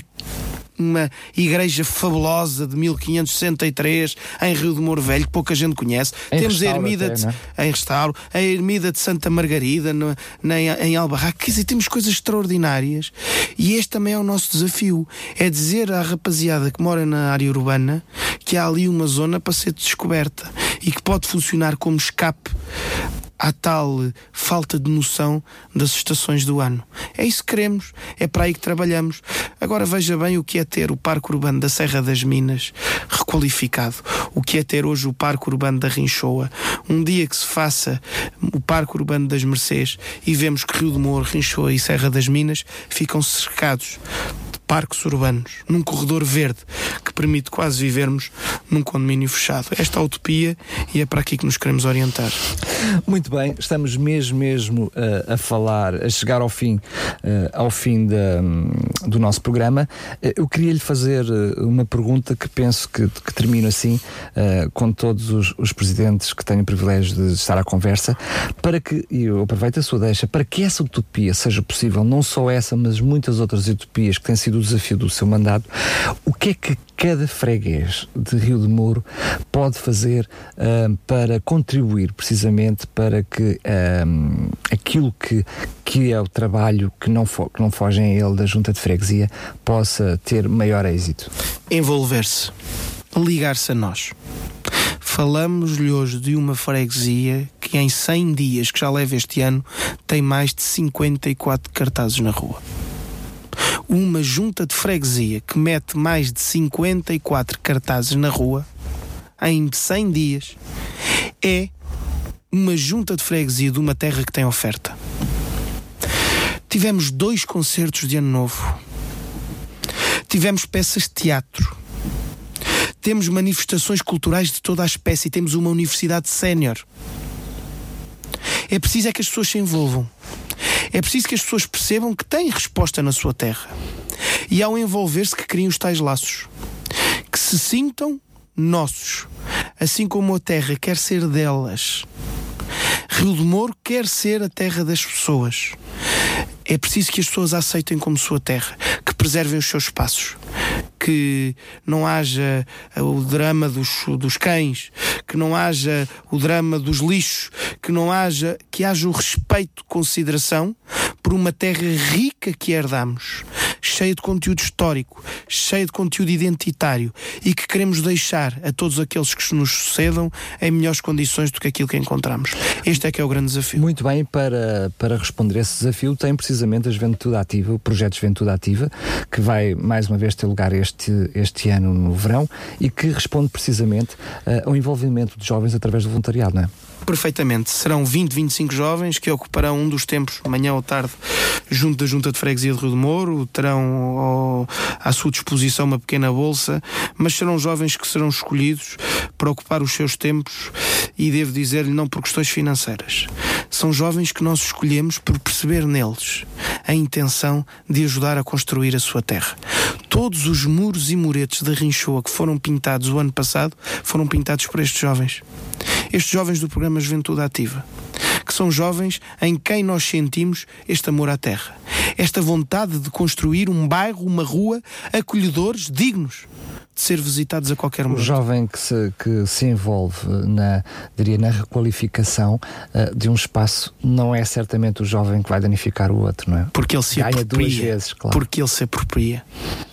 uma 0.78 1.10
igreja 1.36 1.84
fabulosa 1.84 2.68
de 2.68 2.76
1563 2.76 4.16
em 4.42 4.54
Rio 4.54 4.74
de 4.74 4.82
Moro 4.82 5.02
Velho, 5.02 5.26
que 5.26 5.32
pouca 5.32 5.56
gente 5.56 5.76
conhece. 5.76 6.14
Em 6.32 6.40
Temos 6.40 6.62
a 6.62 6.66
ermida 6.66 7.10
de, 7.10 7.26
não 7.26 7.34
em 7.58 7.72
restauro, 7.72 8.14
a 8.34 8.42
ermida 8.42 8.92
de 8.92 9.00
Santa 9.00 9.30
Margarida 9.30 9.94
no, 9.94 10.16
na, 10.42 10.60
em 10.60 10.96
Albarraque. 10.96 11.46
Quer 11.46 11.52
dizer, 11.52 11.64
temos 11.64 11.88
coisas 11.88 12.12
extraordinárias 12.12 13.12
e 13.58 13.74
este 13.74 13.90
também 13.90 14.14
é 14.14 14.18
o 14.18 14.24
nosso 14.24 14.52
desafio. 14.52 15.08
É 15.38 15.50
dizer 15.50 15.92
à 15.92 16.02
rapaziada 16.02 16.72
que 16.72 16.82
mora 16.82 17.06
na 17.06 17.32
área 17.32 17.50
urbana 17.50 18.04
que 18.40 18.56
há 18.56 18.66
ali 18.66 18.88
uma 18.88 19.08
zona 19.08 19.40
para 19.40 19.54
ser 19.54 19.74
descoberta 19.74 20.50
e 20.82 20.92
que 20.92 21.02
pode 21.02 21.28
funcionar 21.28 21.76
como 21.76 21.98
escape 21.98 22.52
à 23.38 23.52
tal 23.52 24.00
falta 24.32 24.80
de 24.80 24.90
noção 24.90 25.42
das 25.76 25.92
estações 25.92 26.46
do 26.46 26.60
ano. 26.60 26.84
É 27.18 27.26
isso 27.26 27.44
que 27.44 27.52
queremos, 27.56 27.94
é 28.20 28.28
para 28.28 28.46
aí 28.46 28.54
que 28.54 28.60
trabalhamos. 28.60 29.22
Agora 29.60 29.86
veja 29.86 30.18
bem 30.18 30.38
o 30.38 30.44
que 30.44 30.60
é 30.60 30.66
ter 30.66 30.92
o 30.92 30.98
Parque 30.98 31.32
Urbano 31.32 31.60
da 31.60 31.70
Serra 31.70 32.02
das 32.02 32.24
Minas 32.24 32.74
requalificado, 33.10 33.96
o 34.34 34.42
que 34.42 34.58
é 34.58 34.64
ter 34.64 34.86
hoje 34.86 35.08
o 35.08 35.14
Parque 35.14 35.50
Urbano 35.50 35.80
da 35.80 35.88
Rinchoa. 35.88 36.50
Um 36.90 37.04
dia 37.04 37.28
que 37.28 37.36
se 37.36 37.46
faça 37.46 38.02
o 38.42 38.60
Parque 38.60 38.96
Urbano 38.96 39.28
das 39.28 39.44
Mercês 39.44 39.98
e 40.26 40.34
vemos 40.34 40.64
que 40.64 40.78
Rio 40.78 40.92
de 40.92 41.00
Moro, 41.00 41.26
Rinchoa 41.26 41.74
e 41.74 41.80
Serra 41.80 42.10
das 42.10 42.28
Minas 42.28 42.64
ficam 42.90 43.22
cercados 43.22 44.00
parques 44.68 45.04
urbanos, 45.06 45.52
num 45.68 45.82
corredor 45.82 46.24
verde 46.24 46.60
que 47.04 47.14
permite 47.14 47.50
quase 47.50 47.82
vivermos 47.82 48.30
num 48.70 48.84
condomínio 48.84 49.30
fechado. 49.30 49.68
Esta 49.78 50.00
é 50.00 50.04
utopia 50.04 50.58
e 50.94 51.02
é 51.02 51.06
para 51.06 51.22
aqui 51.22 51.38
que 51.38 51.46
nos 51.46 51.58
queremos 51.58 51.86
orientar. 51.86 52.30
Muito 53.08 53.32
bem, 53.32 53.56
estamos 53.58 53.96
mesmo, 53.96 54.38
mesmo 54.38 54.86
uh, 54.88 55.34
a 55.34 55.38
falar, 55.38 55.96
a 56.04 56.10
chegar 56.10 56.42
ao 56.42 56.50
fim, 56.50 56.76
uh, 56.76 56.82
ao 57.54 57.72
fim 57.72 58.06
da, 58.06 58.42
hum, 58.42 58.70
do 59.08 59.20
nosso 59.20 59.42
programa. 59.42 59.88
Uh, 60.22 60.34
eu 60.36 60.48
queria 60.48 60.74
lhe 60.74 60.80
fazer 60.80 61.26
uma 61.58 61.86
pergunta 61.86 62.36
que 62.36 62.50
penso 62.50 62.90
que, 62.90 63.08
que 63.08 63.34
termino 63.34 63.68
assim, 63.68 64.00
com 64.74 64.92
todos 64.92 65.30
os, 65.30 65.54
os 65.58 65.72
presidentes 65.72 66.34
que 66.34 66.44
tenho 66.44 66.62
o 66.62 66.66
privilégio 66.66 67.16
de 67.16 67.34
estar 67.34 67.58
à 67.58 67.64
conversa, 67.64 68.18
para 68.62 68.80
que, 68.80 69.06
e 69.10 69.24
eu 69.24 69.42
aproveito 69.42 69.80
a 69.80 69.84
sua 69.84 70.00
deixa, 70.00 70.28
para 70.28 70.44
que 70.44 70.64
essa 70.64 70.84
utopia 70.84 71.34
seja 71.34 71.62
possível, 71.62 72.04
não 72.04 72.22
só 72.22 72.50
essa, 72.50 72.76
mas 72.76 73.00
muitas 73.00 73.40
outras 73.40 73.68
utopias 73.68 74.18
que 74.18 74.26
têm 74.26 74.36
sido 74.36 74.57
o 74.58 74.62
desafio 74.62 74.98
do 74.98 75.10
seu 75.10 75.28
mandato, 75.28 75.70
o 76.26 76.34
que 76.34 76.50
é 76.50 76.54
que 76.54 76.78
cada 76.96 77.28
freguês 77.28 78.08
de 78.16 78.36
Rio 78.38 78.60
de 78.60 78.68
Moro 78.68 79.06
pode 79.52 79.78
fazer 79.78 80.28
uh, 80.58 80.98
para 81.06 81.40
contribuir 81.40 82.12
precisamente 82.12 82.88
para 82.88 83.24
que 83.24 83.60
um, 84.06 84.50
aquilo 84.72 85.14
que, 85.20 85.46
que 85.86 86.12
é 86.12 86.20
o 86.20 86.28
trabalho 86.28 86.92
que 87.00 87.10
não, 87.10 87.26
fo 87.26 87.50
que 87.50 87.62
não 87.62 87.70
fogem 87.70 88.06
a 88.06 88.26
ele 88.26 88.36
da 88.36 88.46
junta 88.46 88.74
de 88.74 88.80
freguesia 88.80 89.30
possa 89.64 90.20
ter 90.26 90.50
maior 90.50 90.86
êxito? 90.86 91.30
Envolver-se, 91.70 92.52
ligar-se 93.16 93.72
a 93.72 93.76
nós. 93.76 94.12
Falamos-lhe 95.00 95.92
hoje 95.92 96.20
de 96.20 96.36
uma 96.36 96.56
freguesia 96.56 97.50
que 97.60 97.78
em 97.78 97.90
100 97.90 98.34
dias, 98.34 98.72
que 98.72 98.80
já 98.80 98.90
leva 98.90 99.16
este 99.16 99.42
ano, 99.42 99.64
tem 100.06 100.22
mais 100.22 100.54
de 100.54 100.62
54 100.62 101.72
cartazes 101.74 102.20
na 102.20 102.32
rua. 102.32 102.62
Uma 103.88 104.22
junta 104.22 104.66
de 104.66 104.76
freguesia 104.76 105.42
que 105.42 105.58
mete 105.58 105.98
mais 105.98 106.32
de 106.32 106.42
54 106.42 107.60
cartazes 107.60 108.16
na 108.16 108.30
rua 108.30 108.66
em 109.42 109.70
100 109.72 110.12
dias 110.12 110.56
é 111.42 111.70
uma 112.52 112.76
junta 112.76 113.16
de 113.16 113.24
freguesia 113.24 113.72
de 113.72 113.80
uma 113.80 113.94
terra 113.94 114.24
que 114.24 114.32
tem 114.32 114.46
oferta. 114.46 114.98
Tivemos 116.70 117.12
dois 117.12 117.46
concertos 117.46 118.08
de 118.08 118.18
Ano 118.18 118.30
Novo. 118.30 118.80
Tivemos 120.28 120.66
peças 120.66 121.04
de 121.04 121.10
teatro. 121.10 121.78
Temos 123.00 123.30
manifestações 123.30 124.02
culturais 124.02 124.52
de 124.52 124.62
toda 124.62 124.84
a 124.84 124.86
espécie. 124.86 125.30
Temos 125.30 125.54
uma 125.54 125.70
universidade 125.70 126.28
sénior. 126.30 126.78
É 128.70 128.78
preciso 128.80 129.08
é 129.08 129.14
que 129.14 129.22
as 129.22 129.28
pessoas 129.30 129.48
se 129.48 129.58
envolvam. 129.58 130.10
É 130.92 131.02
preciso 131.02 131.28
que 131.28 131.36
as 131.36 131.42
pessoas 131.42 131.66
percebam 131.66 132.16
que 132.16 132.26
têm 132.26 132.50
resposta 132.50 133.02
na 133.04 133.12
sua 133.12 133.34
terra. 133.34 133.70
E 134.50 134.64
ao 134.64 134.78
envolver-se 134.78 135.36
que 135.36 135.46
criem 135.46 135.68
os 135.68 135.78
tais 135.78 136.00
laços. 136.00 136.48
Que 137.32 137.40
se 137.40 137.58
sintam 137.60 138.20
nossos. 138.56 139.28
Assim 139.80 140.08
como 140.08 140.36
a 140.36 140.40
terra 140.40 140.76
quer 140.76 140.98
ser 140.98 141.28
delas. 141.28 142.04
Rio 143.10 143.36
de 143.36 143.42
Moro 143.42 143.76
quer 143.84 144.08
ser 144.08 144.44
a 144.44 144.50
terra 144.50 144.84
das 144.84 145.06
pessoas. 145.06 145.74
É 146.66 146.78
preciso 146.78 147.12
que 147.12 147.22
as 147.22 147.28
pessoas 147.28 147.54
a 147.54 147.60
aceitem 147.60 147.98
como 147.98 148.18
sua 148.18 148.40
terra, 148.40 148.78
que 149.06 149.16
preservem 149.16 149.58
os 149.58 149.66
seus 149.66 149.86
espaços, 149.86 150.36
que 151.08 151.56
não 151.86 152.06
haja 152.06 152.68
o 152.98 153.22
drama 153.22 153.70
dos, 153.70 154.04
dos 154.20 154.36
cães, 154.36 154.92
que 155.26 155.38
não 155.38 155.56
haja 155.56 156.06
o 156.30 156.38
drama 156.38 156.78
dos 156.78 156.98
lixos, 156.98 157.50
que 157.82 157.94
não 157.94 158.12
haja, 158.12 158.58
que 158.70 158.84
haja 158.84 159.08
o 159.08 159.12
respeito, 159.12 159.86
consideração 159.86 160.76
por 161.28 161.34
uma 161.34 161.52
terra 161.52 161.82
rica 162.14 162.54
que 162.54 162.72
herdamos, 162.72 163.44
cheia 163.82 164.16
de 164.16 164.22
conteúdo 164.22 164.60
histórico, 164.62 165.22
cheia 165.46 165.86
de 165.86 165.92
conteúdo 165.92 166.30
identitário 166.30 167.14
e 167.44 167.54
que 167.54 167.68
queremos 167.68 168.02
deixar 168.02 168.58
a 168.64 168.72
todos 168.72 168.98
aqueles 168.98 169.36
que 169.36 169.54
nos 169.54 169.70
sucedam 169.70 170.32
em 170.62 170.72
melhores 170.72 171.02
condições 171.02 171.52
do 171.52 171.60
que 171.60 171.68
aquilo 171.68 171.90
que 171.90 171.98
encontramos. 171.98 172.52
Este 172.86 173.08
é 173.08 173.12
que 173.12 173.20
é 173.20 173.26
o 173.26 173.28
grande 173.28 173.48
desafio. 173.48 173.78
Muito 173.78 174.06
bem, 174.06 174.24
para, 174.24 174.90
para 174.98 175.18
responder 175.18 175.58
a 175.58 175.62
esse 175.64 175.80
desafio 175.80 176.16
tem 176.16 176.34
precisamente 176.34 176.88
a 176.88 176.92
Juventude 176.92 177.36
Ativa, 177.36 177.74
o 177.74 177.80
projeto 177.80 178.16
Juventude 178.16 178.50
Ativa, 178.50 178.90
que 179.30 179.42
vai 179.42 179.76
mais 179.76 180.08
uma 180.08 180.18
vez 180.18 180.34
ter 180.34 180.46
lugar 180.46 180.72
este, 180.72 181.12
este 181.36 181.68
ano 181.68 181.94
no 181.94 182.14
verão 182.14 182.50
e 182.80 182.90
que 182.90 183.08
responde 183.08 183.50
precisamente 183.50 184.14
uh, 184.14 184.70
ao 184.70 184.78
envolvimento 184.78 185.38
de 185.38 185.46
jovens 185.46 185.76
através 185.76 186.06
do 186.06 186.10
voluntariado, 186.10 186.56
não 186.56 186.62
é? 186.64 186.70
Perfeitamente. 187.08 187.70
Serão 187.72 188.04
20, 188.04 188.34
25 188.34 188.74
jovens 188.74 189.18
que 189.18 189.32
ocuparão 189.32 189.80
um 189.80 189.88
dos 189.88 190.06
tempos, 190.06 190.42
manhã 190.46 190.74
ou 190.74 190.82
tarde, 190.82 191.14
junto 191.72 191.96
da 191.96 192.06
Junta 192.06 192.34
de 192.34 192.38
Freguesia 192.38 192.74
de 192.74 192.80
Rio 192.82 192.90
de 192.90 192.98
Moro. 192.98 193.46
Terão 193.46 194.68
à 195.00 195.14
sua 195.14 195.32
disposição 195.32 195.86
uma 195.86 195.98
pequena 195.98 196.30
bolsa, 196.30 196.84
mas 197.18 197.34
serão 197.34 197.58
jovens 197.58 197.96
que 197.96 198.06
serão 198.06 198.28
escolhidos 198.28 198.98
para 199.38 199.50
ocupar 199.50 199.82
os 199.82 199.94
seus 199.94 200.18
tempos 200.18 200.70
e 201.18 201.32
devo 201.32 201.54
dizer-lhe 201.54 201.92
não 201.92 202.10
por 202.10 202.22
questões 202.22 202.50
financeiras. 202.50 203.26
São 203.70 203.94
jovens 203.94 204.34
que 204.34 204.44
nós 204.44 204.60
escolhemos 204.60 205.18
por 205.18 205.40
perceber 205.40 205.86
neles 205.86 206.44
a 206.86 206.94
intenção 206.94 207.66
de 207.90 208.04
ajudar 208.04 208.38
a 208.38 208.44
construir 208.44 208.94
a 208.98 209.00
sua 209.00 209.22
terra. 209.22 209.56
Todos 210.10 210.46
os 210.46 210.66
muros 210.66 211.10
e 211.10 211.16
muretes 211.16 211.62
de 211.62 211.74
Rinchoa 211.74 212.22
que 212.22 212.30
foram 212.30 212.58
pintados 212.58 213.08
o 213.08 213.18
ano 213.18 213.32
passado 213.32 213.78
foram 214.04 214.28
pintados 214.28 214.68
por 214.68 214.82
estes 214.82 215.00
jovens. 215.00 215.42
Estes 216.12 216.32
jovens 216.32 216.60
do 216.60 216.70
programa 216.70 216.97
Juventude 217.00 217.42
Ativa 217.42 217.86
que 218.48 218.54
são 218.54 218.72
jovens 218.72 219.20
em 219.42 219.58
quem 219.58 219.84
nós 219.84 220.06
sentimos 220.06 220.66
este 220.88 221.10
amor 221.10 221.28
à 221.28 221.38
terra, 221.38 221.76
esta 222.18 222.42
vontade 222.42 222.98
de 222.98 223.10
construir 223.10 223.70
um 223.70 223.86
bairro, 223.86 224.26
uma 224.26 224.44
rua, 224.44 224.82
acolhedores, 225.12 225.92
dignos 225.92 226.46
de 226.96 227.02
ser 227.04 227.22
visitados 227.22 227.70
a 227.72 227.76
qualquer 227.76 228.06
momento. 228.06 228.22
O 228.22 228.26
jovem 228.26 228.66
que 228.66 228.80
se, 228.80 229.14
que 229.20 229.46
se 229.46 229.68
envolve 229.68 230.28
na, 230.48 230.84
diria, 231.16 231.38
na 231.38 231.52
requalificação 231.52 232.56
uh, 232.56 233.16
de 233.16 233.30
um 233.30 233.36
espaço 233.36 233.94
não 234.04 234.34
é 234.34 234.44
certamente 234.44 235.04
o 235.04 235.06
jovem 235.06 235.44
que 235.44 235.50
vai 235.50 235.60
danificar 235.60 236.12
o 236.12 236.22
outro, 236.22 236.50
não 236.50 236.58
é? 236.58 236.66
Porque 236.74 236.96
ele 236.96 237.04
se 237.04 237.18
Ganha 237.18 237.30
apropria. 237.30 237.68
duas 237.68 237.76
vezes, 237.76 238.14
claro. 238.14 238.36
Porque 238.36 238.60
ele 238.60 238.68
se 238.68 238.84
apropria. 238.84 239.44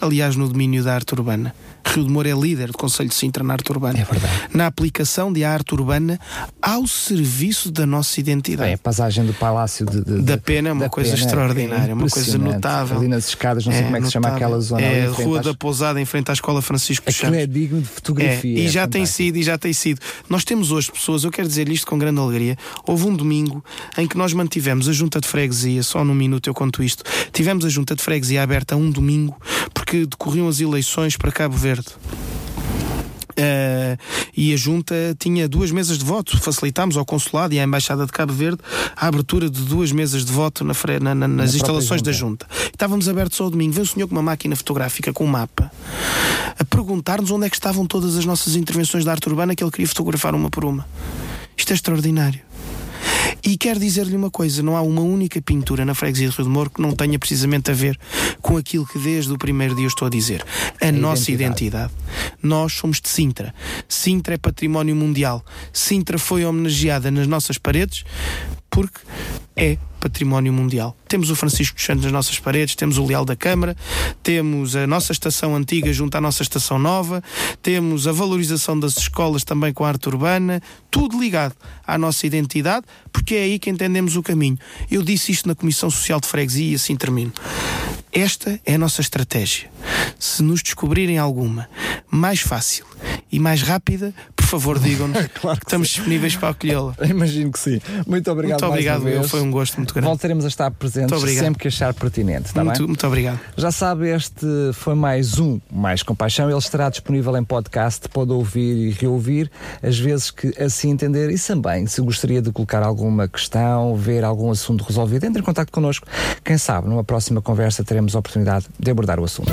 Aliás, 0.01 0.35
no 0.35 0.49
domínio 0.49 0.83
da 0.83 0.95
arte 0.95 1.13
urbana. 1.13 1.55
Rio 1.87 2.05
de 2.05 2.11
Moro 2.11 2.29
é 2.29 2.33
líder 2.33 2.69
do 2.73 2.79
Conselho 2.79 3.09
de 3.09 3.15
Sintra 3.15 3.45
na 3.45 3.55
arte 3.55 3.71
urbana. 3.71 3.99
É 3.99 4.05
verdade. 4.05 4.33
Na 4.53 4.67
aplicação 4.67 5.33
de 5.33 5.45
arte 5.45 5.75
urbana 5.75 6.19
ao 6.61 6.87
serviço 6.87 7.71
da 7.71 7.87
nossa 7.87 8.19
identidade. 8.19 8.65
Bem, 8.67 8.75
a 8.75 8.79
passagem 8.79 9.25
do 9.25 9.33
Palácio 9.35 9.87
de, 9.87 10.03
de- 10.03 10.23
Da 10.23 10.37
Pena 10.39 10.71
é 10.71 10.73
uma 10.73 10.89
coisa 10.89 11.13
Pena 11.15 11.25
extraordinária, 11.25 11.95
uma 11.95 12.09
coisa 12.09 12.39
notável. 12.39 12.97
Ali 12.99 13.09
nas 13.09 13.29
escadas, 13.29 13.65
não 13.67 13.73
sei 13.73 13.83
como 13.85 13.97
é 13.97 14.01
que 14.01 14.07
se 14.07 14.13
chama 14.13 14.29
notável. 14.29 14.47
aquela 14.47 14.61
zona 14.61 14.83
É 14.83 15.07
Rua 15.07 15.39
às- 15.41 15.45
da 15.47 15.55
Pousada, 15.55 16.01
em 16.01 16.05
frente 16.05 16.31
à 16.31 16.33
Escola 16.35 16.61
Francisco 16.63 17.05
Aquilo 17.09 17.27
Chaves. 17.33 17.41
é 17.41 17.47
digno 17.47 17.81
de 17.81 17.89
fotografia. 17.89 18.59
É, 18.59 18.63
e 18.63 18.67
é 18.67 18.69
já 18.69 18.87
tem 18.89 19.03
fantástico. 19.03 19.17
sido, 19.17 19.37
e 19.37 19.43
já 19.43 19.59
tem 19.59 19.73
sido. 19.73 20.01
Nós 20.29 20.45
temos 20.45 20.71
hoje 20.73 20.91
pessoas, 20.91 21.23
eu 21.25 21.31
quero 21.31 21.47
dizer 21.47 21.69
isto 21.69 21.87
com 21.87 21.99
grande 21.99 22.19
alegria. 22.19 22.57
Houve 22.87 23.07
um 23.07 23.15
domingo 23.15 23.65
em 23.99 24.07
que 24.09 24.17
nós 24.17 24.33
mantivemos 24.33 24.89
a 24.89 24.93
junta 24.93 25.21
de 25.21 25.29
freguesia, 25.29 25.83
só 25.83 26.03
num 26.05 26.15
minuto 26.15 26.49
eu 26.49 26.55
conto 26.55 26.83
isto. 26.83 27.05
Tivemos 27.33 27.65
a 27.65 27.69
junta 27.69 27.95
de 27.95 28.03
freguesia 28.03 28.43
aberta 28.43 28.75
um 28.75 28.91
domingo 28.91 29.37
porque 29.73 30.07
decorriam 30.07 30.49
as 30.49 30.61
eleições 30.61 31.17
para 31.17 31.31
Cabo 31.31 31.57
Verde. 31.57 31.74
Eh, 33.37 33.97
e 34.37 34.55
a 34.55 34.57
junta 34.57 34.95
tinha 35.19 35.49
duas 35.49 35.73
mesas 35.73 35.99
de 35.99 36.05
voto. 36.05 36.39
Facilitámos 36.41 36.97
ao 36.97 37.05
consulado 37.05 37.53
e 37.53 37.59
à 37.59 37.65
embaixada 37.65 38.07
de 38.07 38.13
Cabo 38.13 38.33
Verde 38.33 38.61
a 38.97 39.09
abertura 39.09 39.51
de 39.51 39.61
duas 39.63 39.91
mesas 39.91 40.25
de 40.25 40.31
voto 40.33 40.63
na 40.65 40.73
na- 41.01 41.15
na- 41.17 41.27
nas 41.29 41.55
instalações 41.57 42.01
da 42.01 42.13
junta. 42.13 42.47
junta. 42.49 42.67
Estávamos 42.67 43.09
abertos 43.09 43.41
ao 43.41 43.51
domingo. 43.51 43.73
Veio 43.73 43.85
o 43.85 43.89
senhor 43.89 44.07
com 44.07 44.15
uma 44.15 44.23
máquina 44.23 44.55
fotográfica 44.55 45.13
com 45.13 45.25
um 45.25 45.29
mapa 45.29 45.69
a 46.57 46.65
perguntar-nos 46.65 47.33
onde 47.33 47.47
é 47.47 47.51
que 47.51 47.57
estavam 47.57 47.87
todas 47.87 48.17
as 48.17 48.25
nossas 48.25 48.55
intervenções 48.55 49.05
da 49.05 49.11
arte 49.11 49.29
urbana 49.29 49.55
que 49.57 49.65
ele 49.65 49.71
queria 49.73 49.89
fotografar 49.89 50.33
uma 50.35 50.49
por 50.49 50.65
uma. 50.65 50.87
Isto 51.57 51.73
é 51.73 51.75
extraordinário. 51.75 52.41
E 53.43 53.57
quero 53.57 53.79
dizer-lhe 53.79 54.17
uma 54.17 54.31
coisa: 54.31 54.63
não 54.63 54.77
há 54.77 54.83
uma 54.83 55.03
única 55.03 55.41
pintura 55.41 55.85
na 55.85 55.95
freguesia 55.95 56.29
de 56.29 56.37
Rio 56.37 56.45
de 56.45 56.51
Moro 56.51 56.71
que 56.71 56.81
não 56.81 56.93
tenha 56.93 57.19
precisamente 57.19 57.71
a 57.71 57.75
ver 57.75 57.99
com 58.41 58.57
aquilo 58.57 58.87
que 58.87 58.99
desde 58.99 59.33
o 59.33 59.39
primeiro 59.39 59.75
dia 59.75 59.85
eu 59.85 59.89
estou 59.89 60.07
a 60.07 60.11
dizer. 60.11 60.45
A, 60.81 60.93
nossa 60.93 61.31
identidade. 61.31 61.93
identidade. 61.93 61.93
Nós 62.43 62.73
somos 62.73 63.01
de 63.01 63.09
Sintra. 63.09 63.55
Sintra 63.89 64.35
é 64.35 64.39
património 64.39 64.97
mundial. 64.97 65.45
Sintra 65.73 66.19
foi 66.19 66.45
homenageada 66.45 67.11
nas 67.11 67.27
nossas 67.27 67.59
paredes 67.59 68.05
porque 68.71 69.01
é 69.57 69.79
património 70.05 70.53
mundial. 70.53 70.95
Temos 71.09 71.31
o 71.31 71.37
Francisco 71.37 71.77
dos 71.77 71.85
Santos 71.85 72.05
nas 72.05 72.13
nossas 72.13 72.39
paredes, 72.39 72.75
temos 72.75 72.99
o 72.99 73.07
Leal 73.07 73.25
da 73.25 73.35
Câmara, 73.35 73.75
temos 74.23 74.77
a 74.77 74.87
nossa 74.87 75.13
estação 75.13 75.57
antiga 75.57 75.91
junto 75.95 76.15
à 76.15 76.21
nossa 76.21 76.43
estação 76.43 76.79
nova, 76.79 77.25
temos 77.63 78.07
a 78.07 78.13
valorização 78.13 78.79
das 78.79 78.99
escolas 78.99 79.45
também 79.45 79.73
com 79.73 79.83
a 79.83 79.89
arte 79.89 80.07
urbana, 80.07 80.63
tudo 80.91 81.19
ligado 81.19 81.55
à 81.87 81.97
nossa 81.97 82.27
identidade, 82.27 82.85
porque 83.11 83.35
é 83.35 83.45
aí 83.45 83.59
que 83.59 83.71
entendemos 83.71 84.15
o 84.15 84.23
caminho. 84.23 84.59
Eu 84.91 85.03
disse 85.03 85.33
isto 85.33 85.49
na 85.49 85.55
Comissão 85.55 85.89
Social 85.89 86.21
de 86.21 86.29
Freguesia 86.29 86.73
e 86.73 86.75
assim 86.75 86.97
termino. 86.97 87.33
Esta 88.13 88.61
é 88.67 88.75
a 88.75 88.79
nossa 88.79 89.01
estratégia. 89.01 89.71
Se 90.19 90.43
nos 90.43 90.63
descobrirem 90.63 91.19
alguma 91.19 91.69
mais 92.11 92.41
fácil 92.41 92.85
e 93.33 93.41
mais 93.41 93.63
rápida, 93.63 94.15
favor 94.59 94.79
digam-nos 94.79 95.27
Claro 95.41 95.59
que 95.59 95.65
que 95.65 95.69
estamos 95.69 95.89
disponíveis 95.89 96.37
para 96.37 96.51
acolhê-la. 96.51 96.95
Imagino 97.09 97.51
que 97.51 97.59
sim. 97.59 97.81
Muito 98.07 98.31
obrigado 98.31 98.61
Muito 98.61 98.71
obrigado, 98.71 99.09
eu. 99.09 99.25
Foi 99.25 99.41
um 99.41 99.51
gosto 99.51 99.77
muito 99.77 99.93
grande. 99.95 100.09
Voltaremos 100.09 100.45
a 100.45 100.49
estar 100.49 100.71
presentes 100.71 101.19
sempre 101.39 101.61
que 101.61 101.69
achar 101.69 101.95
pertinente, 101.95 102.47
está 102.47 102.63
muito, 102.63 102.79
bem? 102.79 102.87
muito 102.87 103.07
obrigado. 103.07 103.41
Já 103.57 103.71
sabe, 103.71 104.09
este 104.09 104.47
foi 104.75 104.95
mais 104.95 105.39
um 105.39 105.61
Mais 105.73 106.03
Compaixão. 106.03 106.49
Ele 106.49 106.59
estará 106.59 106.89
disponível 106.89 107.37
em 107.37 107.45
podcast, 107.45 108.09
pode 108.09 108.33
ouvir 108.33 108.89
e 108.89 108.91
reouvir 108.91 109.51
as 109.83 109.99
vezes 109.99 110.31
que 110.31 110.53
assim 110.63 110.91
entender. 110.91 111.31
E 111.31 111.39
também, 111.39 111.87
se 111.87 112.01
gostaria 112.01 112.43
de 112.43 112.51
colocar 112.53 112.83
alguma 112.83 113.29
questão, 113.29 113.97
ver 113.97 114.25
algum 114.25 114.51
assunto 114.51 114.83
resolvido, 114.85 115.25
entre 115.25 115.41
em 115.41 115.45
contato 115.45 115.71
connosco. 115.71 116.07
Quem 116.45 116.59
sabe, 116.59 116.89
numa 116.89 117.05
próxima 117.05 117.41
conversa 117.41 117.85
teremos 117.85 118.15
a 118.15 118.19
oportunidade 118.19 118.67
de 118.79 118.91
abordar 118.91 119.19
o 119.21 119.25
assunto. 119.25 119.53